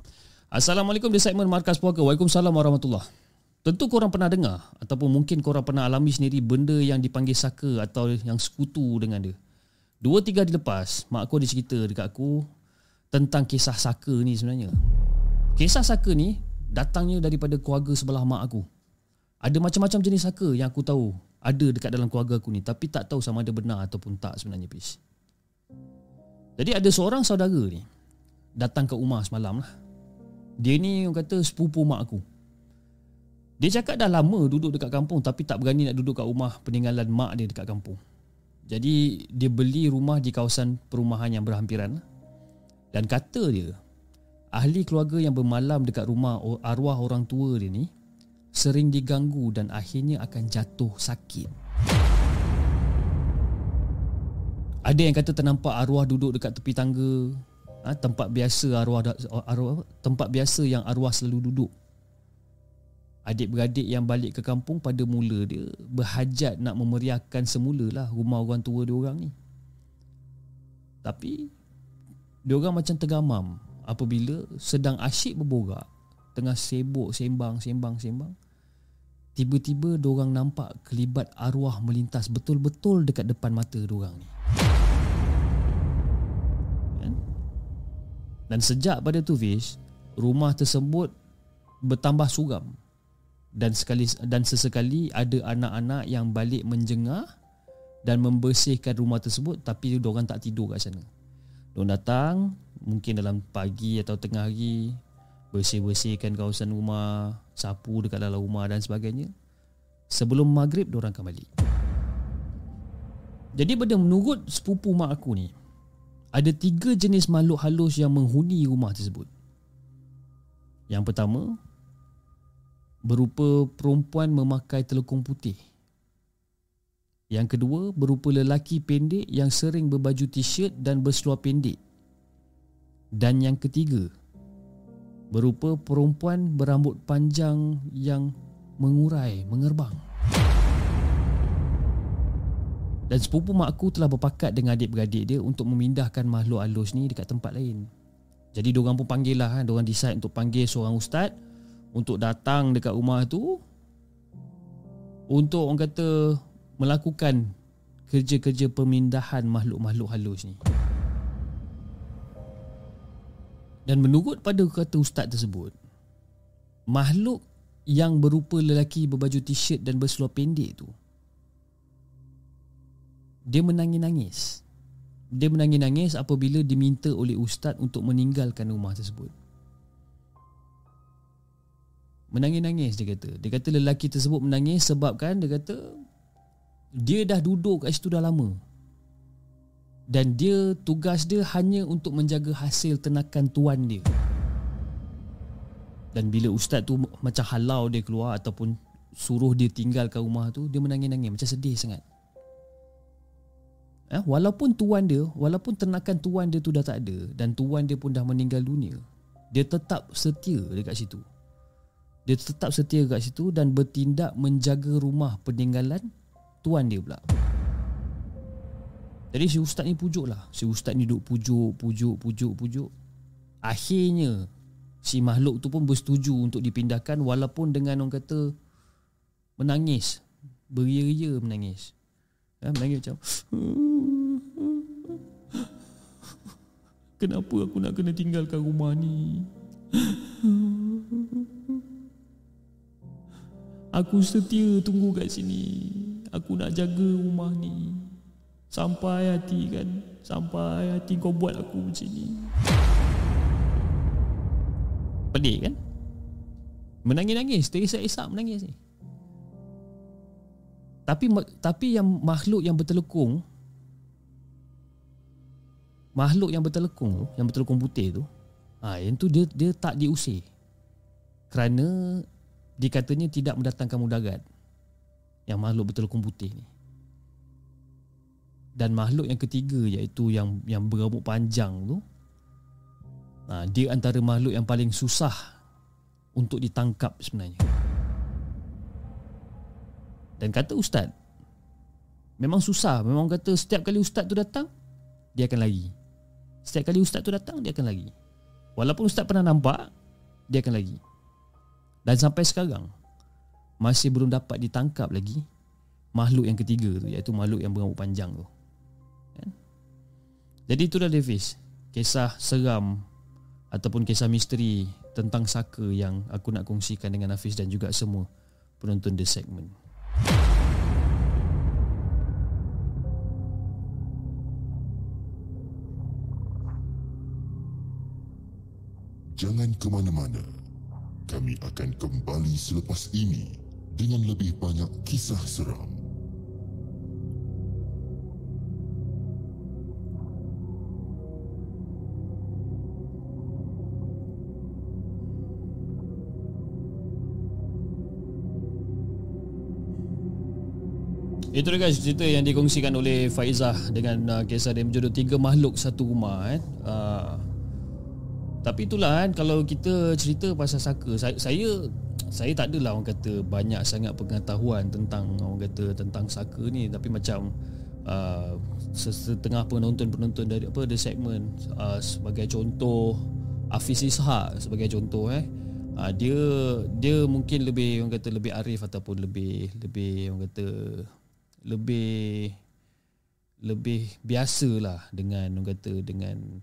Assalamualaikum 0.48 1.12
di 1.12 1.20
segmen 1.20 1.44
Markas 1.52 1.76
Puaka 1.76 2.00
Waalaikumsalam 2.00 2.56
warahmatullahi 2.56 3.28
Tentu 3.68 3.92
korang 3.92 4.08
pernah 4.08 4.32
dengar 4.32 4.64
ataupun 4.80 5.12
mungkin 5.12 5.44
korang 5.44 5.60
pernah 5.68 5.84
alami 5.84 6.08
sendiri 6.08 6.40
benda 6.40 6.80
yang 6.80 7.04
dipanggil 7.04 7.36
saka 7.36 7.84
atau 7.84 8.08
yang 8.16 8.40
sekutu 8.40 8.96
dengan 8.96 9.20
dia. 9.20 9.36
Dua 10.00 10.24
tiga 10.24 10.48
hari 10.48 10.56
lepas, 10.56 11.04
mak 11.12 11.28
aku 11.28 11.44
ada 11.44 11.48
cerita 11.52 11.76
dekat 11.76 12.08
aku 12.08 12.48
tentang 13.12 13.44
kisah 13.44 13.76
saka 13.76 14.16
ni 14.24 14.40
sebenarnya. 14.40 14.72
Kisah 15.60 15.84
saka 15.84 16.16
ni 16.16 16.40
datangnya 16.72 17.20
daripada 17.20 17.60
keluarga 17.60 17.92
sebelah 17.92 18.24
mak 18.24 18.48
aku. 18.48 18.64
Ada 19.38 19.62
macam-macam 19.62 20.00
jenis 20.02 20.26
saka 20.26 20.50
yang 20.58 20.74
aku 20.74 20.82
tahu 20.82 21.14
ada 21.38 21.68
dekat 21.70 21.94
dalam 21.94 22.10
keluarga 22.10 22.42
aku 22.42 22.50
ni 22.50 22.66
tapi 22.66 22.90
tak 22.90 23.06
tahu 23.06 23.22
sama 23.22 23.46
ada 23.46 23.54
benar 23.54 23.86
ataupun 23.86 24.18
tak 24.18 24.36
sebenarnya 24.42 24.66
pis. 24.66 24.98
Jadi 26.58 26.74
ada 26.74 26.90
seorang 26.90 27.22
saudara 27.22 27.62
ni 27.70 27.86
datang 28.58 28.90
ke 28.90 28.98
rumah 28.98 29.22
semalam 29.22 29.62
lah. 29.62 29.72
Dia 30.58 30.82
ni 30.82 31.06
orang 31.06 31.22
kata 31.22 31.38
sepupu 31.46 31.86
mak 31.86 32.10
aku. 32.10 32.20
Dia 33.62 33.82
cakap 33.82 34.02
dah 34.02 34.10
lama 34.10 34.50
duduk 34.50 34.74
dekat 34.74 34.90
kampung 34.90 35.22
tapi 35.22 35.46
tak 35.46 35.62
berani 35.62 35.90
nak 35.90 35.98
duduk 35.98 36.18
kat 36.18 36.26
rumah 36.26 36.58
peninggalan 36.66 37.06
mak 37.06 37.38
dia 37.38 37.46
dekat 37.46 37.70
kampung. 37.70 37.98
Jadi 38.66 39.26
dia 39.30 39.50
beli 39.54 39.86
rumah 39.88 40.18
di 40.18 40.34
kawasan 40.34 40.82
perumahan 40.90 41.30
yang 41.30 41.46
berhampiran. 41.46 42.02
Dan 42.92 43.06
kata 43.06 43.54
dia, 43.54 43.72
ahli 44.50 44.82
keluarga 44.82 45.22
yang 45.22 45.38
bermalam 45.38 45.86
dekat 45.86 46.10
rumah 46.10 46.42
arwah 46.66 46.98
orang 46.98 47.24
tua 47.30 47.62
dia 47.62 47.70
ni 47.70 47.86
sering 48.58 48.90
diganggu 48.90 49.54
dan 49.54 49.70
akhirnya 49.70 50.18
akan 50.26 50.50
jatuh 50.50 50.98
sakit. 50.98 51.46
Ada 54.82 55.02
yang 55.06 55.14
kata 55.14 55.38
ternampak 55.38 55.78
arwah 55.78 56.10
duduk 56.10 56.34
dekat 56.34 56.58
tepi 56.58 56.74
tangga, 56.74 57.38
ha, 57.86 57.94
tempat 57.94 58.34
biasa 58.34 58.82
arwah 58.82 59.06
arwah 59.46 59.86
tempat 60.02 60.34
biasa 60.34 60.66
yang 60.66 60.82
arwah 60.90 61.14
selalu 61.14 61.54
duduk. 61.54 61.72
adik-beradik 63.28 63.84
yang 63.84 64.08
balik 64.08 64.40
ke 64.40 64.42
kampung 64.42 64.80
pada 64.80 65.04
mula 65.04 65.44
dia 65.44 65.68
berhajat 65.92 66.64
nak 66.64 66.80
memeriahkan 66.80 67.44
semula 67.44 67.92
lah 67.92 68.08
rumah 68.08 68.40
orang 68.40 68.64
tua 68.64 68.88
dia 68.88 68.96
orang 68.96 69.28
ni. 69.28 69.32
Tapi 71.04 71.52
dia 72.48 72.56
orang 72.56 72.80
macam 72.80 72.96
tergamam 72.96 73.46
apabila 73.84 74.48
sedang 74.56 74.96
asyik 75.04 75.36
berborak 75.44 75.84
tengah 76.40 76.56
sibuk 76.56 77.12
sembang 77.12 77.60
sembang 77.60 78.00
sembang 78.00 78.47
tiba-tiba 79.38 80.02
dia 80.02 80.10
orang 80.10 80.34
nampak 80.34 80.74
kelibat 80.82 81.30
arwah 81.38 81.78
melintas 81.78 82.26
betul-betul 82.26 83.06
dekat 83.06 83.30
depan 83.30 83.54
mata 83.54 83.78
dia 83.78 83.94
orang 83.94 84.18
ni. 84.18 84.28
Kan? 86.98 87.14
Dan 88.50 88.60
sejak 88.66 89.06
pada 89.06 89.22
tu 89.22 89.38
Fish, 89.38 89.78
rumah 90.18 90.58
tersebut 90.58 91.14
bertambah 91.86 92.26
suram 92.26 92.74
dan 93.54 93.78
sekali 93.78 94.10
dan 94.26 94.42
sesekali 94.42 95.14
ada 95.14 95.54
anak-anak 95.54 96.10
yang 96.10 96.34
balik 96.34 96.66
menjengah 96.66 97.30
dan 98.02 98.18
membersihkan 98.26 98.98
rumah 98.98 99.22
tersebut 99.22 99.62
tapi 99.62 100.02
dia 100.02 100.10
orang 100.10 100.26
tak 100.26 100.42
tidur 100.42 100.74
kat 100.74 100.82
sana. 100.82 101.06
Dia 101.78 101.86
datang 101.86 102.58
mungkin 102.82 103.22
dalam 103.22 103.46
pagi 103.54 104.02
atau 104.02 104.18
tengah 104.18 104.50
hari 104.50 104.98
bersih-bersihkan 105.58 106.38
kawasan 106.38 106.70
rumah, 106.70 107.42
sapu 107.58 108.06
dekat 108.06 108.22
dalam 108.22 108.38
rumah 108.38 108.70
dan 108.70 108.78
sebagainya. 108.78 109.34
Sebelum 110.06 110.46
maghrib 110.46 110.86
dia 110.86 111.02
orang 111.02 111.12
akan 111.12 111.26
balik. 111.34 111.50
Jadi 113.58 113.74
pada 113.74 113.98
menurut 113.98 114.46
sepupu 114.46 114.94
mak 114.94 115.18
aku 115.18 115.34
ni 115.34 115.50
ada 116.30 116.54
tiga 116.54 116.94
jenis 116.94 117.26
makhluk 117.26 117.58
halus 117.66 117.98
yang 117.98 118.14
menghuni 118.14 118.70
rumah 118.70 118.94
tersebut. 118.94 119.26
Yang 120.86 121.10
pertama, 121.10 121.58
berupa 123.02 123.66
perempuan 123.74 124.30
memakai 124.30 124.86
telekung 124.86 125.26
putih. 125.26 125.58
Yang 127.28 127.58
kedua 127.58 127.92
berupa 127.92 128.32
lelaki 128.32 128.80
pendek 128.80 129.26
yang 129.28 129.52
sering 129.52 129.90
berbaju 129.92 130.30
t-shirt 130.30 130.72
dan 130.80 131.02
berseluar 131.04 131.42
pendek. 131.42 131.76
Dan 133.12 133.42
yang 133.42 133.58
ketiga 133.60 134.08
berupa 135.28 135.76
perempuan 135.76 136.56
berambut 136.56 136.96
panjang 137.04 137.80
yang 137.92 138.32
mengurai, 138.80 139.44
mengerbang. 139.48 139.92
Dan 143.08 143.20
sepupu 143.24 143.56
mak 143.56 143.72
aku 143.72 143.96
telah 143.96 144.12
berpakat 144.12 144.52
dengan 144.52 144.76
adik-beradik 144.76 145.24
dia 145.32 145.40
untuk 145.40 145.64
memindahkan 145.72 146.28
makhluk 146.28 146.60
halus 146.60 146.92
ni 146.92 147.08
dekat 147.08 147.32
tempat 147.32 147.56
lain. 147.56 147.88
Jadi 148.52 148.76
diorang 148.76 149.00
pun 149.00 149.08
panggil 149.08 149.40
lah, 149.40 149.64
diorang 149.64 149.88
decide 149.88 150.20
untuk 150.20 150.36
panggil 150.36 150.68
seorang 150.68 151.00
ustaz 151.00 151.32
untuk 151.96 152.20
datang 152.20 152.76
dekat 152.76 152.92
rumah 152.92 153.24
tu 153.24 153.64
untuk 155.32 155.72
orang 155.72 155.88
kata 155.88 156.36
melakukan 156.80 157.52
kerja-kerja 158.12 158.72
pemindahan 158.72 159.44
makhluk-makhluk 159.48 160.08
halus 160.12 160.48
ni. 160.48 160.56
Dan 163.88 164.04
menurut 164.04 164.44
pada 164.44 164.68
kata 164.68 165.00
ustaz 165.00 165.32
tersebut, 165.32 165.72
makhluk 166.84 167.40
yang 167.88 168.20
berupa 168.20 168.60
lelaki 168.60 169.08
berbaju 169.08 169.40
t-shirt 169.40 169.80
dan 169.80 169.96
berseluar 169.96 170.28
pendek 170.36 170.76
tu 170.76 170.92
dia 173.48 173.64
menangis-nangis. 173.64 174.60
Dia 175.32 175.48
menangis-nangis 175.48 176.20
apabila 176.20 176.60
diminta 176.60 177.08
oleh 177.16 177.40
ustaz 177.40 177.80
untuk 177.80 178.04
meninggalkan 178.04 178.68
rumah 178.68 178.92
tersebut. 178.92 179.32
Menangis-nangis 182.28 183.00
dia 183.00 183.16
kata 183.16 183.40
Dia 183.40 183.56
kata 183.56 183.72
lelaki 183.72 184.12
tersebut 184.12 184.44
menangis 184.44 184.84
sebabkan 184.84 185.40
dia 185.40 185.48
kata 185.48 185.80
Dia 186.92 187.24
dah 187.24 187.40
duduk 187.40 187.88
kat 187.88 187.96
situ 187.96 188.12
dah 188.12 188.20
lama 188.20 188.52
Dan 190.08 190.40
dia 190.40 190.72
tugas 190.88 191.28
dia 191.28 191.44
hanya 191.52 191.84
untuk 191.84 192.16
menjaga 192.16 192.56
hasil 192.56 193.04
tenakan 193.04 193.52
tuan 193.52 193.92
dia 193.92 194.00
Dan 196.16 196.32
bila 196.32 196.48
ustaz 196.50 196.88
tu 196.88 196.96
macam 196.96 197.46
halau 197.52 197.92
dia 197.92 198.00
keluar 198.00 198.40
Ataupun 198.40 198.80
suruh 199.12 199.52
dia 199.52 199.68
tinggalkan 199.68 200.24
rumah 200.24 200.48
tu 200.56 200.72
Dia 200.72 200.80
menangis-nangis 200.80 201.36
macam 201.36 201.48
sedih 201.48 201.76
sangat 201.76 202.00
Eh, 204.08 204.24
walaupun 204.24 204.72
tuan 204.72 205.04
dia, 205.04 205.28
walaupun 205.36 205.76
tenakan 205.76 206.16
tuan 206.24 206.48
dia 206.48 206.64
tu 206.64 206.72
dah 206.72 206.80
tak 206.80 207.04
ada 207.04 207.28
dan 207.36 207.52
tuan 207.52 207.84
dia 207.84 208.00
pun 208.00 208.16
dah 208.16 208.24
meninggal 208.24 208.64
dunia, 208.64 208.96
dia 209.52 209.68
tetap 209.68 210.08
setia 210.16 210.64
dekat 210.72 210.96
situ. 210.96 211.20
Dia 212.24 212.40
tetap 212.40 212.72
setia 212.72 213.04
kat 213.08 213.24
situ 213.24 213.52
dan 213.52 213.76
bertindak 213.76 214.32
menjaga 214.40 215.00
rumah 215.00 215.40
peninggalan 215.44 216.00
tuan 216.64 216.88
dia 216.88 217.04
pula. 217.04 217.20
Jadi 219.28 219.46
si 219.52 219.58
ustaz 219.60 219.84
ni 219.84 219.94
pujuk 219.94 220.32
lah. 220.32 220.48
Si 220.56 220.64
ustaz 220.64 220.96
ni 220.96 221.04
duduk 221.04 221.36
pujuk, 221.36 221.76
pujuk, 221.76 222.16
pujuk, 222.16 222.54
pujuk. 222.56 222.90
Akhirnya 223.60 224.48
si 225.04 225.20
makhluk 225.20 225.60
tu 225.60 225.68
pun 225.68 225.84
bersetuju 225.84 226.32
untuk 226.32 226.64
dipindahkan 226.64 227.20
walaupun 227.20 227.76
dengan 227.76 228.08
orang 228.08 228.24
kata 228.24 228.56
menangis. 229.60 230.24
Beria-ria 230.68 231.40
menangis. 231.40 231.96
Ya, 232.60 232.74
menangis 232.74 233.06
macam 233.06 233.18
Kenapa 237.22 237.56
aku 237.66 237.78
nak 237.82 237.94
kena 237.94 238.14
tinggalkan 238.14 238.62
rumah 238.62 238.98
ni? 238.98 239.46
Aku 243.94 244.22
setia 244.22 244.78
tunggu 244.86 245.10
kat 245.10 245.26
sini 245.26 245.90
Aku 246.30 246.54
nak 246.54 246.78
jaga 246.78 247.02
rumah 247.18 247.50
ni 247.50 248.07
Sampai 248.78 249.34
hati 249.34 249.74
kan. 249.74 249.90
Sampai 250.22 250.94
hati 250.94 251.18
kau 251.18 251.34
buat 251.34 251.58
aku 251.58 251.90
macam 251.90 252.06
ni. 252.14 252.38
Pelik 255.34 255.66
kan? 255.66 255.74
Menangis-nangis. 257.02 257.74
Terisak-isak 257.74 258.30
menangis 258.30 258.70
ni. 258.70 258.78
Tapi 261.10 261.26
tapi 261.58 261.98
yang 261.98 262.06
makhluk 262.06 262.62
yang 262.62 262.78
bertelekung 262.78 263.42
makhluk 266.12 266.52
yang 266.52 266.60
bertelekung 266.60 267.30
yang 267.40 267.46
bertelekung 267.48 267.80
putih 267.80 268.20
tu 268.20 268.24
ha, 268.84 269.00
yang 269.00 269.16
tu 269.16 269.32
dia 269.32 269.48
dia 269.58 269.74
tak 269.74 269.98
diusir. 269.98 270.46
Kerana 271.50 272.20
dikatanya 272.76 273.32
tidak 273.32 273.56
mendatangkan 273.58 273.98
mudarat 273.98 274.42
yang 275.48 275.58
makhluk 275.58 275.96
bertelekung 275.96 276.22
putih 276.22 276.52
ni 276.52 276.77
dan 278.78 278.94
makhluk 278.94 279.26
yang 279.26 279.42
ketiga 279.42 279.90
iaitu 279.90 280.30
yang 280.30 280.62
yang 280.70 280.86
berambut 280.86 281.26
panjang 281.26 281.74
tu 281.90 281.98
ha, 283.50 283.66
dia 283.66 283.90
antara 283.90 284.22
makhluk 284.22 284.54
yang 284.54 284.70
paling 284.70 284.94
susah 284.94 285.34
untuk 286.38 286.62
ditangkap 286.62 287.18
sebenarnya. 287.18 287.58
Dan 290.38 290.54
kata 290.54 290.78
ustaz 290.78 291.10
memang 292.38 292.62
susah. 292.62 293.02
Memang 293.02 293.26
kata 293.26 293.58
setiap 293.58 293.90
kali 293.90 293.98
ustaz 293.98 294.30
tu 294.30 294.38
datang 294.38 294.70
dia 295.34 295.50
akan 295.50 295.66
lari. 295.66 295.90
Setiap 296.62 296.94
kali 296.94 297.02
ustaz 297.02 297.26
tu 297.26 297.34
datang 297.34 297.58
dia 297.66 297.74
akan 297.74 297.90
lari. 297.90 298.14
Walaupun 298.78 299.10
ustaz 299.10 299.26
pernah 299.26 299.42
nampak 299.42 299.90
dia 300.46 300.62
akan 300.62 300.78
lari. 300.78 301.02
Dan 302.08 302.16
sampai 302.16 302.48
sekarang 302.48 302.88
Masih 303.84 304.08
belum 304.16 304.32
dapat 304.32 304.64
ditangkap 304.64 305.12
lagi 305.12 305.44
Makhluk 306.16 306.48
yang 306.48 306.56
ketiga 306.56 306.88
tu 307.04 307.12
Iaitu 307.12 307.36
makhluk 307.36 307.60
yang 307.60 307.76
berambut 307.76 308.00
panjang 308.00 308.32
tu? 308.32 308.48
Jadi 310.68 310.84
itulah 310.92 311.08
Davis. 311.08 311.56
Kisah 311.96 312.36
seram 312.36 313.00
Ataupun 313.72 314.04
kisah 314.04 314.28
misteri 314.28 314.84
Tentang 315.16 315.48
saka 315.48 315.88
yang 315.88 316.28
aku 316.28 316.52
nak 316.52 316.68
kongsikan 316.68 317.10
dengan 317.10 317.32
Hafiz 317.32 317.56
Dan 317.56 317.72
juga 317.72 317.90
semua 317.96 318.28
penonton 318.78 319.18
The 319.18 319.26
Segment. 319.26 319.70
Jangan 329.38 329.70
ke 329.78 329.88
mana-mana. 329.90 330.42
Kami 331.30 331.62
akan 331.62 331.94
kembali 332.02 332.54
selepas 332.58 333.14
ini 333.14 333.54
dengan 333.94 334.26
lebih 334.26 334.58
banyak 334.58 334.90
kisah 335.06 335.42
seram. 335.46 335.97
Itu 351.58 351.74
dia 351.74 351.82
guys 351.82 351.98
cerita 351.98 352.22
yang 352.22 352.46
dikongsikan 352.46 352.94
oleh 352.94 353.34
Faizah 353.34 353.74
dengan 353.90 354.18
uh, 354.30 354.44
kisah 354.46 354.78
dia 354.78 354.86
berjudul 354.86 355.10
Tiga 355.10 355.42
Makhluk 355.42 355.74
Satu 355.74 356.06
Rumah 356.06 356.54
eh. 356.54 356.62
Uh, 356.86 357.34
tapi 358.62 358.86
itulah 358.86 359.26
kan 359.26 359.34
kalau 359.34 359.66
kita 359.66 360.14
cerita 360.22 360.54
pasal 360.54 360.78
saka 360.78 361.18
saya, 361.18 361.34
saya 361.42 361.90
saya 362.30 362.54
tak 362.54 362.70
adalah 362.70 362.94
orang 362.94 363.10
kata 363.10 363.42
banyak 363.42 363.82
sangat 363.82 364.14
pengetahuan 364.14 364.86
tentang 364.94 365.34
orang 365.42 365.66
kata 365.66 365.98
tentang 365.98 366.30
saka 366.30 366.62
ni 366.70 366.94
tapi 366.94 367.10
macam 367.10 367.50
uh, 368.06 368.54
setengah 368.94 369.66
penonton-penonton 369.66 370.46
dari 370.46 370.70
apa 370.70 370.86
the 370.86 370.94
segment 370.94 371.58
uh, 371.82 371.98
sebagai 371.98 372.46
contoh 372.54 373.18
Hafiz 373.74 374.06
Ishak 374.06 374.62
sebagai 374.62 374.94
contoh 374.94 375.34
eh 375.34 375.42
uh, 375.98 376.12
dia 376.14 376.38
dia 377.02 377.26
mungkin 377.26 377.66
lebih 377.66 378.06
orang 378.06 378.14
kata 378.14 378.30
lebih 378.30 378.54
arif 378.54 378.86
ataupun 378.86 379.26
lebih 379.26 379.74
lebih 379.82 380.30
orang 380.30 380.42
kata 380.52 380.68
lebih 381.66 382.54
lebih 383.66 384.06
biasalah 384.22 385.10
dengan 385.10 385.50
orang 385.58 385.74
kata 385.74 385.94
dengan 386.06 386.62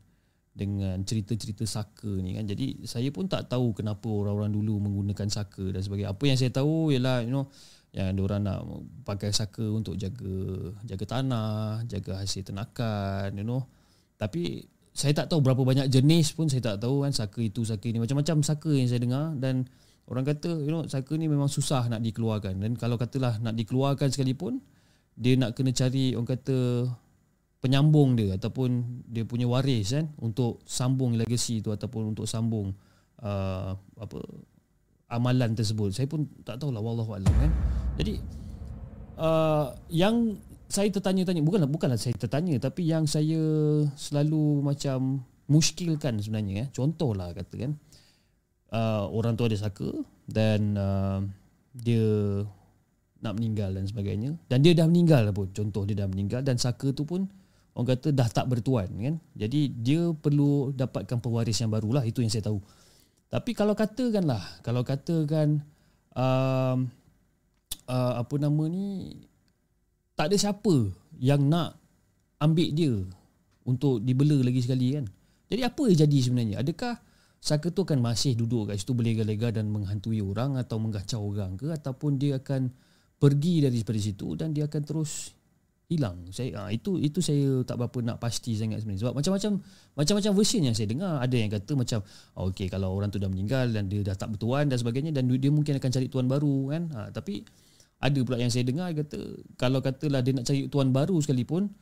dengan 0.55 1.03
cerita-cerita 1.03 1.67
saka 1.67 2.07
ni 2.23 2.39
kan. 2.39 2.47
Jadi 2.47 2.87
saya 2.87 3.11
pun 3.11 3.27
tak 3.27 3.51
tahu 3.51 3.75
kenapa 3.75 4.07
orang-orang 4.07 4.55
dulu 4.55 4.87
menggunakan 4.87 5.27
saka 5.27 5.75
dan 5.75 5.83
sebagainya. 5.83 6.15
Apa 6.15 6.31
yang 6.31 6.39
saya 6.39 6.55
tahu 6.55 6.95
ialah 6.95 7.27
you 7.27 7.35
know 7.35 7.51
yang 7.91 8.15
orang 8.23 8.43
nak 8.47 8.63
pakai 9.03 9.35
saka 9.35 9.67
untuk 9.67 9.99
jaga 9.99 10.71
jaga 10.87 11.05
tanah, 11.07 11.83
jaga 11.91 12.23
hasil 12.23 12.47
tenakan, 12.47 13.35
you 13.35 13.43
know. 13.43 13.67
Tapi 14.15 14.63
saya 14.95 15.11
tak 15.11 15.27
tahu 15.27 15.43
berapa 15.43 15.59
banyak 15.59 15.91
jenis 15.91 16.39
pun 16.39 16.47
saya 16.47 16.63
tak 16.63 16.87
tahu 16.87 17.03
kan 17.03 17.11
saka 17.11 17.43
itu 17.43 17.67
saka 17.67 17.91
ini 17.91 17.99
macam-macam 17.99 18.47
saka 18.47 18.71
yang 18.71 18.87
saya 18.87 19.03
dengar 19.03 19.35
dan 19.43 19.67
orang 20.07 20.23
kata 20.23 20.55
you 20.63 20.71
know 20.71 20.87
saka 20.87 21.19
ni 21.19 21.27
memang 21.27 21.51
susah 21.51 21.91
nak 21.91 21.99
dikeluarkan 21.99 22.63
dan 22.63 22.79
kalau 22.79 22.95
katalah 22.95 23.43
nak 23.43 23.59
dikeluarkan 23.59 24.15
sekalipun 24.15 24.63
dia 25.15 25.39
nak 25.39 25.55
kena 25.55 25.71
cari 25.71 26.15
orang 26.19 26.29
kata 26.35 26.91
penyambung 27.62 28.19
dia 28.19 28.37
ataupun 28.37 29.03
dia 29.09 29.25
punya 29.25 29.49
waris 29.49 29.95
kan? 29.95 30.11
Untuk 30.21 30.61
sambung 30.69 31.17
legacy 31.17 31.65
tu 31.65 31.73
ataupun 31.73 32.12
untuk 32.12 32.29
sambung 32.29 32.75
uh, 33.23 33.73
apa 33.79 34.19
amalan 35.09 35.55
tersebut. 35.55 35.95
Saya 35.95 36.11
pun 36.11 36.27
tak 36.43 36.61
tahulah 36.61 36.83
wallahu 36.83 37.15
alam 37.15 37.31
kan? 37.31 37.53
Jadi 37.97 38.21
uh, 39.17 39.73
yang 39.89 40.37
saya 40.67 40.91
tertanya-tanya 40.91 41.41
bukanlah 41.41 41.71
bukanlah 41.71 41.97
saya 42.01 42.19
tertanya 42.19 42.59
tapi 42.59 42.91
yang 42.91 43.07
saya 43.07 43.39
selalu 43.95 44.61
macam 44.61 45.23
muskilkan 45.47 46.19
sebenarnya 46.19 46.67
eh. 46.67 46.69
Contohlah 46.75 47.31
kata 47.33 47.55
kan? 47.55 47.73
Uh, 48.75 49.07
orang 49.15 49.39
tu 49.39 49.47
ada 49.47 49.55
saka 49.55 49.89
dan 50.27 50.75
uh, 50.75 51.23
dia 51.79 52.43
nak 53.25 53.41
meninggal 53.41 53.72
dan 53.72 53.89
sebagainya 53.89 54.37
dan 54.53 54.61
dia 54.61 54.77
dah 54.77 54.85
meninggal 54.85 55.33
pun 55.33 55.49
contoh 55.51 55.89
dia 55.89 55.97
dah 56.05 56.09
meninggal 56.09 56.45
dan 56.45 56.61
saka 56.61 56.93
tu 56.93 57.09
pun 57.09 57.25
orang 57.75 57.89
kata 57.97 58.14
dah 58.14 58.29
tak 58.31 58.47
bertuan 58.47 58.87
kan. 58.87 59.14
Jadi 59.35 59.72
dia 59.75 60.12
perlu 60.14 60.70
dapatkan 60.70 61.18
pewaris 61.18 61.59
yang 61.59 61.72
barulah 61.75 62.07
itu 62.07 62.22
yang 62.22 62.31
saya 62.31 62.47
tahu. 62.47 62.62
Tapi 63.33 63.51
kalau 63.51 63.75
katakanlah, 63.75 64.62
kalau 64.62 64.87
katakan 64.87 65.59
uh, 66.14 66.79
uh, 67.91 68.12
apa 68.22 68.35
nama 68.39 68.62
ni 68.70 69.18
tak 70.14 70.31
ada 70.31 70.37
siapa 70.39 70.95
yang 71.18 71.43
nak 71.51 71.75
ambil 72.39 72.68
dia 72.70 72.95
untuk 73.66 73.99
dibela 74.07 74.39
lagi 74.39 74.62
sekali 74.62 74.95
kan. 74.95 75.11
Jadi 75.51 75.62
apa 75.66 75.83
yang 75.91 75.99
jadi 76.07 76.18
sebenarnya? 76.22 76.57
Adakah 76.62 76.95
Saka 77.45 77.68
tu 77.68 77.85
akan 77.85 78.01
masih 78.01 78.41
duduk 78.41 78.72
kat 78.72 78.81
situ 78.81 78.97
berlega-lega 78.97 79.53
dan 79.53 79.68
menghantui 79.68 80.25
orang 80.25 80.57
atau 80.57 80.81
menggacau 80.81 81.20
orang 81.20 81.61
ke 81.61 81.68
ataupun 81.77 82.16
dia 82.16 82.41
akan 82.41 82.72
pergi 83.19 83.65
dari 83.65 83.81
situ 83.81 84.35
dan 84.37 84.53
dia 84.53 84.69
akan 84.69 84.83
terus 84.85 85.35
hilang. 85.89 86.17
Saya 86.33 86.51
ha, 86.57 86.73
itu 86.73 86.97
itu 86.97 87.21
saya 87.21 87.61
tak 87.62 87.77
berapa 87.77 87.99
nak 88.01 88.17
pasti 88.19 88.57
sangat 88.57 88.81
sebenarnya. 88.83 89.09
Sebab 89.09 89.15
macam-macam 89.15 89.53
macam-macam 89.95 90.33
version 90.33 90.62
yang 90.65 90.77
saya 90.77 90.89
dengar. 90.89 91.21
Ada 91.21 91.37
yang 91.37 91.51
kata 91.53 91.73
macam 91.77 91.99
oh, 92.41 92.51
okey 92.51 92.67
kalau 92.73 92.97
orang 92.97 93.12
tu 93.12 93.21
dah 93.21 93.29
meninggal 93.29 93.69
dan 93.71 93.87
dia 93.89 94.01
dah 94.01 94.17
tak 94.17 94.33
bertuan 94.35 94.69
dan 94.69 94.77
sebagainya 94.81 95.12
dan 95.12 95.29
dia 95.29 95.51
mungkin 95.53 95.77
akan 95.77 95.91
cari 95.93 96.07
tuan 96.09 96.27
baru 96.27 96.73
kan. 96.73 96.83
Ha, 96.93 97.01
tapi 97.12 97.45
ada 98.01 98.21
pula 98.21 98.37
yang 98.41 98.53
saya 98.53 98.65
dengar 98.67 98.93
kata 98.93 99.19
kalau 99.57 99.81
katalah 99.81 100.21
dia 100.21 100.33
nak 100.37 100.45
cari 100.45 100.69
tuan 100.69 100.93
baru 100.93 101.17
sekalipun 101.25 101.73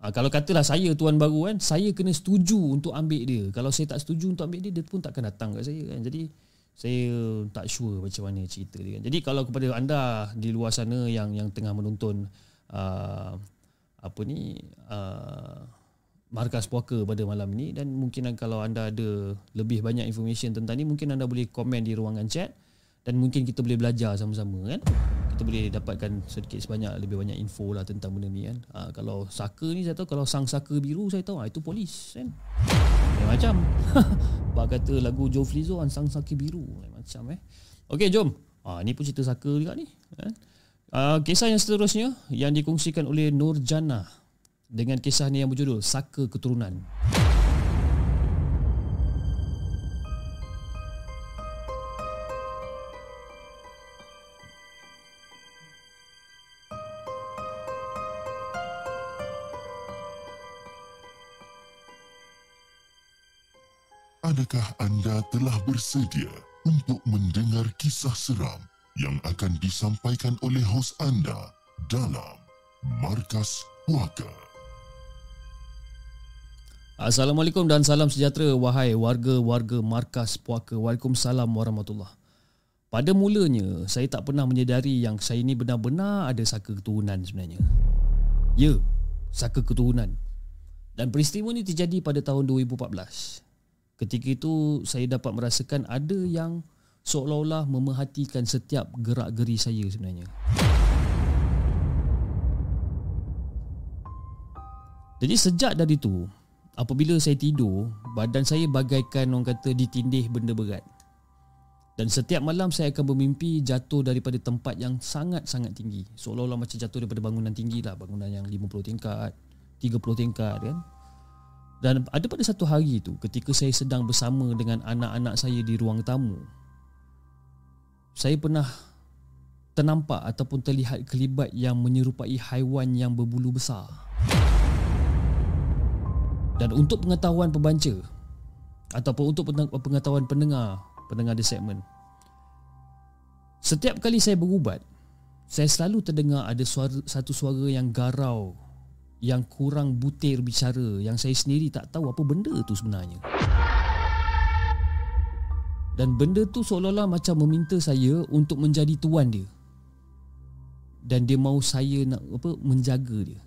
ha, 0.00 0.08
kalau 0.08 0.32
katalah 0.32 0.64
saya 0.64 0.96
tuan 0.96 1.20
baru 1.20 1.52
kan 1.52 1.56
saya 1.60 1.92
kena 1.96 2.12
setuju 2.12 2.60
untuk 2.60 2.92
ambil 2.92 3.22
dia. 3.24 3.44
Kalau 3.52 3.72
saya 3.72 3.96
tak 3.96 4.04
setuju 4.04 4.36
untuk 4.36 4.48
ambil 4.48 4.68
dia 4.68 4.72
dia 4.72 4.84
pun 4.84 5.00
takkan 5.00 5.24
datang 5.24 5.56
kat 5.56 5.64
saya 5.64 5.80
kan. 5.96 6.00
Jadi 6.04 6.28
saya 6.76 7.08
tak 7.56 7.72
sure 7.72 8.04
macam 8.04 8.28
mana 8.28 8.44
cerita 8.44 8.76
dia 8.76 9.00
kan. 9.00 9.08
Jadi 9.08 9.18
kalau 9.24 9.48
kepada 9.48 9.72
anda 9.72 10.28
di 10.36 10.52
luar 10.52 10.76
sana 10.76 11.08
yang 11.08 11.32
yang 11.32 11.48
tengah 11.48 11.72
menonton 11.72 12.28
uh, 12.68 13.32
apa 14.04 14.20
ni 14.28 14.60
uh, 14.92 15.64
markas 16.28 16.68
puaka 16.68 17.00
pada 17.08 17.24
malam 17.24 17.48
ini 17.56 17.72
dan 17.72 17.88
mungkin 17.88 18.28
kalau 18.36 18.60
anda 18.60 18.92
ada 18.92 19.32
lebih 19.56 19.80
banyak 19.80 20.04
information 20.04 20.52
tentang 20.52 20.76
ni 20.76 20.84
mungkin 20.84 21.16
anda 21.16 21.24
boleh 21.24 21.48
komen 21.48 21.80
di 21.80 21.96
ruangan 21.96 22.28
chat 22.28 22.52
dan 23.06 23.22
mungkin 23.22 23.46
kita 23.46 23.62
boleh 23.62 23.78
belajar 23.78 24.18
sama-sama 24.18 24.66
kan? 24.66 24.82
Kita 25.30 25.46
boleh 25.46 25.70
dapatkan 25.70 26.26
sedikit 26.26 26.58
sebanyak 26.58 26.90
lebih 26.98 27.22
banyak 27.22 27.38
info 27.38 27.70
lah 27.70 27.86
tentang 27.86 28.10
benda 28.10 28.26
ni 28.26 28.50
kan? 28.50 28.58
Ha, 28.74 28.90
kalau 28.90 29.30
saka 29.30 29.70
ni 29.70 29.86
saya 29.86 29.94
tahu 29.94 30.10
kalau 30.10 30.26
sang 30.26 30.50
saka 30.50 30.74
biru 30.82 31.06
saya 31.06 31.22
tahu 31.22 31.38
ha, 31.38 31.46
itu 31.46 31.62
polis 31.62 32.18
kan? 32.18 32.34
Eh, 33.22 33.26
macam. 33.30 33.62
Bak 34.58 34.74
kata 34.74 34.98
lagu 34.98 35.30
Joe 35.30 35.46
Flizzo 35.46 35.78
sang 35.86 36.10
saka 36.10 36.34
biru 36.34 36.66
eh, 36.82 36.90
macam 36.90 37.30
eh. 37.30 37.38
Okey 37.94 38.10
jom. 38.10 38.34
Ha, 38.66 38.82
ni 38.82 38.90
pun 38.90 39.06
cerita 39.06 39.22
saka 39.22 39.54
juga 39.54 39.78
ni 39.78 39.86
kan? 40.18 40.34
Uh, 40.90 41.18
kisah 41.22 41.46
yang 41.46 41.62
seterusnya 41.62 42.10
yang 42.34 42.50
dikongsikan 42.50 43.06
oleh 43.06 43.30
Nur 43.30 43.62
Jannah 43.62 44.06
dengan 44.66 44.98
kisah 44.98 45.30
ni 45.30 45.46
yang 45.46 45.50
berjudul 45.50 45.78
Saka 45.78 46.26
Keturunan. 46.26 46.82
Adakah 64.36 64.68
anda 64.84 65.24
telah 65.32 65.56
bersedia 65.64 66.28
untuk 66.68 67.00
mendengar 67.08 67.64
kisah 67.80 68.12
seram 68.12 68.60
yang 69.00 69.16
akan 69.24 69.56
disampaikan 69.64 70.36
oleh 70.44 70.60
hos 70.60 70.92
anda 71.00 71.56
dalam 71.88 72.36
Markas 73.00 73.64
Puaka. 73.88 74.28
Assalamualaikum 77.00 77.64
dan 77.64 77.80
salam 77.80 78.12
sejahtera 78.12 78.52
wahai 78.52 78.92
warga-warga 78.92 79.80
Markas 79.80 80.36
Puaka. 80.36 80.76
Waalaikumsalam 80.76 81.48
warahmatullahi 81.48 82.12
Pada 82.92 83.16
mulanya, 83.16 83.88
saya 83.88 84.04
tak 84.04 84.28
pernah 84.28 84.44
menyedari 84.44 85.00
yang 85.00 85.16
saya 85.16 85.40
ini 85.40 85.56
benar-benar 85.56 86.28
ada 86.28 86.44
saka 86.44 86.76
keturunan 86.76 87.24
sebenarnya. 87.24 87.64
Ya, 88.52 88.76
saka 89.32 89.64
keturunan. 89.64 90.12
Dan 90.92 91.08
peristiwa 91.08 91.56
ini 91.56 91.64
terjadi 91.64 92.04
pada 92.04 92.20
tahun 92.20 92.44
2014. 92.44 93.45
Ketika 93.96 94.28
itu, 94.28 94.84
saya 94.84 95.08
dapat 95.08 95.32
merasakan 95.32 95.88
ada 95.88 96.20
yang 96.28 96.60
seolah-olah 97.00 97.64
memerhatikan 97.64 98.44
setiap 98.44 98.92
gerak-geri 99.00 99.56
saya 99.56 99.84
sebenarnya. 99.88 100.28
Jadi 105.16 105.32
sejak 105.32 105.72
dari 105.80 105.96
itu, 105.96 106.28
apabila 106.76 107.16
saya 107.16 107.40
tidur, 107.40 107.88
badan 108.12 108.44
saya 108.44 108.68
bagaikan 108.68 109.32
orang 109.32 109.48
kata 109.48 109.72
ditindih 109.72 110.28
benda 110.28 110.52
berat. 110.52 110.84
Dan 111.96 112.12
setiap 112.12 112.44
malam 112.44 112.68
saya 112.68 112.92
akan 112.92 113.16
bermimpi 113.16 113.64
jatuh 113.64 114.04
daripada 114.04 114.36
tempat 114.36 114.76
yang 114.76 115.00
sangat-sangat 115.00 115.72
tinggi. 115.72 116.04
Seolah-olah 116.12 116.60
macam 116.60 116.76
jatuh 116.76 117.00
daripada 117.00 117.24
bangunan 117.24 117.56
tinggi 117.56 117.80
lah. 117.80 117.96
Bangunan 117.96 118.28
yang 118.28 118.44
50 118.44 118.84
tingkat, 118.84 119.32
30 119.80 119.96
tingkat 120.12 120.60
kan. 120.60 120.76
Dan 121.84 122.08
ada 122.08 122.26
pada 122.26 122.40
satu 122.40 122.64
hari 122.64 123.04
itu 123.04 123.14
ketika 123.20 123.52
saya 123.52 123.70
sedang 123.70 124.08
bersama 124.08 124.52
dengan 124.56 124.80
anak-anak 124.84 125.36
saya 125.36 125.60
di 125.60 125.76
ruang 125.76 126.00
tamu 126.00 126.40
saya 128.16 128.32
pernah 128.40 128.64
ternampak 129.76 130.24
ataupun 130.24 130.64
terlihat 130.64 131.04
kelibat 131.04 131.52
yang 131.52 131.76
menyerupai 131.76 132.40
haiwan 132.40 132.96
yang 132.96 133.12
berbulu 133.12 133.52
besar. 133.52 133.84
Dan 136.56 136.72
untuk 136.72 137.04
pengetahuan 137.04 137.52
pembaca 137.52 137.92
ataupun 138.96 139.36
untuk 139.36 139.52
pengetahuan 139.84 140.24
pendengar, 140.24 140.80
pendengar 141.12 141.36
di 141.36 141.44
segmen. 141.44 141.84
Setiap 143.60 144.00
kali 144.00 144.16
saya 144.16 144.40
berubat, 144.40 144.80
saya 145.44 145.68
selalu 145.68 146.00
terdengar 146.00 146.48
ada 146.48 146.64
suara, 146.64 146.96
satu 147.04 147.36
suara 147.36 147.68
yang 147.68 147.92
garau 147.92 148.56
yang 149.24 149.48
kurang 149.48 149.96
butir 149.96 150.44
bicara 150.44 151.00
yang 151.00 151.16
saya 151.16 151.32
sendiri 151.32 151.72
tak 151.72 151.88
tahu 151.88 152.12
apa 152.12 152.20
benda 152.20 152.52
tu 152.68 152.76
sebenarnya. 152.76 153.16
Dan 155.96 156.20
benda 156.20 156.44
tu 156.44 156.60
seolah-olah 156.60 157.08
macam 157.08 157.40
meminta 157.40 157.80
saya 157.80 158.20
untuk 158.28 158.60
menjadi 158.60 158.92
tuan 159.00 159.32
dia. 159.32 159.48
Dan 161.00 161.24
dia 161.24 161.40
mahu 161.40 161.64
saya 161.64 162.04
nak 162.04 162.20
apa 162.20 162.52
menjaga 162.60 163.24
dia. 163.24 163.40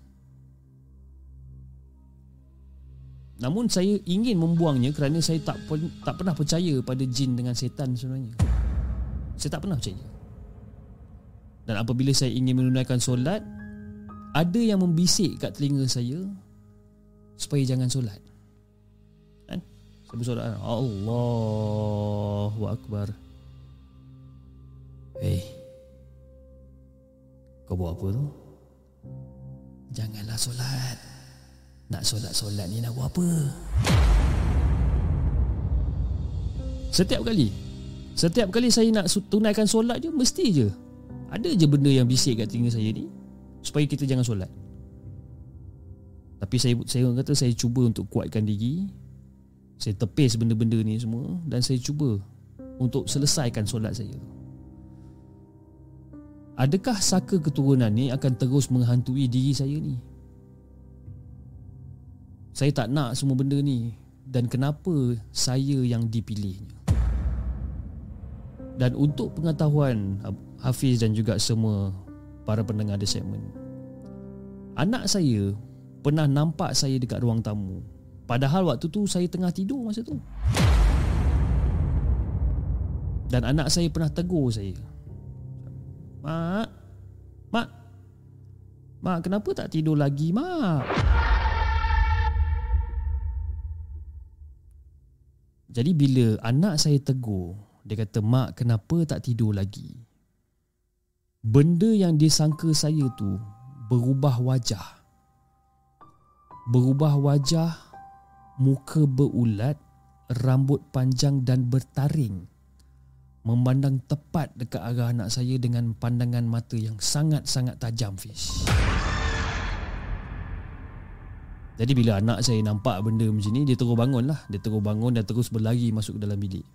Namun 3.40 3.70
saya 3.70 3.96
ingin 4.04 4.36
membuangnya 4.36 4.90
kerana 4.90 5.22
saya 5.22 5.38
tak 5.40 5.62
tak 6.02 6.14
pernah 6.18 6.34
percaya 6.34 6.82
pada 6.82 7.06
jin 7.06 7.38
dengan 7.38 7.54
setan 7.54 7.94
sebenarnya. 7.94 8.34
Saya 9.40 9.56
tak 9.56 9.64
pernah 9.64 9.80
percaya 9.80 10.04
Dan 11.64 11.80
apabila 11.80 12.12
saya 12.12 12.28
ingin 12.28 12.60
menunaikan 12.60 13.00
solat 13.00 13.40
Ada 14.30 14.60
yang 14.62 14.78
membisik 14.78 15.42
kat 15.42 15.58
telinga 15.58 15.82
saya 15.90 16.22
Supaya 17.34 17.66
jangan 17.66 17.90
solat. 17.90 18.20
Kan? 19.48 19.58
Saya 20.06 20.16
bersolat 20.20 20.44
kan? 20.52 20.60
Allahu 20.60 22.62
Akbar. 22.68 23.08
Hei 25.18 25.40
Kau 27.66 27.74
buat 27.74 27.96
apa 27.96 28.06
tu? 28.14 28.24
Janganlah 29.96 30.38
solat. 30.38 30.98
Nak 31.90 32.06
solat-solat 32.06 32.70
ni 32.70 32.78
nak 32.78 32.94
buat 32.94 33.10
apa? 33.10 33.26
Setiap 36.94 37.26
kali 37.26 37.50
Setiap 38.14 38.54
kali 38.54 38.70
saya 38.70 38.94
nak 38.94 39.10
tunaikan 39.10 39.66
solat 39.66 39.98
je 39.98 40.14
Mesti 40.14 40.44
je. 40.54 40.68
Ada 41.34 41.50
je 41.50 41.66
benda 41.66 41.90
yang 41.90 42.06
bisik 42.06 42.38
kat 42.38 42.46
telinga 42.46 42.70
saya 42.70 42.94
ni 42.94 43.19
Supaya 43.60 43.84
kita 43.84 44.08
jangan 44.08 44.24
solat 44.24 44.50
Tapi 46.40 46.56
saya 46.56 46.74
saya 46.88 47.12
kata 47.12 47.32
saya 47.36 47.52
cuba 47.52 47.84
untuk 47.84 48.08
kuatkan 48.08 48.48
diri 48.48 48.88
Saya 49.76 49.92
tepis 49.96 50.40
benda-benda 50.40 50.80
ni 50.80 50.96
semua 50.96 51.36
Dan 51.44 51.60
saya 51.60 51.76
cuba 51.76 52.16
Untuk 52.80 53.04
selesaikan 53.06 53.68
solat 53.68 53.96
saya 53.96 54.16
Adakah 56.60 57.00
saka 57.00 57.40
keturunan 57.40 57.88
ni 57.88 58.12
akan 58.12 58.36
terus 58.36 58.68
menghantui 58.68 59.24
diri 59.24 59.56
saya 59.56 59.76
ni? 59.80 59.96
Saya 62.52 62.68
tak 62.76 62.92
nak 62.92 63.16
semua 63.16 63.36
benda 63.36 63.56
ni 63.60 63.96
Dan 64.28 64.44
kenapa 64.48 65.16
saya 65.32 65.80
yang 65.84 66.08
dipilihnya? 66.08 66.80
Dan 68.80 68.96
untuk 68.96 69.36
pengetahuan 69.36 70.20
Hafiz 70.56 71.04
dan 71.04 71.12
juga 71.12 71.36
semua 71.36 71.92
para 72.50 72.66
pendengar 72.66 72.98
di 72.98 73.06
segmen 73.06 73.38
Anak 74.74 75.06
saya 75.06 75.54
pernah 76.02 76.26
nampak 76.26 76.74
saya 76.74 76.96
dekat 76.96 77.20
ruang 77.22 77.44
tamu. 77.44 77.84
Padahal 78.24 78.64
waktu 78.64 78.88
tu 78.88 79.04
saya 79.04 79.28
tengah 79.28 79.52
tidur 79.52 79.84
masa 79.84 80.00
tu. 80.00 80.16
Dan 83.28 83.44
anak 83.44 83.68
saya 83.68 83.92
pernah 83.92 84.08
tegur 84.08 84.48
saya. 84.48 84.72
Mak 86.24 86.68
Mak 87.52 87.68
Mak 89.04 89.18
kenapa 89.20 89.50
tak 89.52 89.68
tidur 89.68 90.00
lagi 90.00 90.32
mak? 90.32 90.88
Jadi 95.68 95.90
bila 95.92 96.40
anak 96.40 96.80
saya 96.80 96.96
tegur 96.98 97.58
dia 97.84 98.00
kata, 98.00 98.24
Mak 98.24 98.56
kenapa 98.64 98.96
tak 99.04 99.28
tidur 99.28 99.52
lagi? 99.52 100.09
Benda 101.40 101.88
yang 101.88 102.20
disangka 102.20 102.68
saya 102.76 103.08
tu 103.16 103.40
berubah 103.88 104.44
wajah. 104.44 105.00
Berubah 106.68 107.16
wajah, 107.16 107.80
muka 108.60 109.08
berulat, 109.08 109.80
rambut 110.44 110.84
panjang 110.92 111.40
dan 111.40 111.64
bertaring. 111.72 112.44
Memandang 113.48 114.04
tepat 114.04 114.52
dekat 114.52 114.84
arah 114.84 115.16
anak 115.16 115.32
saya 115.32 115.56
dengan 115.56 115.96
pandangan 115.96 116.44
mata 116.44 116.76
yang 116.76 117.00
sangat-sangat 117.00 117.80
tajam, 117.80 118.20
Fish. 118.20 118.68
Jadi 121.80 121.92
bila 121.96 122.20
anak 122.20 122.44
saya 122.44 122.60
nampak 122.60 123.00
benda 123.00 123.24
macam 123.24 123.56
ni, 123.56 123.64
dia 123.64 123.80
terus 123.80 123.96
bangun 123.96 124.28
lah. 124.28 124.44
Dia 124.52 124.60
terus 124.60 124.84
bangun 124.84 125.16
dan 125.16 125.24
terus 125.24 125.48
berlari 125.48 125.88
masuk 125.88 126.20
ke 126.20 126.28
dalam 126.28 126.36
bilik. 126.36 126.68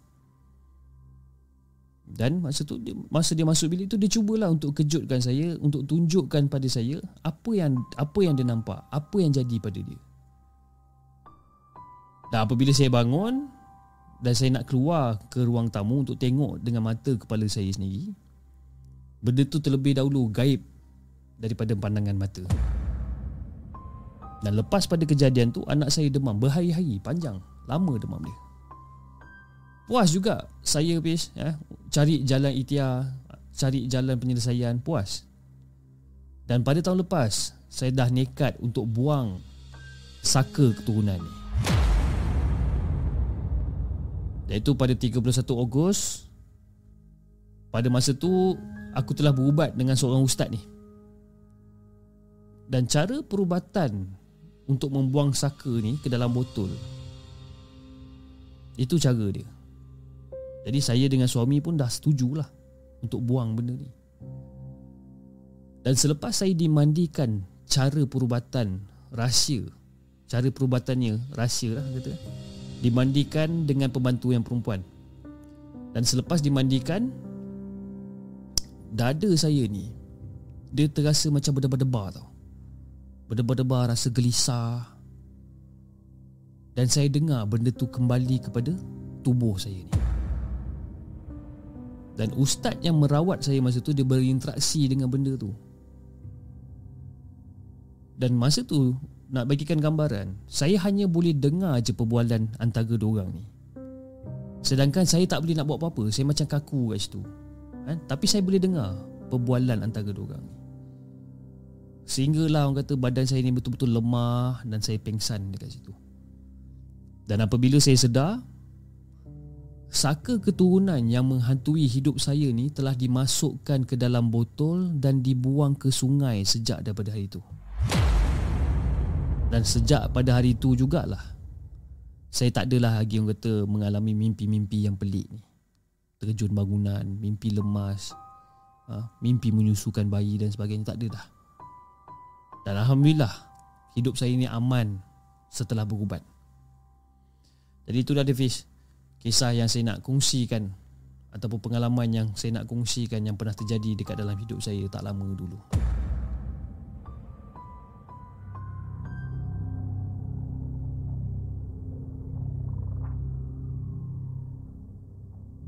Dan 2.16 2.39
masa 2.39 2.63
tu 2.63 2.80
masa 3.11 3.36
dia 3.36 3.43
masuk 3.43 3.76
bilik 3.76 3.91
tu 3.91 3.99
dia 3.99 4.07
cubalah 4.07 4.47
untuk 4.47 4.72
kejutkan 4.72 5.20
saya, 5.20 5.59
untuk 5.59 5.84
tunjukkan 5.84 6.47
pada 6.47 6.68
saya 6.72 7.03
apa 7.28 7.51
yang 7.51 7.76
apa 7.99 8.20
yang 8.24 8.39
dia 8.39 8.47
nampak, 8.47 8.80
apa 8.88 9.18
yang 9.20 9.36
jadi 9.36 9.59
pada 9.59 9.80
dia. 9.84 9.99
Dan 12.32 12.39
apabila 12.47 12.72
saya 12.72 12.88
bangun 12.88 13.51
dan 14.24 14.32
saya 14.32 14.55
nak 14.55 14.72
keluar 14.72 15.20
ke 15.28 15.43
ruang 15.43 15.68
tamu 15.68 16.07
untuk 16.07 16.16
tengok 16.16 16.63
dengan 16.63 16.88
mata 16.88 17.20
kepala 17.20 17.51
saya 17.51 17.68
sendiri, 17.68 18.16
benda 19.20 19.43
tu 19.43 19.59
terlebih 19.59 19.99
dahulu 19.99 20.32
gaib 20.32 20.63
daripada 21.36 21.76
pandangan 21.76 22.16
mata. 22.16 22.47
Dan 24.39 24.55
lepas 24.55 24.88
pada 24.88 25.03
kejadian 25.03 25.51
tu 25.51 25.68
anak 25.68 25.91
saya 25.91 26.07
demam 26.07 26.39
berhari-hari 26.39 26.95
panjang, 27.03 27.43
lama 27.68 27.93
demam 27.99 28.24
dia. 28.24 28.45
Puas 29.86 30.09
juga 30.09 30.49
saya 30.65 30.97
bis 30.97 31.29
ya, 31.38 31.53
cari 31.93 32.25
jalan 32.25 32.49
ikhtiar, 32.57 33.05
cari 33.53 33.86
jalan 33.86 34.17
penyelesaian 34.17 34.81
puas. 34.81 35.21
Dan 36.49 36.65
pada 36.65 36.81
tahun 36.81 37.05
lepas 37.05 37.53
saya 37.69 37.93
dah 37.93 38.09
nekat 38.09 38.57
untuk 38.61 38.89
buang 38.89 39.41
saka 40.25 40.73
keturunan 40.73 41.21
ni. 41.21 41.33
Iaitu 44.45 44.77
pada 44.77 44.93
31 44.93 45.25
Ogos 45.57 46.29
Pada 47.73 47.89
masa 47.89 48.13
tu 48.13 48.53
Aku 48.93 49.17
telah 49.17 49.33
berubat 49.33 49.73
dengan 49.73 49.97
seorang 49.97 50.21
ustaz 50.21 50.53
ni 50.53 50.61
Dan 52.69 52.86
cara 52.86 53.25
perubatan 53.25 54.05
Untuk 54.69 54.93
membuang 54.93 55.33
saka 55.33 55.69
ni 55.81 55.97
ke 55.97 56.13
dalam 56.13 56.29
botol 56.29 56.69
Itu 58.77 59.01
cara 59.01 59.33
dia 59.33 59.55
jadi 60.66 60.80
saya 60.82 61.05
dengan 61.05 61.30
suami 61.30 61.61
pun 61.61 61.78
dah 61.78 61.86
setujulah 61.86 62.49
untuk 63.05 63.22
buang 63.22 63.53
benda 63.53 63.78
ni. 63.78 63.93
Dan 65.86 65.93
selepas 65.93 66.34
saya 66.34 66.57
dimandikan 66.57 67.45
cara 67.70 68.01
perubatan 68.09 68.82
rahsia, 69.13 69.61
cara 70.26 70.49
perubatannya 70.49 71.38
rahsia 71.38 71.78
lah 71.78 71.86
kata. 71.86 72.18
Dimandikan 72.82 73.70
dengan 73.70 73.93
pembantu 73.93 74.34
yang 74.34 74.41
perempuan. 74.41 74.82
Dan 75.93 76.01
selepas 76.01 76.41
dimandikan 76.41 77.13
dada 78.89 79.30
saya 79.38 79.70
ni 79.70 79.93
dia 80.74 80.89
terasa 80.89 81.30
macam 81.30 81.61
berdebar-debar 81.61 82.09
tau. 82.18 82.28
Berdebar-debar 83.30 83.93
rasa 83.93 84.09
gelisah. 84.09 84.82
Dan 86.74 86.89
saya 86.89 87.05
dengar 87.07 87.45
benda 87.45 87.70
tu 87.70 87.86
kembali 87.86 88.49
kepada 88.49 88.74
tubuh 89.22 89.55
saya 89.61 89.86
ni. 89.86 90.05
Dan 92.16 92.32
ustaz 92.39 92.80
yang 92.80 92.95
merawat 92.95 93.43
saya 93.43 93.59
masa 93.59 93.84
tu 93.84 93.91
Dia 93.91 94.07
berinteraksi 94.07 94.88
dengan 94.88 95.11
benda 95.11 95.36
tu. 95.36 95.51
Dan 98.16 98.39
masa 98.39 98.63
tu 98.63 98.95
Nak 99.32 99.51
bagikan 99.51 99.84
gambaran 99.84 100.32
Saya 100.47 100.80
hanya 100.88 101.11
boleh 101.11 101.36
dengar 101.36 101.76
je 101.84 101.91
perbualan 101.91 102.55
Antara 102.55 102.95
dua 102.95 103.20
orang 103.20 103.30
ni. 103.36 103.45
Sedangkan 104.63 105.03
saya 105.03 105.28
tak 105.28 105.43
boleh 105.43 105.59
nak 105.59 105.68
buat 105.68 105.78
apa-apa 105.84 106.09
Saya 106.09 106.26
macam 106.26 106.47
kaku 106.47 106.95
kat 106.95 106.99
situ. 107.03 107.22
Kan? 107.84 107.99
Tapi 108.07 108.26
saya 108.26 108.41
boleh 108.41 108.63
dengar 108.63 108.95
Perbualan 109.28 109.84
antara 109.84 110.09
dua 110.16 110.32
orang 110.32 110.43
ni. 110.43 110.55
Sehinggalah 112.07 112.72
orang 112.72 112.80
kata 112.80 112.93
Badan 112.95 113.28
saya 113.28 113.43
ni 113.43 113.51
betul-betul 113.51 113.91
lemah 113.91 114.63
Dan 114.63 114.80
saya 114.80 114.95
pengsan 115.03 115.51
dekat 115.51 115.76
situ. 115.76 115.91
Dan 117.26 117.41
apabila 117.41 117.82
saya 117.82 117.97
sedar 117.97 118.39
Saka 119.96 120.43
keturunan 120.43 121.00
yang 121.08 121.24
menghantui 121.24 121.88
hidup 121.88 122.20
saya 122.20 122.52
ni 122.52 122.68
telah 122.68 122.91
dimasukkan 122.91 123.88
ke 123.88 123.96
dalam 123.96 124.28
botol 124.28 124.91
dan 125.00 125.24
dibuang 125.24 125.72
ke 125.72 125.88
sungai 125.88 126.43
sejak 126.43 126.84
daripada 126.84 127.16
hari 127.16 127.32
itu. 127.32 127.39
Dan 129.48 129.64
sejak 129.64 130.12
pada 130.12 130.36
hari 130.36 130.52
itu 130.52 130.76
jugalah 130.76 131.36
saya 132.36 132.52
tak 132.52 132.68
adalah 132.68 133.00
lagi 133.00 133.16
orang 133.16 133.32
kata 133.32 133.64
mengalami 133.64 134.12
mimpi-mimpi 134.12 134.84
yang 134.84 135.00
pelik 135.00 135.24
ni. 135.32 135.39
Terjun 136.20 136.52
bangunan, 136.52 137.08
mimpi 137.08 137.48
lemas, 137.56 138.12
ha, 138.91 139.08
mimpi 139.24 139.56
menyusukan 139.56 140.12
bayi 140.12 140.36
dan 140.36 140.52
sebagainya 140.52 140.91
tak 140.91 141.00
ada 141.00 141.16
dah. 141.16 141.26
Dan 142.68 142.76
alhamdulillah 142.84 143.32
hidup 143.96 144.20
saya 144.20 144.36
ni 144.36 144.43
aman 144.43 145.00
setelah 145.48 145.88
berubat. 145.88 146.20
Jadi 147.88 148.04
itu 148.04 148.12
dah 148.12 148.28
Davis 148.28 148.74
kisah 149.26 149.57
yang 149.57 149.65
saya 149.65 149.89
nak 149.89 150.05
kongsikan 150.05 150.69
ataupun 151.34 151.57
pengalaman 151.57 152.13
yang 152.13 152.28
saya 152.38 152.61
nak 152.61 152.69
kongsikan 152.69 153.26
yang 153.26 153.34
pernah 153.34 153.57
terjadi 153.57 153.97
dekat 153.97 154.21
dalam 154.21 154.38
hidup 154.38 154.61
saya 154.61 154.86
tak 154.86 155.01
lama 155.01 155.26
dulu. 155.34 155.57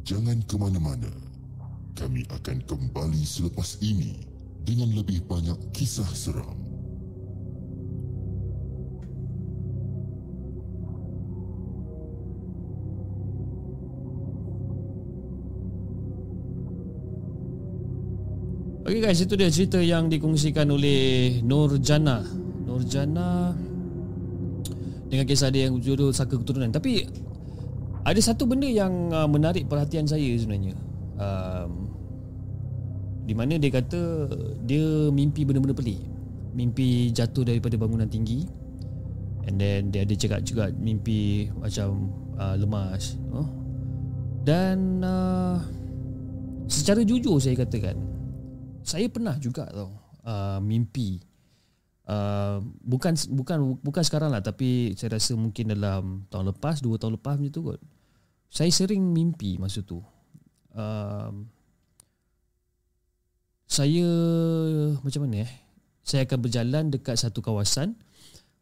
Jangan 0.06 0.38
ke 0.46 0.56
mana-mana. 0.62 1.10
Kami 1.98 2.30
akan 2.30 2.62
kembali 2.62 3.26
selepas 3.26 3.82
ini 3.82 4.22
dengan 4.62 4.94
lebih 4.94 5.26
banyak 5.26 5.58
kisah 5.74 6.06
seram. 6.14 6.67
Okay 18.88 19.04
guys, 19.04 19.20
itu 19.20 19.36
dia 19.36 19.52
cerita 19.52 19.84
yang 19.84 20.08
dikongsikan 20.08 20.64
oleh 20.72 21.44
Nurjana. 21.44 22.24
Nurjana 22.64 23.52
dengan 25.12 25.28
kisah 25.28 25.52
dia 25.52 25.68
yang 25.68 25.84
judul 25.84 26.16
Saka 26.16 26.40
Keturunan. 26.40 26.72
Tapi 26.72 27.04
ada 28.08 28.16
satu 28.24 28.48
benda 28.48 28.64
yang 28.64 29.12
uh, 29.12 29.28
menarik 29.28 29.68
perhatian 29.68 30.08
saya 30.08 30.32
sebenarnya. 30.40 30.72
Um, 31.20 31.92
di 33.28 33.36
mana 33.36 33.60
dia 33.60 33.76
kata 33.76 34.32
dia 34.64 35.12
mimpi 35.12 35.44
benda-benda 35.44 35.76
pelik. 35.76 36.00
Mimpi 36.56 37.12
jatuh 37.12 37.44
daripada 37.44 37.76
bangunan 37.76 38.08
tinggi. 38.08 38.48
And 39.52 39.60
then 39.60 39.92
dia 39.92 40.08
ada 40.08 40.16
cakap 40.16 40.48
juga 40.48 40.72
mimpi 40.72 41.52
macam 41.60 42.08
uh, 42.40 42.56
lemas. 42.56 43.20
Oh. 43.36 43.52
Dan 44.48 45.04
uh, 45.04 45.60
secara 46.72 47.04
jujur 47.04 47.36
saya 47.44 47.60
katakan 47.60 48.16
saya 48.84 49.08
pernah 49.08 49.36
juga 49.38 49.70
tau 49.70 49.96
uh, 50.28 50.60
mimpi 50.60 51.22
uh, 52.08 52.60
bukan 52.84 53.14
bukan 53.32 53.58
bukan 53.84 54.04
sekarang 54.04 54.32
lah 54.34 54.42
tapi 54.42 54.96
saya 54.96 55.20
rasa 55.20 55.36
mungkin 55.36 55.72
dalam 55.72 56.26
tahun 56.32 56.56
lepas 56.56 56.82
dua 56.82 57.00
tahun 57.00 57.20
lepas 57.20 57.38
macam 57.38 57.54
tu 57.54 57.62
kot 57.64 57.80
saya 58.48 58.72
sering 58.72 59.04
mimpi 59.12 59.60
masa 59.60 59.84
tu 59.84 60.00
uh, 60.76 61.32
saya 63.68 64.08
macam 65.04 65.28
mana 65.28 65.44
eh 65.44 65.52
saya 66.08 66.24
akan 66.24 66.40
berjalan 66.40 66.84
dekat 66.88 67.20
satu 67.20 67.44
kawasan 67.44 68.00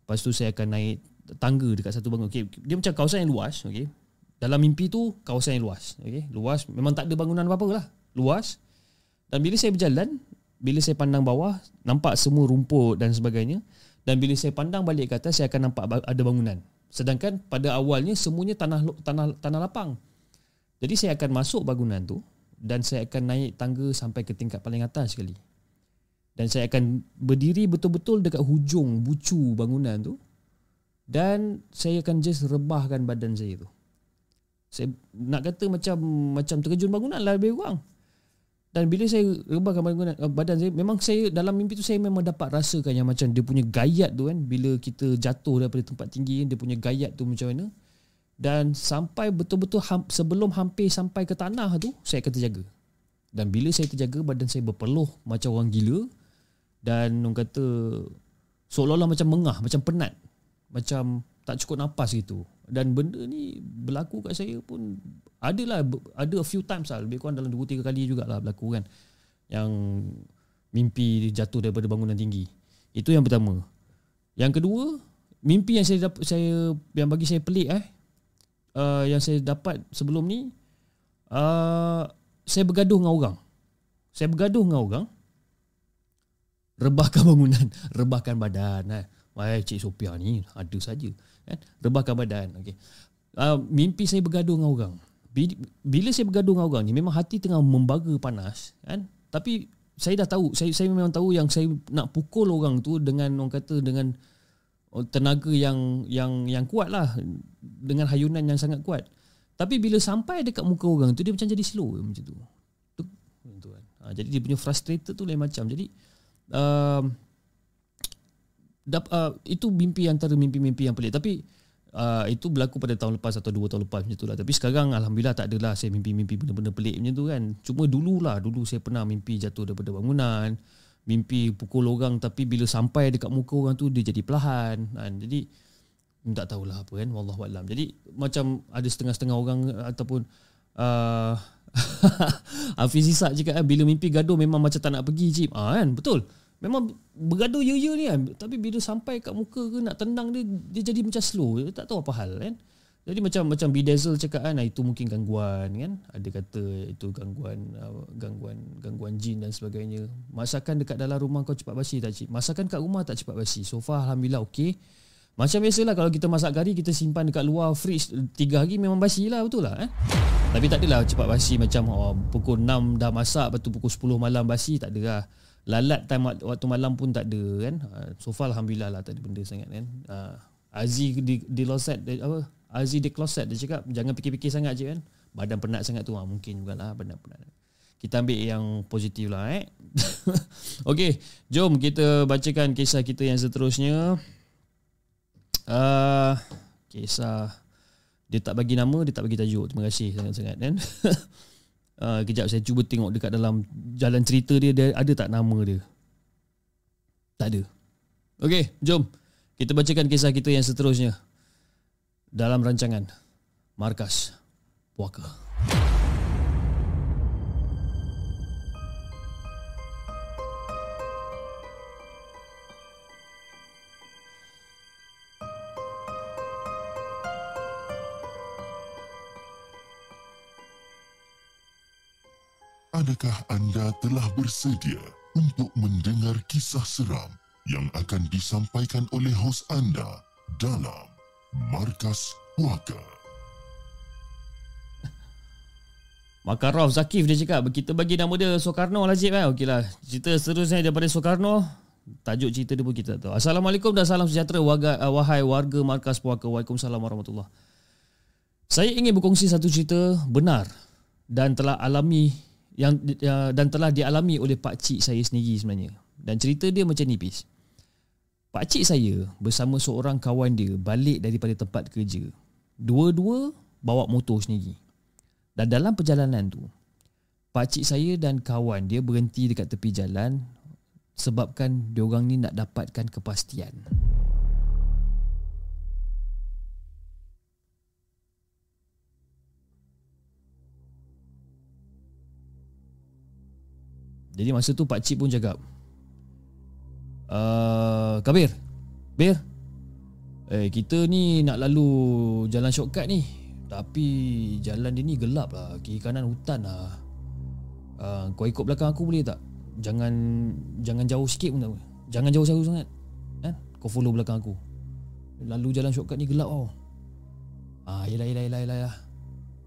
lepas 0.05 0.19
tu 0.25 0.33
saya 0.33 0.49
akan 0.49 0.67
naik 0.73 0.97
tangga 1.37 1.69
dekat 1.77 1.93
satu 1.93 2.09
bangunan 2.09 2.29
okay. 2.29 2.49
dia 2.65 2.77
macam 2.77 2.93
kawasan 2.93 3.25
yang 3.25 3.31
luas 3.33 3.65
okay. 3.65 3.85
dalam 4.41 4.57
mimpi 4.57 4.89
tu 4.89 5.13
kawasan 5.21 5.61
yang 5.61 5.69
luas 5.69 5.97
okay. 6.01 6.25
luas 6.33 6.65
memang 6.65 6.97
tak 6.97 7.05
ada 7.05 7.13
bangunan 7.13 7.45
apa-apa 7.45 7.65
lah 7.81 7.85
luas 8.17 8.57
dan 9.29 9.39
bila 9.41 9.55
saya 9.57 9.73
berjalan 9.73 10.21
bila 10.59 10.79
saya 10.81 10.95
pandang 10.97 11.21
bawah 11.21 11.59
nampak 11.85 12.15
semua 12.17 12.47
rumput 12.47 12.97
dan 12.97 13.11
sebagainya. 13.11 13.61
Dan 14.05 14.21
bila 14.21 14.37
saya 14.37 14.53
pandang 14.53 14.85
balik 14.85 15.13
ke 15.13 15.15
atas 15.17 15.41
saya 15.41 15.49
akan 15.49 15.69
nampak 15.69 15.89
ada 15.89 16.21
bangunan. 16.21 16.57
Sedangkan 16.93 17.41
pada 17.49 17.73
awalnya 17.73 18.13
semuanya 18.13 18.53
tanah 18.53 18.85
tanah 19.01 19.33
tanah 19.41 19.59
lapang. 19.65 19.97
Jadi 20.81 20.93
saya 20.93 21.11
akan 21.17 21.29
masuk 21.41 21.65
bangunan 21.65 22.05
tu 22.05 22.21
dan 22.61 22.85
saya 22.85 23.09
akan 23.09 23.23
naik 23.25 23.57
tangga 23.57 23.89
sampai 23.93 24.21
ke 24.21 24.37
tingkat 24.37 24.61
paling 24.61 24.85
atas 24.85 25.17
sekali. 25.17 25.33
Dan 26.37 26.51
saya 26.51 26.69
akan 26.69 27.01
berdiri 27.17 27.65
betul-betul 27.65 28.21
dekat 28.21 28.43
hujung 28.45 29.01
bucu 29.01 29.57
bangunan 29.57 29.97
tu. 30.01 30.13
Dan 31.05 31.65
saya 31.73 32.01
akan 32.01 32.21
just 32.21 32.45
rebahkan 32.45 33.09
badan 33.09 33.33
saya 33.33 33.57
tu. 33.57 33.69
Saya 34.69 34.93
nak 35.17 35.49
kata 35.49 35.65
macam 35.69 35.97
macam 36.37 36.57
terjun 36.61 36.93
bangunan 36.93 37.21
lah 37.21 37.37
lebih 37.37 37.57
kurang 37.57 37.81
dan 38.75 38.91
bila 38.91 39.07
saya 39.07 39.23
rebahkan 39.47 39.79
badan, 39.87 40.19
badan 40.35 40.55
saya 40.59 40.71
Memang 40.75 40.99
saya 40.99 41.31
dalam 41.31 41.55
mimpi 41.55 41.79
tu 41.79 41.85
Saya 41.87 41.95
memang 41.95 42.19
dapat 42.27 42.51
rasakan 42.51 42.91
yang 42.91 43.07
macam 43.07 43.31
Dia 43.31 43.39
punya 43.39 43.63
gayat 43.63 44.11
tu 44.11 44.27
kan. 44.27 44.35
Bila 44.35 44.75
kita 44.75 45.15
jatuh 45.15 45.63
daripada 45.63 45.95
tempat 45.95 46.11
tinggi 46.11 46.43
Dia 46.43 46.59
punya 46.59 46.75
gayat 46.75 47.15
tu 47.15 47.23
macam 47.23 47.55
mana. 47.55 47.71
Dan 48.35 48.75
sampai 48.75 49.31
betul-betul 49.31 49.79
Sebelum 50.11 50.51
hampir 50.51 50.91
sampai 50.91 51.23
ke 51.23 51.39
tanah 51.39 51.79
tu 51.79 51.95
Saya 52.03 52.19
akan 52.19 52.33
terjaga. 52.35 52.63
Dan 53.31 53.47
bila 53.47 53.71
saya 53.71 53.87
terjaga 53.87 54.19
Badan 54.27 54.51
saya 54.51 54.67
berpeluh 54.67 55.07
Macam 55.23 55.55
orang 55.55 55.71
gila. 55.71 56.11
Dan 56.83 57.23
orang 57.23 57.47
kata 57.47 57.63
Seolah-olah 58.67 59.07
macam 59.07 59.27
mengah 59.31 59.57
Macam 59.63 59.79
penat. 59.87 60.19
Macam 60.67 61.23
tak 61.47 61.63
cukup 61.63 61.79
nafas 61.79 62.11
gitu. 62.11 62.43
Dan 62.67 62.91
benda 62.91 63.21
ni 63.23 63.61
berlaku 63.63 64.25
kat 64.25 64.33
saya 64.33 64.57
pun 64.65 64.97
adalah 65.51 65.85
ada 66.15 66.35
a 66.41 66.45
few 66.45 66.63
times 66.65 66.89
lah 66.89 67.03
lebih 67.03 67.21
kurang 67.21 67.37
dalam 67.37 67.51
2 67.51 67.81
3 67.81 67.85
kali 67.85 68.09
jugalah 68.09 68.41
berlaku 68.41 68.79
kan. 68.79 68.83
Yang 69.51 69.69
mimpi 70.75 71.31
jatuh 71.31 71.63
daripada 71.63 71.87
bangunan 71.87 72.17
tinggi. 72.17 72.49
Itu 72.91 73.15
yang 73.15 73.23
pertama. 73.23 73.63
Yang 74.35 74.59
kedua 74.61 74.99
mimpi 75.45 75.79
yang 75.79 75.87
saya 75.87 76.09
dapat 76.09 76.21
saya 76.25 76.73
yang 76.97 77.09
bagi 77.11 77.25
saya 77.29 77.39
pelik 77.39 77.67
eh. 77.71 77.83
Uh, 78.75 79.07
yang 79.07 79.23
saya 79.23 79.39
dapat 79.39 79.79
sebelum 79.87 80.27
ni 80.27 80.51
uh, 81.31 82.03
saya 82.43 82.63
bergaduh 82.67 82.99
dengan 82.99 83.13
orang. 83.15 83.35
Saya 84.11 84.27
bergaduh 84.27 84.63
dengan 84.67 84.81
orang 84.83 85.05
rebahkan 86.75 87.23
bangunan 87.29 87.65
rebahkan 87.95 88.35
badan 88.35 88.83
eh. 88.91 89.05
Wah, 89.35 89.51
Cik 89.59 89.83
Sophia 89.83 90.15
ni 90.15 90.43
ada 90.55 90.77
saja 90.79 91.11
kan. 91.47 91.59
Rebahkan 91.79 92.15
badan 92.15 92.47
okey. 92.59 92.75
Uh, 93.35 93.59
mimpi 93.67 94.07
saya 94.07 94.23
bergaduh 94.23 94.55
dengan 94.55 94.71
orang 94.71 94.95
bila 95.83 96.09
saya 96.15 96.23
bergaduh 96.23 96.55
dengan 96.55 96.67
orang 96.71 96.83
ni 96.87 96.95
memang 96.95 97.11
hati 97.11 97.43
tengah 97.43 97.59
membara 97.59 98.15
panas 98.15 98.71
kan? 98.87 99.03
Tapi 99.27 99.67
saya 99.99 100.23
dah 100.23 100.27
tahu 100.31 100.55
saya 100.55 100.71
saya 100.71 100.87
memang 100.87 101.11
tahu 101.11 101.35
yang 101.35 101.51
saya 101.51 101.67
nak 101.91 102.15
pukul 102.15 102.47
orang 102.51 102.79
tu 102.79 102.99
dengan 103.03 103.31
orang 103.39 103.51
kata 103.51 103.83
dengan 103.83 104.15
oh, 104.95 105.03
tenaga 105.03 105.51
yang 105.51 106.07
yang 106.07 106.47
yang 106.47 106.63
kuat 106.63 106.87
lah 106.87 107.15
dengan 107.59 108.07
hayunan 108.07 108.43
yang 108.47 108.55
sangat 108.55 108.79
kuat. 108.79 109.07
Tapi 109.55 109.79
bila 109.79 109.99
sampai 109.99 110.43
dekat 110.43 110.63
muka 110.63 110.87
orang 110.87 111.11
tu 111.15 111.23
dia 111.23 111.35
macam 111.35 111.47
jadi 111.47 111.63
slow 111.63 111.99
macam 111.99 112.23
tu. 112.23 112.35
Tu 113.59 113.69
kan. 113.71 113.83
Ha, 114.03 114.11
jadi 114.15 114.27
dia 114.27 114.39
punya 114.43 114.59
frustrated 114.59 115.15
tu 115.15 115.23
lain 115.23 115.39
macam. 115.39 115.67
Jadi 115.67 115.87
uh, 116.51 117.03
dap, 118.83 119.07
uh, 119.11 119.35
itu 119.47 119.71
mimpi 119.71 120.11
antara 120.11 120.35
mimpi-mimpi 120.35 120.87
yang 120.87 120.95
pelik. 120.95 121.15
Tapi 121.15 121.39
uh, 121.95 122.25
itu 122.27 122.51
berlaku 122.51 122.77
pada 122.77 122.93
tahun 122.99 123.17
lepas 123.17 123.39
atau 123.39 123.49
dua 123.49 123.71
tahun 123.71 123.87
lepas 123.87 124.03
macam 124.03 124.15
itulah 124.19 124.35
tapi 124.35 124.51
sekarang 124.51 124.91
alhamdulillah 124.91 125.33
tak 125.33 125.47
adalah 125.47 125.73
saya 125.73 125.89
mimpi-mimpi 125.95 126.35
benda-benda 126.35 126.75
pelik 126.75 126.99
macam 126.99 127.13
tu 127.15 127.25
kan. 127.31 127.43
Cuma 127.63 127.83
dululah 127.87 128.37
dulu 128.43 128.67
saya 128.67 128.83
pernah 128.83 129.07
mimpi 129.07 129.39
jatuh 129.39 129.71
daripada 129.71 129.95
bangunan 129.95 130.53
mimpi 131.07 131.55
pukul 131.55 131.87
orang. 131.87 132.19
Tapi 132.19 132.43
bila 132.43 132.67
sampai 132.67 133.15
dekat 133.15 133.31
muka 133.31 133.55
orang 133.55 133.79
tu 133.79 133.87
dia 133.87 134.03
jadi 134.03 134.21
perlahan 134.21 134.91
kan. 134.91 135.11
Jadi 135.23 135.39
tak 136.35 136.49
tahulah 136.51 136.81
apa 136.83 136.93
kan 136.99 137.09
wallahu 137.13 137.41
alam. 137.47 137.63
Jadi 137.63 137.95
macam 138.17 138.65
ada 138.73 138.87
setengah-setengah 138.89 139.35
orang 139.37 139.59
ataupun 139.93 140.25
uh, 140.81 141.33
Hafiz 142.79 143.07
Isak 143.07 143.35
cakap 143.35 143.61
bila 143.67 143.83
mimpi 143.85 144.07
gaduh 144.09 144.35
memang 144.39 144.59
macam 144.59 144.79
tak 144.81 144.91
nak 144.91 145.05
pergi 145.05 145.27
cip. 145.31 145.49
Ah, 145.55 145.79
kan? 145.79 145.95
Betul 145.95 146.25
Memang 146.63 146.95
bergaduh 147.13 147.59
ya-ya 147.59 147.91
ni 147.99 148.05
kan. 148.07 148.21
Tapi 148.35 148.55
bila 148.55 148.79
sampai 148.79 149.19
kat 149.19 149.35
muka 149.35 149.67
ke 149.69 149.77
nak 149.83 149.99
tendang 149.99 150.31
dia 150.31 150.41
Dia 150.45 150.91
jadi 150.91 151.03
macam 151.03 151.23
slow. 151.23 151.59
Dia 151.59 151.75
Tak 151.75 151.91
tahu 151.91 151.99
apa 152.01 152.11
hal 152.15 152.31
kan? 152.39 152.55
Jadi 153.05 153.19
macam 153.21 153.53
macam 153.53 153.69
Bidazzle 153.69 154.17
cakap 154.17 154.41
kan 154.49 154.57
Itu 154.57 154.81
mungkin 154.81 155.05
gangguan 155.05 155.69
kan? 155.77 155.91
Ada 156.09 156.27
kata 156.41 156.63
itu 156.89 157.13
gangguan 157.13 157.69
Gangguan 158.17 158.57
gangguan 158.81 159.13
jin 159.21 159.45
dan 159.45 159.53
sebagainya. 159.53 160.09
Masakan 160.33 160.81
dekat 160.81 160.97
dalam 160.97 161.21
rumah 161.21 161.45
kau 161.45 161.53
cepat 161.53 161.77
basi 161.77 162.01
tak 162.01 162.17
cik? 162.17 162.33
Masakan 162.33 162.65
kat 162.65 162.81
rumah 162.81 163.05
tak 163.05 163.21
cepat 163.21 163.37
basi. 163.37 163.61
So 163.61 163.77
far 163.77 164.09
Alhamdulillah 164.09 164.41
okey. 164.49 164.79
Macam 165.35 165.59
biasalah 165.67 165.99
kalau 165.99 166.07
kita 166.07 166.31
masak 166.31 166.55
kari 166.55 166.71
kita 166.71 166.95
simpan 166.95 167.27
dekat 167.27 167.43
luar 167.43 167.75
fridge 167.75 168.07
3 168.39 168.39
hari 168.55 168.79
memang 168.79 168.95
basi 169.03 169.27
lah 169.27 169.43
betul 169.43 169.67
lah 169.67 169.75
eh. 169.83 169.91
Tapi 170.55 170.65
tak 170.71 170.79
adalah 170.79 171.03
cepat 171.03 171.27
basi 171.27 171.59
macam 171.59 171.83
oh, 171.91 172.15
pukul 172.31 172.63
6 172.63 172.95
dah 172.95 173.11
masak 173.11 173.51
lepas 173.51 173.59
tu 173.59 173.67
pukul 173.67 173.91
10 173.91 174.15
malam 174.15 174.47
basi 174.47 174.79
tak 174.79 174.95
ada 174.95 175.01
lah 175.03 175.21
lalat 175.65 176.05
time 176.05 176.29
waktu 176.29 176.65
malam 176.69 176.93
pun 176.93 177.09
tak 177.09 177.29
ada 177.29 177.43
kan? 177.65 177.75
Uh, 177.89 178.09
so 178.21 178.29
far 178.29 178.53
alhamdulillah 178.53 178.89
lah 178.93 179.01
tak 179.01 179.17
ada 179.17 179.21
benda 179.21 179.41
sangat 179.41 179.69
kan? 179.69 179.85
Uh, 180.05 180.35
Aziz 180.75 181.17
di 181.17 181.41
di 181.41 181.61
closet 181.65 182.01
apa? 182.05 182.45
Aziz 182.69 182.99
di 183.01 183.09
closet 183.09 183.49
dia 183.49 183.57
cakap 183.57 183.81
jangan 183.89 184.13
fikir-fikir 184.13 184.53
sangat 184.53 184.73
je 184.77 184.85
kan? 184.93 184.99
Badan 185.35 185.59
penat 185.59 185.83
sangat 185.83 186.07
tu 186.07 186.15
ha, 186.15 186.23
mungkin 186.23 186.63
jugalah 186.63 186.95
badan 186.95 187.19
penat 187.19 187.43
kita 188.05 188.21
ambil 188.21 188.37
yang 188.37 188.63
positif 188.85 189.33
lah 189.33 189.49
eh. 189.49 189.65
Okey, 190.89 191.17
jom 191.49 191.81
kita 191.81 192.29
bacakan 192.29 192.77
kisah 192.77 193.01
kita 193.01 193.25
yang 193.25 193.41
seterusnya. 193.41 194.21
Uh, 195.65 196.37
kisah 196.93 197.49
dia 198.29 198.37
tak 198.37 198.53
bagi 198.53 198.77
nama 198.77 199.01
dia 199.01 199.09
tak 199.09 199.25
bagi 199.25 199.41
tajuk. 199.41 199.73
Terima 199.73 199.89
kasih 199.89 200.13
sangat-sangat 200.13 200.55
kan 200.61 200.73
uh, 202.01 202.21
kejap 202.25 202.49
saya 202.49 202.63
cuba 202.65 202.83
tengok 202.83 203.13
dekat 203.15 203.31
dalam 203.31 203.63
jalan 203.95 204.23
cerita 204.25 204.55
dia 204.57 204.71
dia 204.71 204.91
ada 204.95 205.11
tak 205.13 205.29
nama 205.29 205.57
dia? 205.63 205.79
Tak 207.35 207.47
ada. 207.51 207.61
Okey 208.41 208.71
jom. 208.81 209.07
Kita 209.55 209.71
bacakan 209.71 210.11
kisah 210.11 210.35
kita 210.35 210.51
yang 210.51 210.65
seterusnya. 210.65 211.15
Dalam 212.31 212.59
rancangan 212.59 213.07
markas 213.79 214.35
puaka 214.95 215.44
Adakah 233.15 233.47
anda 233.47 233.95
telah 234.03 234.27
bersedia 234.35 234.99
untuk 235.39 235.71
mendengar 235.79 236.35
kisah 236.51 236.83
seram 236.83 237.31
yang 237.63 237.87
akan 237.95 238.27
disampaikan 238.27 239.07
oleh 239.15 239.31
hos 239.31 239.63
anda 239.71 240.19
dalam 240.59 241.07
Markas 241.71 242.35
Puaka? 242.59 242.99
Makarov 246.43 246.91
Zakif 246.91 247.23
dia 247.23 247.39
cakap 247.39 247.71
kita 247.71 247.95
bagi 247.95 248.19
nama 248.19 248.35
dia 248.35 248.59
Soekarno 248.59 249.07
lah 249.07 249.15
Cik 249.15 249.31
kan. 249.31 249.47
Okeylah. 249.47 249.87
Cerita 250.03 250.35
seterusnya 250.35 250.83
daripada 250.83 251.07
Soekarno. 251.07 251.63
Tajuk 252.19 252.51
cerita 252.51 252.75
dia 252.75 252.83
pun 252.83 252.91
kita 252.91 253.15
tahu. 253.15 253.31
Assalamualaikum 253.31 253.95
dan 253.95 254.03
salam 254.03 254.27
sejahtera 254.27 254.59
warga, 254.59 254.99
uh, 254.99 255.15
wahai 255.15 255.39
warga 255.39 255.79
Markas 255.87 256.19
Puaka. 256.19 256.51
Waalaikumsalam 256.51 256.99
warahmatullahi 256.99 257.47
Saya 258.67 258.91
ingin 258.91 259.15
berkongsi 259.15 259.47
satu 259.47 259.71
cerita 259.71 260.19
benar 260.27 260.67
dan 261.31 261.55
telah 261.55 261.79
alami 261.79 262.44
yang 262.75 262.99
uh, 262.99 263.51
dan 263.55 263.71
telah 263.71 263.89
dialami 263.91 264.39
oleh 264.39 264.59
pak 264.59 264.79
cik 264.79 264.99
saya 265.03 265.21
sendiri 265.23 265.55
sebenarnya. 265.55 265.91
Dan 266.15 266.39
cerita 266.39 266.67
dia 266.71 266.83
macam 266.83 267.05
ni 267.07 267.15
pis. 267.19 267.47
Pak 268.51 268.65
cik 268.71 268.83
saya 268.87 269.27
bersama 269.39 269.79
seorang 269.79 270.19
kawan 270.19 270.55
dia 270.55 270.75
balik 270.79 271.19
daripada 271.19 271.55
tempat 271.55 271.91
kerja. 271.91 272.23
Dua-dua 272.75 273.51
bawa 273.83 274.07
motor 274.07 274.39
sendiri. 274.43 274.75
Dan 275.55 275.71
dalam 275.71 275.95
perjalanan 275.95 276.51
tu 276.51 276.61
Pakcik 277.55 277.87
saya 277.87 278.19
dan 278.19 278.43
kawan 278.43 278.91
dia 278.91 278.99
berhenti 278.99 279.47
dekat 279.47 279.71
tepi 279.71 279.95
jalan 279.95 280.43
Sebabkan 281.15 281.95
diorang 281.95 282.27
ni 282.27 282.35
nak 282.35 282.51
dapatkan 282.51 283.07
kepastian 283.07 283.71
Jadi 294.35 294.49
masa 294.51 294.75
tu 294.75 294.83
pakcik 294.83 295.15
pun 295.19 295.31
cakap 295.31 295.55
uh, 297.31 298.19
Kabir 298.19 298.51
Bir 299.15 299.39
Eh 300.45 300.69
kita 300.69 301.09
ni 301.09 301.41
nak 301.41 301.57
lalu 301.57 301.89
jalan 302.53 302.69
shortcut 302.69 303.09
ni 303.09 303.23
tapi 303.65 304.05
jalan 304.61 304.93
dia 304.93 305.01
ni 305.01 305.17
gelap 305.17 305.49
lah 305.49 305.73
Kiri 305.81 305.97
kanan 305.97 306.29
hutan 306.29 306.61
lah 306.61 306.93
uh, 307.97 308.29
Kau 308.37 308.45
ikut 308.45 308.61
belakang 308.61 308.93
aku 308.93 309.09
boleh 309.09 309.25
tak? 309.25 309.41
Jangan 309.81 310.13
jangan 310.85 311.09
jauh 311.09 311.25
sikit 311.25 311.49
pun 311.49 311.59
tak 311.65 311.71
apa 311.73 311.79
Jangan 312.13 312.29
jauh 312.29 312.45
jauh 312.45 312.61
sangat 312.61 312.87
kan? 313.41 313.57
Kau 313.81 313.89
follow 313.89 314.13
belakang 314.13 314.37
aku 314.37 314.53
Lalu 315.41 315.73
jalan 315.73 315.89
shortcut 315.89 316.21
ni 316.21 316.29
gelap 316.29 316.45
tau 316.45 316.69
Ah, 317.85 318.09
yelah, 318.09 318.25
yelah, 318.25 318.49
yelah, 318.49 318.59
yelah. 318.65 318.95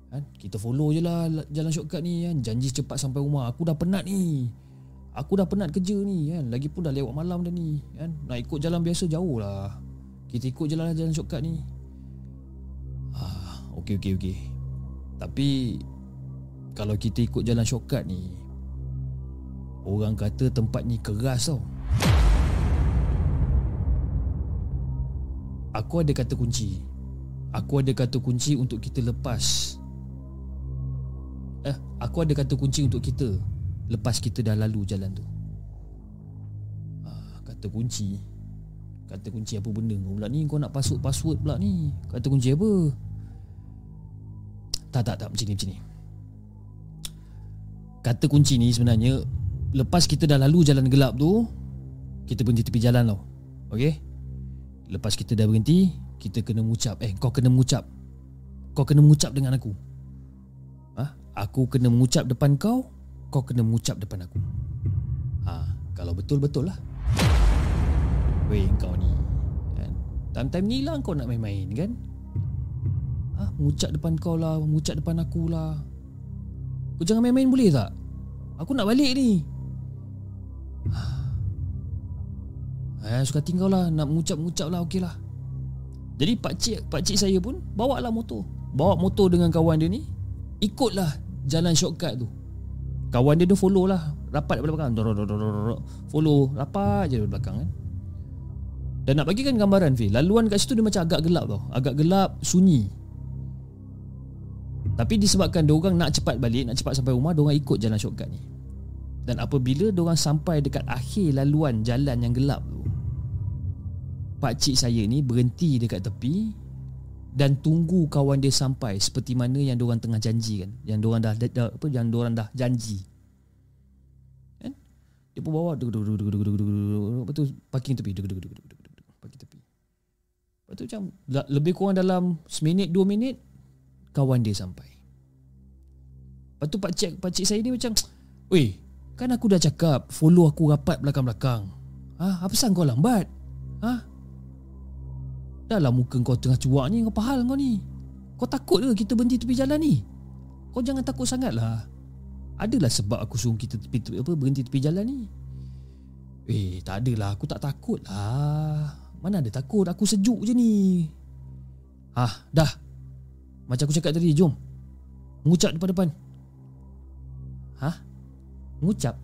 Kan? 0.09 0.23
Kita 0.41 0.57
follow 0.57 0.89
je 0.93 1.05
lah 1.05 1.29
jalan 1.53 1.73
shortcut 1.73 2.01
ni 2.01 2.25
kan? 2.25 2.41
Janji 2.41 2.73
cepat 2.73 2.97
sampai 2.97 3.21
rumah 3.21 3.53
Aku 3.53 3.69
dah 3.69 3.77
penat 3.77 4.09
ni 4.09 4.49
Aku 5.13 5.37
dah 5.37 5.45
penat 5.45 5.69
kerja 5.69 5.97
ni 6.01 6.33
kan? 6.33 6.49
Lagipun 6.49 6.81
dah 6.89 6.93
lewat 6.95 7.13
malam 7.13 7.45
dah 7.45 7.53
ni 7.53 7.85
kan? 7.93 8.17
Nak 8.25 8.39
ikut 8.49 8.59
jalan 8.63 8.81
biasa 8.81 9.05
jauh 9.05 9.37
lah 9.37 9.77
Kita 10.33 10.49
ikut 10.49 10.65
jalan 10.65 10.97
jalan 10.97 11.13
shortcut 11.13 11.45
ni 11.45 11.61
Okey 13.79 13.95
okey 13.95 14.13
okey. 14.19 14.37
Tapi 15.23 15.79
kalau 16.75 16.99
kita 16.99 17.23
ikut 17.23 17.47
jalan 17.47 17.63
shortcut 17.63 18.03
ni 18.05 18.35
orang 19.87 20.19
kata 20.19 20.51
tempat 20.51 20.83
ni 20.83 20.99
keras 20.99 21.49
tau. 21.49 21.63
Aku 25.73 26.03
ada 26.03 26.11
kata 26.11 26.35
kunci. 26.35 26.83
Aku 27.55 27.79
ada 27.79 27.95
kata 27.95 28.19
kunci 28.19 28.59
untuk 28.59 28.83
kita 28.83 28.99
lepas. 29.01 29.79
Eh, 31.69 31.77
aku 32.01 32.25
ada 32.25 32.33
kata 32.33 32.57
kunci 32.57 32.89
untuk 32.89 33.05
kita 33.05 33.29
lepas 33.93 34.17
kita 34.17 34.41
dah 34.41 34.57
lalu 34.57 34.89
jalan 34.89 35.13
tu. 35.13 35.25
Ah, 37.05 37.45
kata 37.45 37.69
kunci. 37.69 38.17
Kata 39.09 39.29
kunci 39.33 39.57
apa 39.57 39.69
benda 39.73 39.97
kau 39.97 40.17
pula 40.17 40.29
ni 40.29 40.45
kau 40.45 40.61
nak 40.61 40.73
password 40.73 41.01
password 41.01 41.37
pula 41.41 41.57
ni. 41.61 41.93
Kata 42.13 42.29
kunci 42.29 42.53
apa? 42.53 42.93
Tak 44.89 45.03
tak 45.05 45.17
tak 45.21 45.29
macam 45.29 45.45
ni 45.45 45.53
macam 45.53 45.69
ni 45.69 45.79
Kata 48.01 48.25
kunci 48.25 48.55
ni 48.57 48.73
sebenarnya 48.73 49.21
Lepas 49.77 50.09
kita 50.09 50.25
dah 50.25 50.41
lalu 50.41 50.65
jalan 50.65 50.89
gelap 50.89 51.13
tu 51.21 51.45
Kita 52.25 52.41
berhenti 52.41 52.65
tepi 52.65 52.81
jalan 52.81 53.13
tau 53.13 53.21
Okay 53.69 54.01
Lepas 54.89 55.13
kita 55.13 55.37
dah 55.37 55.45
berhenti 55.45 55.93
Kita 56.17 56.41
kena 56.41 56.65
mengucap 56.65 57.05
Eh 57.05 57.13
kau 57.21 57.29
kena 57.29 57.53
mengucap 57.53 57.85
Kau 58.73 58.89
kena 58.89 59.05
mengucap 59.05 59.37
dengan 59.37 59.61
aku? 59.61 59.77
Aku 61.39 61.71
kena 61.71 61.87
mengucap 61.87 62.27
depan 62.27 62.59
kau 62.59 62.91
Kau 63.31 63.47
kena 63.47 63.63
mengucap 63.63 63.95
depan 64.03 64.27
aku 64.27 64.39
ha, 65.47 65.71
Kalau 65.95 66.11
betul-betul 66.19 66.67
lah 66.67 66.79
Weh 68.51 68.67
kau 68.81 68.97
ni 68.99 69.13
kan? 69.79 69.91
Time-time 70.35 70.67
ni 70.67 70.79
lah 70.83 70.99
kau 70.99 71.15
nak 71.15 71.31
main-main 71.31 71.71
kan 71.79 71.91
Ah, 73.39 73.55
mengucap 73.55 73.95
depan 73.95 74.19
kau 74.19 74.35
lah, 74.35 74.59
mengucap 74.59 74.99
depan 74.99 75.23
aku 75.23 75.47
lah. 75.47 75.79
Kau 76.99 77.07
jangan 77.07 77.23
main-main 77.23 77.47
boleh 77.47 77.71
tak? 77.71 77.95
Aku 78.59 78.75
nak 78.75 78.91
balik 78.91 79.15
ni. 79.15 79.47
Eh, 83.09 83.23
suka 83.23 83.39
tinggal 83.39 83.71
lah. 83.71 83.89
Nak 83.95 84.11
mengucap-mengucap 84.11 84.69
lah, 84.69 84.83
okey 84.83 84.99
lah. 84.99 85.15
Jadi 86.19 86.33
pak 86.35 86.55
cik, 86.59 86.91
pak 86.91 87.07
cik 87.07 87.15
saya 87.15 87.39
pun 87.39 87.63
bawa 87.79 88.03
lah 88.03 88.11
motor. 88.11 88.43
Bawa 88.75 88.99
motor 88.99 89.31
dengan 89.31 89.55
kawan 89.55 89.79
dia 89.79 89.87
ni. 89.87 90.03
Ikutlah 90.59 91.28
jalan 91.49 91.73
shortcut 91.73 92.21
tu. 92.21 92.29
Kawan 93.09 93.41
dia 93.41 93.49
tu 93.49 93.57
follow 93.57 93.89
lah. 93.89 94.13
Rapat 94.29 94.61
daripada 94.61 94.93
belakang. 94.93 94.93
Follow. 96.13 96.53
Rapat 96.53 97.09
je 97.09 97.15
daripada 97.17 97.33
belakang 97.41 97.57
kan. 97.65 97.71
Dan 99.09 99.13
nak 99.17 99.27
bagikan 99.33 99.57
gambaran 99.57 99.97
Fil 99.97 100.13
Laluan 100.13 100.53
kat 100.53 100.61
situ 100.61 100.77
dia 100.77 100.85
macam 100.85 101.01
agak 101.09 101.25
gelap 101.25 101.49
tau 101.49 101.65
Agak 101.73 101.97
gelap 101.97 102.37
Sunyi 102.45 102.93
tapi 104.99 105.15
disebabkan 105.15 105.63
diorang 105.63 105.95
nak 105.95 106.11
cepat 106.11 106.43
balik, 106.43 106.67
nak 106.67 106.75
cepat 106.75 106.99
sampai 106.99 107.15
rumah, 107.15 107.31
diorang 107.31 107.55
ikut 107.55 107.79
jalan 107.79 107.95
shortcut 107.95 108.27
ni. 108.27 108.43
Dan 109.23 109.39
apabila 109.39 109.95
diorang 109.95 110.19
sampai 110.19 110.59
dekat 110.59 110.83
akhir 110.91 111.39
laluan 111.39 111.87
jalan 111.87 112.19
yang 112.19 112.35
gelap 112.35 112.67
tu, 112.67 112.83
pak 114.43 114.59
cik 114.59 114.75
saya 114.75 115.03
ni 115.07 115.23
berhenti 115.23 115.79
dekat 115.79 116.03
tepi 116.03 116.51
dan 117.35 117.59
tunggu 117.61 118.09
kawan 118.09 118.41
dia 118.41 118.51
sampai 118.51 118.97
seperti 118.99 119.37
mana 119.37 119.61
yang 119.61 119.77
diorang 119.77 120.01
tengah 120.01 120.19
janji 120.19 120.65
kan. 120.65 120.71
Yang 120.83 120.99
diorang 121.05 121.21
dah, 121.23 121.33
dah 121.37 121.69
apa 121.71 121.87
yang 121.93 122.09
diorang 122.09 122.35
dah 122.35 122.49
janji. 122.57 123.05
Kan? 124.59 124.73
Dia 125.37 125.41
pun 125.45 125.53
bawa 125.53 125.77
duk 125.77 125.93
duk 125.93 126.03
duk 126.05 126.17
duk 126.19 126.31
duk 126.33 126.57
duk 126.57 127.31
tu 127.37 127.43
parking 127.69 127.95
tepi 127.95 128.11
duk 128.17 128.27
duk 128.27 128.39
duk 128.41 128.53
duk 128.53 128.65
duk 128.65 128.81
duk 128.81 129.17
parking 129.21 129.41
tepi. 129.41 129.59
Tu 130.77 130.85
macam 130.85 131.03
lebih 131.49 131.73
kurang 131.73 131.97
dalam 131.97 132.39
seminit 132.45 132.93
dua 132.93 133.09
minit 133.09 133.41
kawan 134.13 134.43
dia 134.43 134.53
sampai. 134.53 134.87
Lepas 136.59 136.69
tu 136.75 136.79
pakcik, 136.83 137.11
pakcik 137.23 137.47
saya 137.47 137.63
ni 137.63 137.71
macam, 137.71 137.95
Weh, 138.51 138.75
kan 139.15 139.31
aku 139.31 139.47
dah 139.47 139.63
cakap 139.63 140.11
follow 140.11 140.51
aku 140.51 140.75
rapat 140.75 140.99
belakang-belakang. 140.99 141.71
Ha, 142.19 142.43
apa 142.43 142.51
pasal 142.51 142.75
kau 142.75 142.83
lambat? 142.83 143.31
Ha? 143.79 143.93
Dah 145.69 145.79
lah 145.79 145.93
muka 145.93 146.17
kau 146.25 146.35
tengah 146.35 146.57
cuak 146.57 146.89
ni, 146.89 147.05
apa 147.05 147.21
hal 147.21 147.45
kau 147.45 147.55
ni? 147.55 147.79
Kau 148.41 148.49
takut 148.49 148.81
ke 148.81 149.05
kita 149.05 149.13
berhenti 149.13 149.37
tepi 149.37 149.53
jalan 149.53 149.77
ni? 149.77 150.01
Kau 150.73 150.81
jangan 150.81 151.05
takut 151.05 151.29
sangat 151.29 151.53
lah. 151.53 151.85
Adalah 152.59 152.89
sebab 152.89 153.21
aku 153.21 153.37
suruh 153.37 153.55
kita 153.55 153.77
tepi, 153.77 154.01
tepi, 154.01 154.17
apa, 154.19 154.33
berhenti 154.33 154.65
tepi 154.65 154.81
jalan 154.81 155.05
ni. 155.05 155.21
Eh, 156.49 156.81
tak 156.81 157.05
adalah. 157.05 157.37
Aku 157.37 157.45
tak 157.45 157.61
takut 157.61 158.01
lah. 158.09 158.97
Mana 159.21 159.45
ada 159.45 159.51
takut? 159.53 159.85
Aku 159.85 160.09
sejuk 160.09 160.41
je 160.49 160.57
ni. 160.57 161.05
Ah, 162.17 162.33
dah. 162.49 162.89
Macam 163.69 163.85
aku 163.85 163.95
cakap 164.01 164.17
tadi 164.17 164.33
Jom 164.33 164.57
Mengucap 165.45 165.77
depan-depan 165.77 166.09
Hah? 167.79 167.95
Mengucap? 168.81 169.15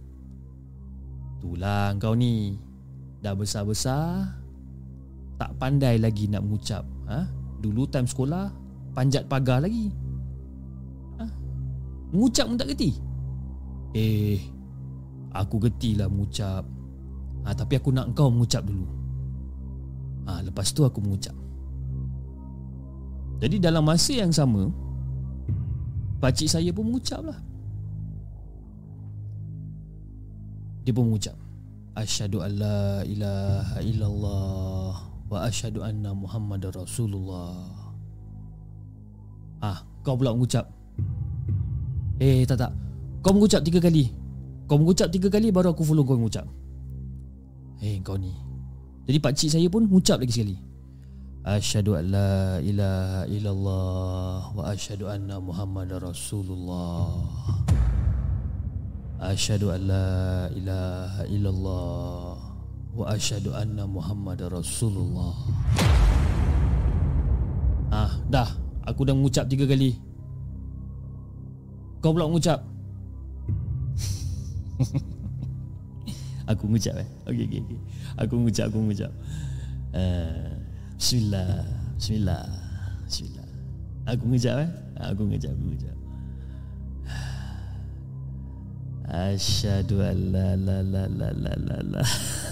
Itulah 1.41 1.97
kau 1.97 2.13
ni 2.13 2.61
Dah 3.25 3.33
besar-besar 3.33 4.44
Tak 5.35 5.51
pandai 5.59 5.99
lagi 5.99 6.31
nak 6.31 6.47
mengucap 6.47 6.87
ha? 7.11 7.27
Dulu 7.59 7.89
time 7.91 8.07
sekolah 8.07 8.47
Panjat 8.95 9.27
pagar 9.27 9.59
lagi. 9.59 9.91
Ha? 11.19 11.27
Mengucap 12.15 12.47
pun 12.47 12.57
tak 12.57 12.71
geti. 12.73 12.95
Eh 13.91 14.39
Aku 15.35 15.59
getilah 15.59 16.07
mengucap. 16.07 16.63
Ha, 17.43 17.51
Tapi 17.51 17.75
aku 17.75 17.91
nak 17.91 18.15
kau 18.15 18.31
mengucap 18.31 18.63
dulu. 18.63 18.87
Ha, 20.31 20.47
Lepas 20.47 20.71
tu 20.71 20.87
aku 20.87 21.03
mengucap. 21.03 21.35
Jadi 23.43 23.59
dalam 23.59 23.83
masa 23.83 24.15
yang 24.15 24.31
sama 24.31 24.71
Pakcik 26.23 26.49
saya 26.49 26.71
pun 26.71 26.89
mengucap 26.89 27.21
lah. 27.21 27.37
Dia 30.87 30.95
pun 30.95 31.11
mengucap 31.11 31.35
Asyadu 31.99 32.41
an 32.41 32.53
la 32.57 33.03
ilaha 33.05 33.79
illallah 33.83 35.14
Wa 35.35 35.51
asyadu 35.51 35.83
anna 35.83 36.15
muhammad 36.15 36.63
rasulullah. 36.71 37.67
Ah, 39.59 39.83
kau 40.07 40.15
pula 40.15 40.31
mengucap. 40.31 40.71
Eh 42.23 42.47
tak 42.47 42.63
tak. 42.63 42.71
Kau 43.19 43.35
mengucap 43.35 43.67
tiga 43.67 43.83
kali. 43.83 44.15
Kau 44.71 44.79
mengucap 44.79 45.11
tiga 45.11 45.27
kali 45.27 45.51
baru 45.51 45.75
aku 45.75 45.83
follow 45.83 46.07
kau 46.07 46.15
mengucap. 46.15 46.47
Eh 47.83 47.99
kau 48.07 48.15
ni. 48.15 48.31
Jadi 49.11 49.19
pakcik 49.19 49.51
saya 49.59 49.67
pun 49.67 49.91
mengucap 49.91 50.23
lagi 50.23 50.39
sekali. 50.39 50.57
Asyhadu 51.43 51.99
an 51.99 52.05
la 52.15 52.63
ilaha 52.63 53.27
illallah 53.27 54.39
wa 54.55 54.63
asyhadu 54.71 55.11
anna 55.11 55.43
Muhammadar 55.43 55.99
Rasulullah. 55.99 57.11
Asyhadu 59.19 59.75
an 59.75 59.83
la 59.83 60.47
ilaha 60.55 61.23
illallah 61.27 62.34
wa 62.95 63.11
asyhadu 63.11 63.51
anna 63.51 63.91
Muhammadar 63.91 64.55
Rasulullah. 64.55 65.35
Ah, 67.91 68.15
dah. 68.31 68.47
Aku 68.87 69.03
dah 69.03 69.17
mengucap 69.17 69.51
tiga 69.51 69.67
kali. 69.67 69.99
Kau 71.99 72.15
pula 72.15 72.29
mengucap. 72.29 72.63
aku 76.51 76.63
mengucap 76.69 77.01
eh. 77.01 77.09
Okey 77.27 77.45
okey 77.49 77.61
okey. 77.65 77.81
Aku 78.21 78.33
mengucap, 78.39 78.69
aku 78.69 78.79
mengucap. 78.79 79.13
Uh, 79.97 80.53
bismillah. 81.01 81.65
Bismillah. 81.97 82.45
Bismillah. 83.09 83.49
Aku 84.05 84.23
mengucap 84.29 84.57
eh. 84.63 84.71
Aku 85.01 85.21
mengucap, 85.25 85.51
aku 85.57 85.65
mengucap. 85.65 85.97
Asyhadu 89.33 90.05
an 90.05 90.19
la 90.29 90.49
la 90.61 90.85
la 90.85 91.09
la 91.09 91.29
la 91.33 91.53
la 91.57 91.79
la. 91.81 92.05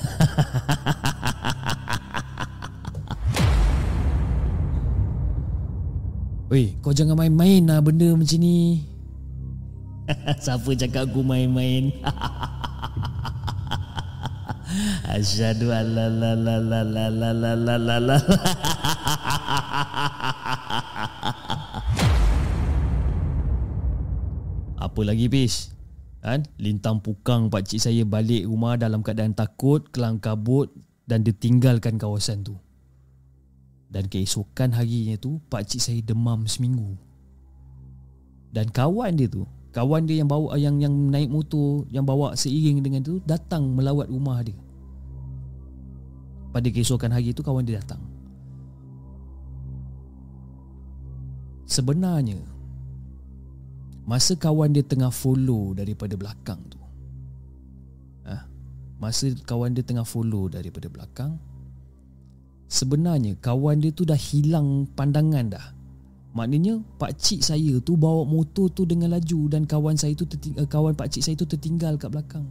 Weh, 6.53 6.77
kau 6.85 6.93
jangan 6.93 7.17
main-main 7.17 7.65
lah 7.65 7.81
benda 7.81 8.13
macam 8.13 8.37
ni. 8.37 8.85
Siapa 10.45 10.77
cakap 10.77 11.09
aku 11.09 11.25
main-main? 11.25 11.89
Asyhadu 15.13 15.69
an 15.69 15.87
la 15.93 16.09
la 16.09 16.33
la 16.33 16.57
la 16.61 16.81
la 16.81 17.07
la 17.13 17.31
la 17.33 17.53
la 17.57 17.77
la 17.77 17.97
la. 18.01 18.17
Apa 24.81 25.01
lagi 25.05 25.29
bis? 25.29 25.69
Kan? 26.23 26.47
Lintang 26.63 27.03
pukang 27.03 27.51
pak 27.51 27.67
cik 27.67 27.83
saya 27.83 28.03
balik 28.07 28.47
rumah 28.47 28.79
dalam 28.79 29.03
keadaan 29.03 29.35
takut, 29.35 29.83
kelang 29.91 30.23
kabut 30.23 30.71
dan 31.03 31.27
ditinggalkan 31.27 31.99
kawasan 31.99 32.47
tu. 32.47 32.55
Dan 33.91 34.07
keesokan 34.07 34.71
harinya 34.73 35.19
tu 35.19 35.43
pak 35.51 35.67
cik 35.67 35.83
saya 35.83 36.01
demam 36.01 36.47
seminggu. 36.47 36.95
Dan 38.55 38.71
kawan 38.71 39.19
dia 39.19 39.27
tu, 39.27 39.43
kawan 39.75 40.07
dia 40.07 40.23
yang 40.23 40.31
bawa 40.31 40.55
yang 40.55 40.79
yang 40.79 40.95
naik 41.11 41.27
motor 41.27 41.89
yang 41.91 42.07
bawa 42.07 42.39
seiring 42.39 42.87
dengan 42.87 43.03
tu 43.03 43.19
datang 43.27 43.67
melawat 43.75 44.07
rumah 44.07 44.47
dia. 44.47 44.57
Pada 46.55 46.71
keesokan 46.71 47.11
hari 47.11 47.35
tu 47.35 47.43
kawan 47.43 47.67
dia 47.67 47.83
datang. 47.83 48.01
Sebenarnya 51.67 52.37
masa 54.03 54.35
kawan 54.35 54.75
dia 54.75 54.83
tengah 54.83 55.11
follow 55.11 55.73
daripada 55.73 56.19
belakang 56.19 56.59
tu. 56.67 56.79
Ah, 58.27 58.47
masa 58.99 59.31
kawan 59.47 59.75
dia 59.75 59.87
tengah 59.87 60.07
follow 60.07 60.51
daripada 60.51 60.91
belakang 60.91 61.39
sebenarnya 62.73 63.37
kawan 63.37 63.85
dia 63.85 63.93
tu 63.93 64.09
dah 64.09 64.17
hilang 64.17 64.89
pandangan 64.97 65.53
dah. 65.53 65.67
Maknanya 66.33 66.81
pak 66.97 67.21
cik 67.21 67.45
saya 67.45 67.77
tu 67.85 68.01
bawa 68.01 68.25
motor 68.25 68.73
tu 68.73 68.89
dengan 68.89 69.13
laju 69.13 69.53
dan 69.53 69.69
kawan 69.69 70.01
saya 70.01 70.17
tu 70.17 70.25
terting- 70.25 70.57
kawan 70.57 70.97
pak 70.97 71.13
cik 71.13 71.23
saya 71.29 71.37
tu 71.37 71.45
tertinggal 71.45 72.01
kat 72.01 72.09
belakang. 72.09 72.49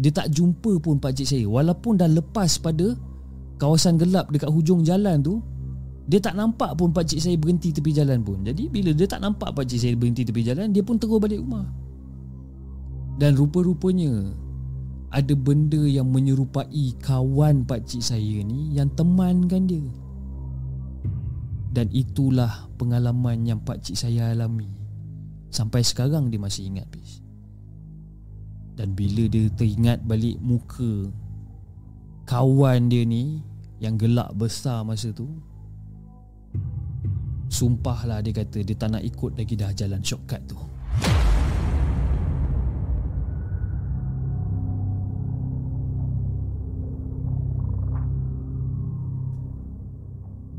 Dia 0.00 0.08
tak 0.08 0.32
jumpa 0.32 0.80
pun 0.80 0.96
pak 0.96 1.12
cik 1.12 1.28
saya 1.28 1.44
walaupun 1.44 2.00
dah 2.00 2.08
lepas 2.08 2.56
pada 2.56 2.96
kawasan 3.60 4.00
gelap 4.00 4.32
dekat 4.32 4.48
hujung 4.48 4.80
jalan 4.80 5.20
tu 5.20 5.44
dia 6.06 6.22
tak 6.22 6.38
nampak 6.38 6.78
pun 6.78 6.94
pak 6.94 7.10
cik 7.10 7.18
saya 7.18 7.34
berhenti 7.34 7.74
tepi 7.74 7.90
jalan 7.90 8.22
pun. 8.22 8.38
Jadi 8.46 8.70
bila 8.70 8.94
dia 8.94 9.10
tak 9.10 9.26
nampak 9.26 9.50
pak 9.50 9.66
cik 9.66 9.80
saya 9.82 9.94
berhenti 9.98 10.22
tepi 10.22 10.46
jalan 10.46 10.70
dia 10.70 10.86
pun 10.86 11.02
terus 11.02 11.18
balik 11.18 11.42
rumah. 11.42 11.66
Dan 13.18 13.34
rupa-rupanya 13.34 14.30
ada 15.10 15.34
benda 15.34 15.82
yang 15.82 16.06
menyerupai 16.06 16.94
kawan 17.02 17.66
pak 17.66 17.82
cik 17.90 18.02
saya 18.06 18.38
ni 18.46 18.70
yang 18.78 18.86
temankan 18.94 19.66
dia. 19.66 19.82
Dan 21.74 21.90
itulah 21.90 22.70
pengalaman 22.78 23.42
yang 23.42 23.58
pak 23.66 23.82
cik 23.82 23.98
saya 23.98 24.30
alami. 24.30 24.70
Sampai 25.50 25.82
sekarang 25.82 26.30
dia 26.30 26.38
masih 26.38 26.70
ingat 26.70 26.86
bis. 26.94 27.18
Dan 28.78 28.94
bila 28.94 29.26
dia 29.26 29.50
teringat 29.58 30.06
balik 30.06 30.38
muka 30.38 31.10
kawan 32.30 32.92
dia 32.92 33.02
ni 33.02 33.42
yang 33.82 33.96
gelak 33.96 34.30
besar 34.36 34.84
masa 34.84 35.10
tu 35.10 35.28
Sumpahlah 37.46 38.20
dia 38.20 38.34
kata 38.34 38.62
dia 38.62 38.76
tak 38.76 38.94
nak 38.94 39.02
ikut 39.06 39.38
lagi 39.38 39.54
dah 39.54 39.70
jalan 39.72 40.02
shortcut 40.02 40.42
tu 40.46 40.58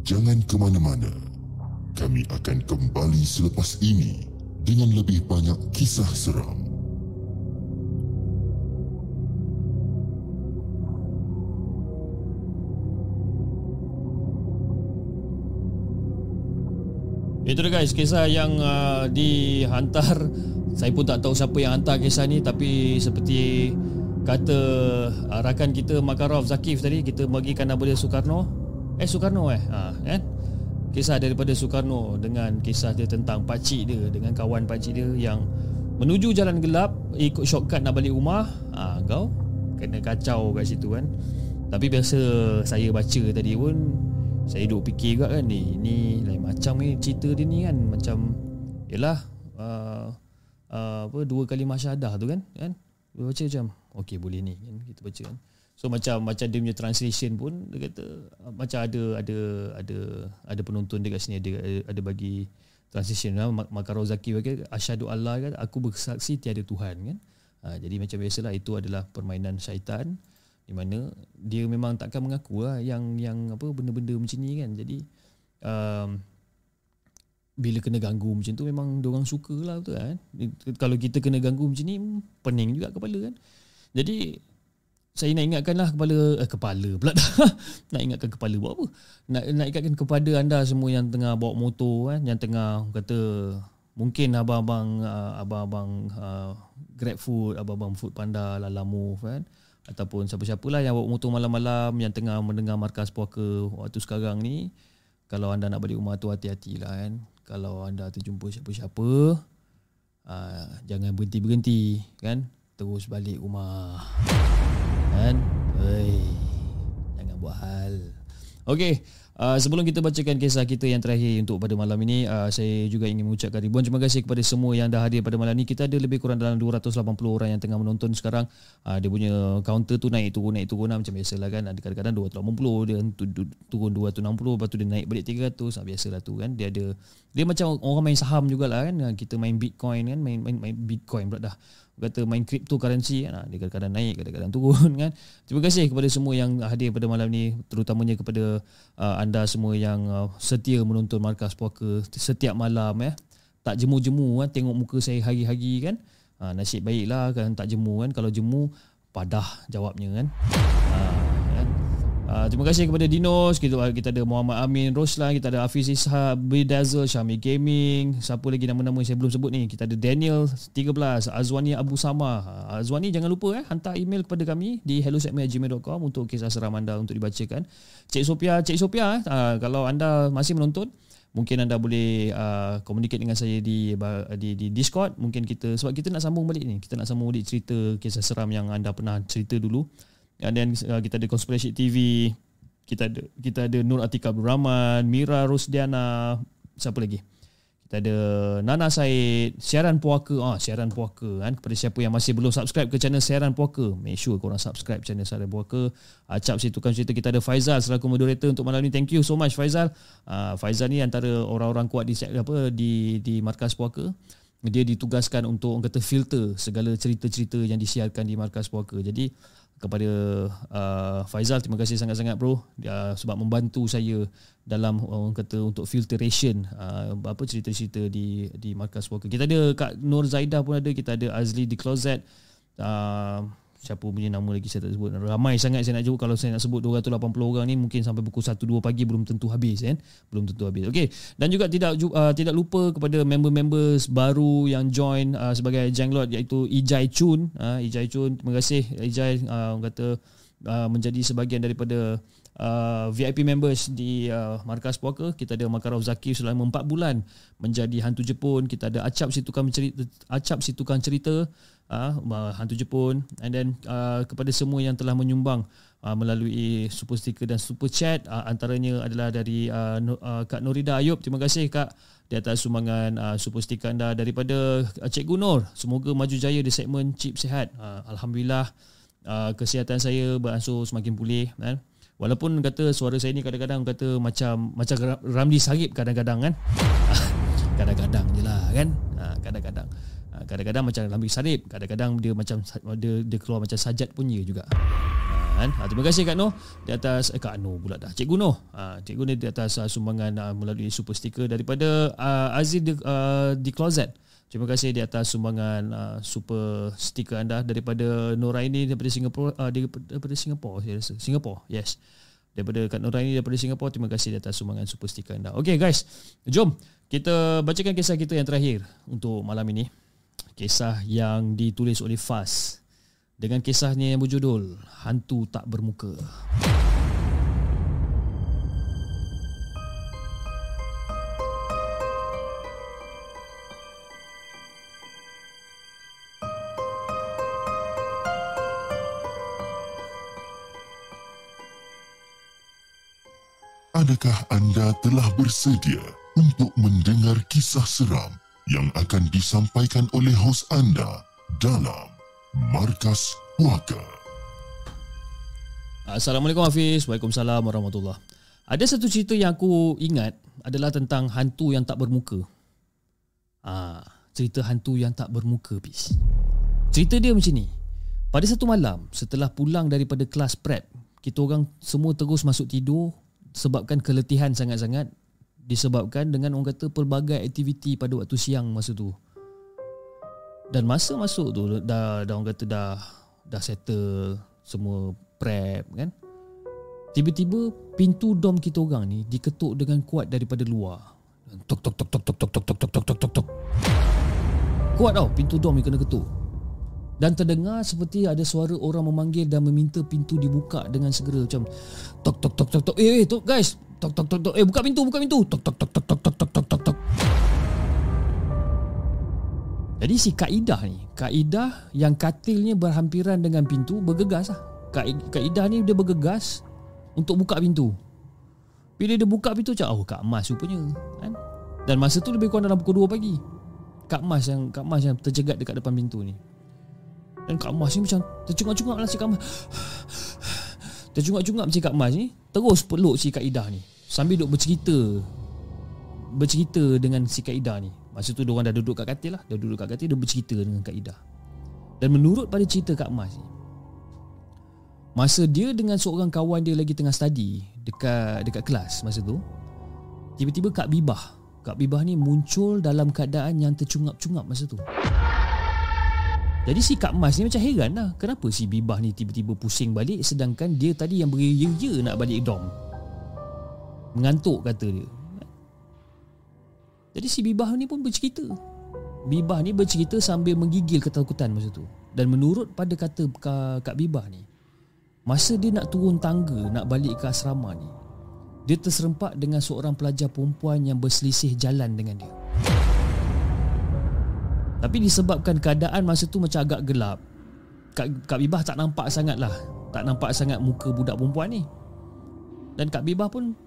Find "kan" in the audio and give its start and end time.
29.97-30.21, 40.93-41.09, 45.35-45.43, 47.67-47.75, 52.31-52.39, 52.55-52.71, 54.55-54.79, 55.27-55.37, 63.35-63.51, 65.43-65.53, 67.03-67.17, 74.60-74.76, 79.95-80.19, 83.31-83.34, 92.14-92.22, 99.26-99.41, 106.91-107.14, 112.19-112.47, 115.15-115.39, 131.53-131.64, 136.41-136.49, 138.89-139.14, 140.09-140.18, 144.97-145.11, 154.39-154.49, 155.83-155.95, 157.35-157.51, 158.05-158.09, 160.23-160.25, 201.39-201.55, 206.84-206.91, 239.85-239.95, 281.55-281.80, 286.49-286.53, 288.73-288.89, 385.91-386.10, 421.22-421.34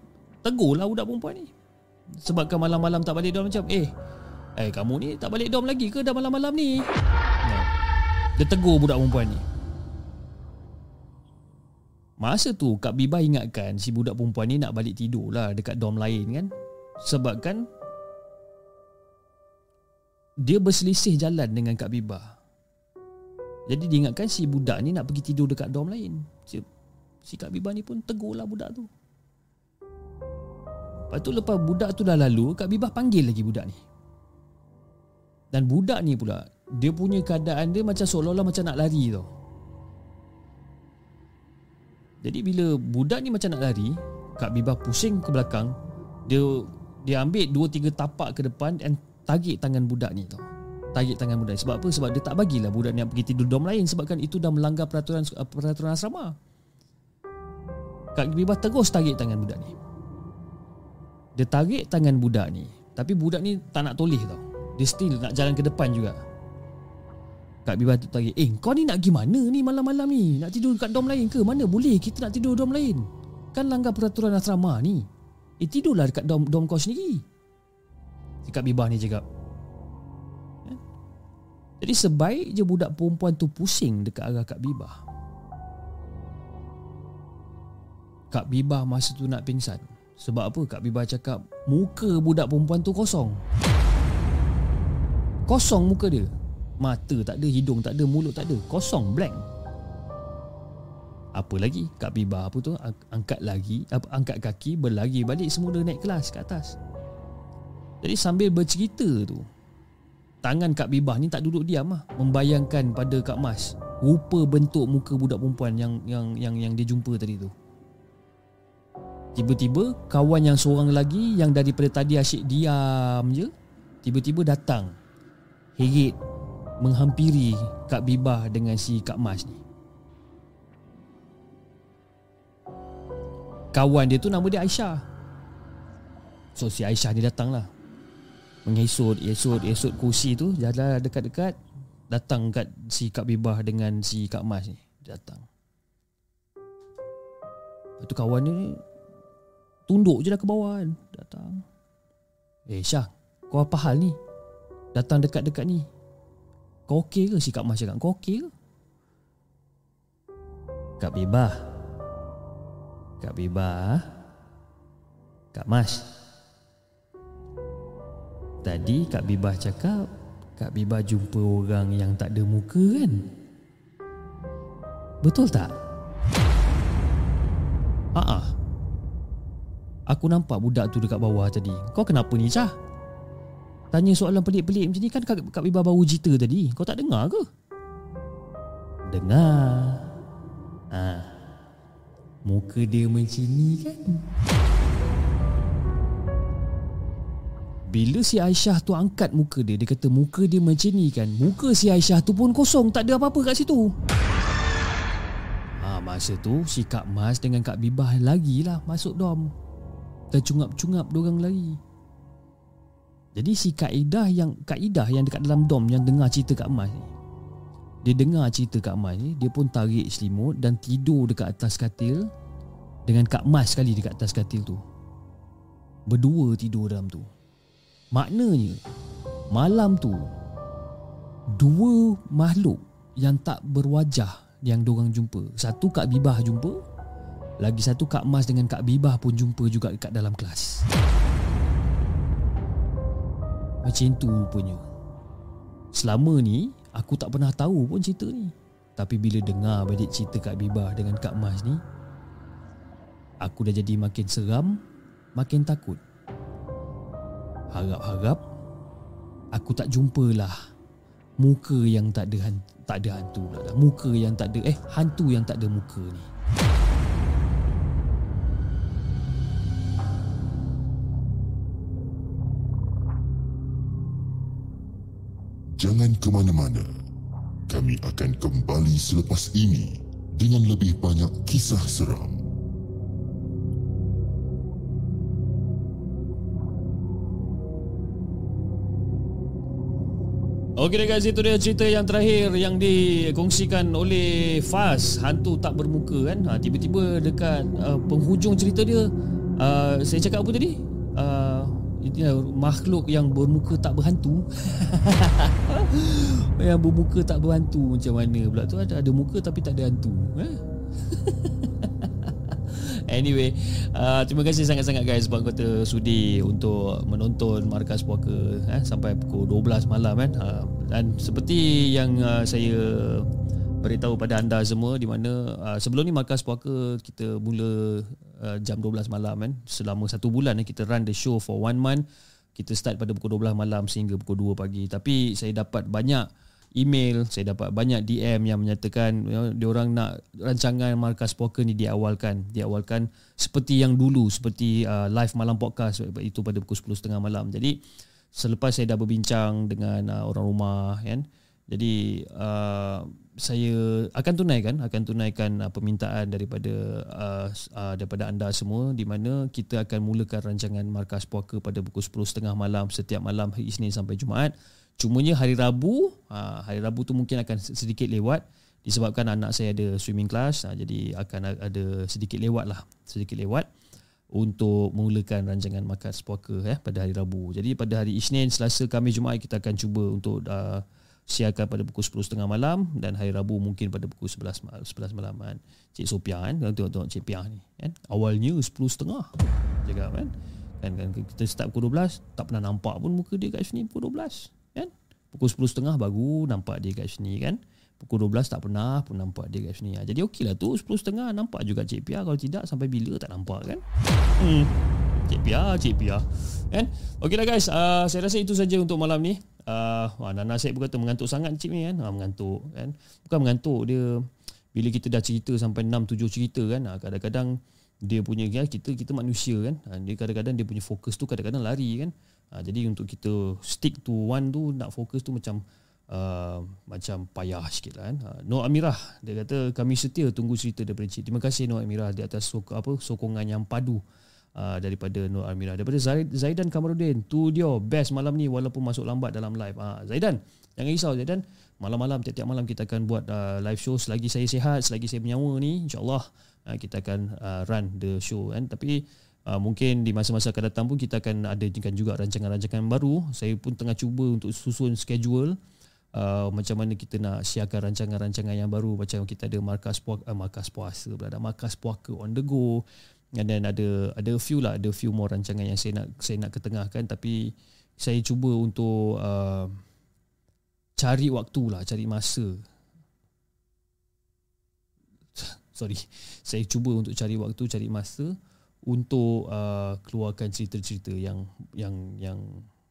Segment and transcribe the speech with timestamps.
[0.46, 1.50] tegur lah budak perempuan ni.
[2.14, 3.90] Sebabkan malam-malam tak balik dom macam Eh
[4.58, 6.78] Eh kamu ni tak balik dom lagi ke dah malam-malam ni?
[8.38, 9.40] Dia tegur budak perempuan ni.
[12.20, 15.98] Masa tu Kak Biba ingatkan si budak perempuan ni nak balik tidur lah dekat dom
[15.98, 16.46] lain kan.
[17.02, 17.66] Sebab kan
[20.40, 22.16] dia berselisih jalan dengan Kak Biba.
[23.68, 26.24] Jadi dia ingatkan si budak ni nak pergi tidur dekat dom lain.
[26.48, 26.56] Si,
[27.20, 28.88] si Kak Biba ni pun tegur lah budak tu.
[31.10, 33.76] Lepas tu lepas budak tu dah lalu, Kak Biba panggil lagi budak ni.
[35.52, 36.40] Dan budak ni pula,
[36.80, 39.26] dia punya keadaan dia macam seolah-olah macam nak lari tau.
[42.20, 43.96] Jadi bila budak ni macam nak lari
[44.36, 45.72] Kak Bibah pusing ke belakang
[46.28, 46.40] Dia
[47.08, 49.00] dia ambil dua tiga tapak ke depan Dan
[49.30, 50.42] tarik tangan budak ni tau
[50.90, 51.86] Tarik tangan budak Sebab apa?
[51.86, 53.86] Sebab dia tak bagilah budak ni pergi tidur dom lain.
[53.86, 56.34] Sebabkan itu dah melanggar peraturan peraturan asrama.
[58.18, 59.70] Kak Bibah terus tarik tangan budak ni.
[61.38, 62.66] Dia tarik tangan budak ni.
[62.98, 64.40] Tapi budak ni tak nak toleh tau.
[64.74, 66.10] Dia still nak jalan ke depan juga.
[67.62, 70.42] Kak Biba tu tanya Eh kau ni nak pergi mana ni malam-malam ni?
[70.42, 71.38] Nak tidur dekat dom lain ke?
[71.46, 72.98] Mana boleh kita nak tidur dom lain?
[73.54, 75.06] Kan langgar peraturan asrama ni.
[75.62, 77.30] Eh tidurlah dekat dom, dom kau sendiri
[78.44, 79.24] Si Kak Biba ni cakap.
[80.66, 80.76] Ya?
[81.84, 84.88] Jadi sebaik je budak perempuan tu pusing dekat arah Kak Biba
[88.30, 89.82] Kak Biba masa tu nak pingsan.
[90.14, 90.60] Sebab apa?
[90.76, 93.34] Kak Biba cakap Muka budak perempuan tu kosong.
[95.50, 96.22] Kosong muka dia.
[96.80, 98.56] Mata tak ada, hidung tak ada, mulut tak ada.
[98.70, 99.34] Kosong, blank.
[101.34, 101.90] Apa lagi?
[101.98, 102.74] Kak Biba apa tu?
[103.10, 106.78] Angkat lagi, angkat kaki Berlari balik semula naik kelas ke atas
[108.00, 109.44] Jadi sambil bercerita tu
[110.40, 115.12] Tangan Kak Bibah ni tak duduk diam lah Membayangkan pada Kak Mas Rupa bentuk muka
[115.16, 117.48] budak perempuan yang yang yang yang dia jumpa tadi tu
[119.36, 123.52] Tiba-tiba kawan yang seorang lagi Yang daripada tadi asyik diam je
[124.00, 124.96] Tiba-tiba datang
[125.76, 126.16] Herit
[126.80, 127.52] menghampiri
[127.86, 129.56] Kak Bibah dengan si Kak Mas ni.
[133.70, 134.98] Kawan dia tu nama dia Aisyah.
[136.56, 137.68] So si Aisyah ni datang lah.
[138.68, 141.56] Mengesut, esut, esut kursi tu jalan dekat-dekat
[142.10, 144.76] datang kat si Kak Bibah dengan si Kak Mas ni.
[145.00, 145.40] Datang.
[148.00, 148.76] Lepas tu kawan ni
[149.88, 150.90] tunduk je dah ke bawah kan.
[151.14, 151.50] Datang.
[152.68, 153.08] Eh Syah,
[153.48, 154.12] kau apa hal ni?
[154.92, 155.80] Datang dekat-dekat ni.
[156.90, 158.48] Kau okey ke si Kak Mas cakap Kau okey ke
[160.98, 161.54] Kak Bibah
[163.22, 164.02] Kak Bibah
[165.54, 166.19] Kak Mas
[168.60, 170.04] Tadi Kak Bibah cakap
[170.60, 173.12] Kak Bibah jumpa orang yang tak ada muka kan
[175.24, 175.72] Betul tak?
[178.12, 178.42] Haa
[180.10, 182.68] Aku nampak budak tu dekat bawah tadi Kau kenapa ni Cah?
[183.88, 187.32] Tanya soalan pelik-pelik macam ni kan Kak, Kak Biba baru cerita tadi Kau tak dengar
[187.32, 187.42] ke?
[189.10, 190.04] Dengar
[190.92, 191.08] ha.
[192.44, 194.00] Muka dia macam ni kan
[197.90, 201.74] Bila si Aisyah tu angkat muka dia Dia kata muka dia macam ni kan Muka
[201.74, 203.90] si Aisyah tu pun kosong Tak ada apa-apa kat situ
[205.82, 209.50] ha, Masa tu si Kak Mas dengan Kak Bibah lagi lah masuk dom
[210.30, 211.74] Tercungap-cungap dorang lagi
[213.30, 217.02] jadi si kaedah yang kaedah yang dekat dalam dom yang dengar cerita Kak Mas ni.
[218.02, 222.26] Dia dengar cerita Kak Mas ni, dia pun tarik selimut dan tidur dekat atas katil
[223.06, 224.76] dengan Kak Mas sekali dekat atas katil tu.
[226.08, 227.22] berdua tidur dalam tu.
[228.10, 228.74] Maknanya
[229.54, 230.10] malam tu
[231.54, 232.82] dua makhluk
[233.14, 235.54] yang tak berwajah yang diorang jumpa.
[235.54, 236.74] Satu Kak Bibah jumpa,
[237.62, 240.82] lagi satu Kak Mas dengan Kak Bibah pun jumpa juga dekat dalam kelas.
[243.86, 244.74] Macam tu rupanya.
[245.94, 248.50] Selama ni aku tak pernah tahu pun cerita ni.
[248.98, 251.78] Tapi bila dengar balik cerita Kak Bibah dengan Kak Mas ni,
[253.38, 254.82] aku dah jadi makin seram,
[255.38, 256.09] makin takut.
[257.70, 258.38] Harap-harap
[259.54, 260.52] aku tak jumpalah
[261.38, 262.50] muka yang tak ada
[262.90, 263.74] tak ada hantu pula dah.
[263.78, 266.24] Muka yang tak ada eh hantu yang tak ada muka ni.
[275.80, 276.84] Jangan ke mana-mana.
[277.70, 280.02] Kami akan kembali selepas ini
[280.34, 282.39] dengan lebih banyak kisah seram.
[290.80, 296.40] Okey guys, itu dia cerita yang terakhir yang dikongsikan oleh Faz, hantu tak bermuka kan.
[296.48, 299.12] Ha, tiba-tiba dekat uh, penghujung cerita dia,
[299.60, 300.80] uh, saya cakap apa tadi?
[301.20, 301.68] Uh,
[302.00, 302.24] itu
[302.56, 304.40] makhluk yang bermuka tak berhantu.
[306.64, 310.16] yang bermuka tak berhantu macam mana pula tu ada ada muka tapi tak ada hantu.
[310.40, 310.54] Eh?
[313.10, 313.50] Anyway,
[313.92, 319.50] uh, terima kasih sangat-sangat guys sebab kata sudi untuk menonton Markas Puaka eh, sampai pukul
[319.50, 320.30] 12 malam kan.
[320.38, 322.78] Uh, dan seperti yang uh, saya
[323.80, 328.04] beritahu pada anda semua di mana uh, sebelum ni Markas Puaka kita mula
[328.44, 329.52] uh, jam 12 malam kan.
[329.66, 332.06] Selama satu bulan eh, kita run the show for one month.
[332.54, 334.84] Kita start pada pukul 12 malam sehingga pukul 2 pagi.
[334.86, 336.28] Tapi saya dapat banyak
[336.76, 341.74] email, saya dapat banyak DM yang menyatakan you know, diorang nak rancangan Markas Poker ni
[341.74, 347.50] diawalkan, diawalkan seperti yang dulu, seperti uh, live malam podcast itu pada pukul 10.30 malam.
[347.50, 347.82] Jadi
[348.30, 351.26] selepas saya dah berbincang dengan uh, orang rumah kan.
[351.70, 353.06] Jadi uh,
[353.40, 356.72] saya akan tunaikan akan tunaikan uh, permintaan daripada
[357.08, 362.04] uh, uh, daripada anda semua di mana kita akan mulakan rancangan Markas Poker pada pukul
[362.04, 364.52] 10.30 malam setiap malam hari Isnin sampai Jumaat.
[365.00, 368.44] Cumanya hari Rabu, ha, hari Rabu tu mungkin akan sedikit lewat
[368.84, 373.64] disebabkan anak saya ada swimming class, ha, jadi akan ada sedikit lewat lah, sedikit lewat
[374.28, 377.50] untuk memulakan rancangan makan sepuaka ya, pada hari Rabu.
[377.56, 380.84] Jadi pada hari Isnin, Selasa, Khamis, Jumaat kita akan cuba untuk uh,
[381.30, 385.34] siarkan pada pukul 10.30 malam dan hari Rabu mungkin pada pukul 11 malam, 11 malam
[385.38, 385.56] kan.
[385.94, 387.94] Cik Sophia kan, tengok-tengok Cik Piah ni kan.
[388.10, 389.06] Awalnya 10.30
[389.86, 390.28] jaga kan.
[390.80, 394.10] Kan, kan kita start pukul 12 tak pernah nampak pun muka dia kat sini pukul
[394.10, 394.50] 12
[395.30, 397.54] Pukul 10.30 baru nampak dia kat sini kan.
[398.02, 399.94] Pukul 12 tak pernah pun nampak dia kat sini.
[399.94, 402.26] Ha, jadi okey lah tu 10.30 nampak juga Cik Pia.
[402.26, 403.78] Kalau tidak sampai bila tak nampak kan.
[404.42, 404.66] Hmm.
[405.30, 406.18] Cik Pia, Cik Pia.
[406.70, 406.86] Kan?
[407.18, 407.66] Okey lah guys.
[407.66, 409.42] Uh, saya rasa itu saja untuk malam ni.
[409.66, 411.98] Uh, Nana Syed berkata mengantuk sangat Cik ni kan.
[411.98, 412.94] Uh, mengantuk kan.
[413.26, 414.22] Bukan mengantuk dia.
[414.70, 416.86] Bila kita dah cerita sampai 6-7 cerita kan.
[416.86, 417.58] Uh, kadang-kadang
[418.00, 419.82] dia punya ya, kita kita manusia kan.
[419.90, 422.10] Uh, dia kadang-kadang dia punya fokus tu kadang-kadang lari kan.
[422.50, 425.62] Ha, jadi untuk kita stick to one tu nak fokus tu macam
[426.10, 428.16] uh, macam payah sikit lah kan.
[428.26, 431.30] Ha, Noor Amirah dia kata kami setia tunggu cerita daripada Cik.
[431.30, 434.02] Terima kasih Noor Amirah di atas sok, apa sokongan yang padu
[434.56, 435.74] uh, daripada Noor Amirah.
[435.76, 437.26] Daripada Zaid, Zaidan Kamarudin.
[437.26, 439.76] Tu dia best malam ni walaupun masuk lambat dalam live.
[439.78, 440.40] Ha, Zaidan
[440.78, 441.44] jangan risau Zaidan.
[441.80, 445.56] Malam-malam tiap-tiap malam kita akan buat uh, live show selagi saya sihat, selagi saya bernyawa
[445.60, 446.22] ni insyaAllah
[446.68, 448.66] uh, kita akan uh, run the show kan.
[448.66, 449.04] Tapi
[449.40, 453.24] Uh, mungkin di masa-masa akan datang pun kita akan ada juga rancangan-rancangan baru.
[453.32, 455.56] Saya pun tengah cuba untuk susun schedule
[456.12, 460.36] uh, macam mana kita nak siarkan rancangan-rancangan yang baru macam kita ada markas puaka, uh,
[460.36, 462.84] markas puasa, ada markas puaka on the go.
[463.38, 466.50] And then ada ada few lah, ada few more rancangan yang saya nak saya nak
[466.50, 467.06] ketengahkan.
[467.06, 467.54] Tapi
[467.94, 469.70] saya cuba untuk uh,
[470.98, 472.58] cari waktu lah, cari masa.
[475.78, 475.94] Sorry,
[476.42, 478.34] saya cuba untuk cari waktu, cari masa
[478.82, 482.38] untuk uh, keluarkan cerita-cerita yang yang yang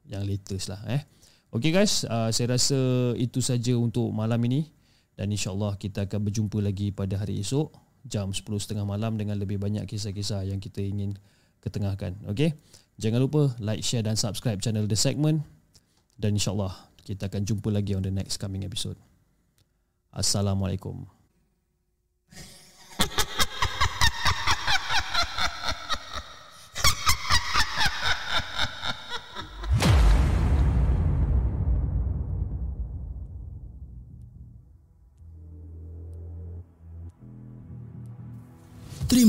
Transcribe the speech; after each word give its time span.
yang 0.07 0.23
latest 0.23 0.71
lah 0.71 0.79
eh. 0.87 1.03
Okay 1.51 1.73
guys, 1.73 2.07
uh, 2.07 2.31
saya 2.31 2.55
rasa 2.55 3.11
itu 3.19 3.43
saja 3.43 3.75
untuk 3.75 4.07
malam 4.15 4.39
ini. 4.47 4.71
Dan 5.19 5.35
insyaAllah 5.35 5.75
kita 5.75 6.07
akan 6.07 6.31
berjumpa 6.31 6.63
lagi 6.63 6.95
pada 6.95 7.19
hari 7.19 7.43
esok 7.43 7.88
jam 8.07 8.31
10.30 8.31 8.79
malam 8.87 9.19
dengan 9.19 9.35
lebih 9.35 9.59
banyak 9.59 9.83
kisah-kisah 9.89 10.47
yang 10.47 10.63
kita 10.63 10.79
ingin 10.79 11.19
ketengahkan. 11.59 12.15
Okay, 12.31 12.55
jangan 12.95 13.19
lupa 13.23 13.51
like, 13.59 13.83
share 13.83 14.03
dan 14.03 14.15
subscribe 14.15 14.63
channel 14.63 14.87
The 14.87 14.95
Segment 14.95 15.43
dan 16.19 16.35
insyaAllah 16.35 16.89
kita 17.03 17.27
akan 17.27 17.43
jumpa 17.47 17.69
lagi 17.71 17.95
on 17.95 18.03
the 18.05 18.13
next 18.13 18.39
coming 18.39 18.63
episode. 18.63 18.99
Assalamualaikum. 20.13 21.18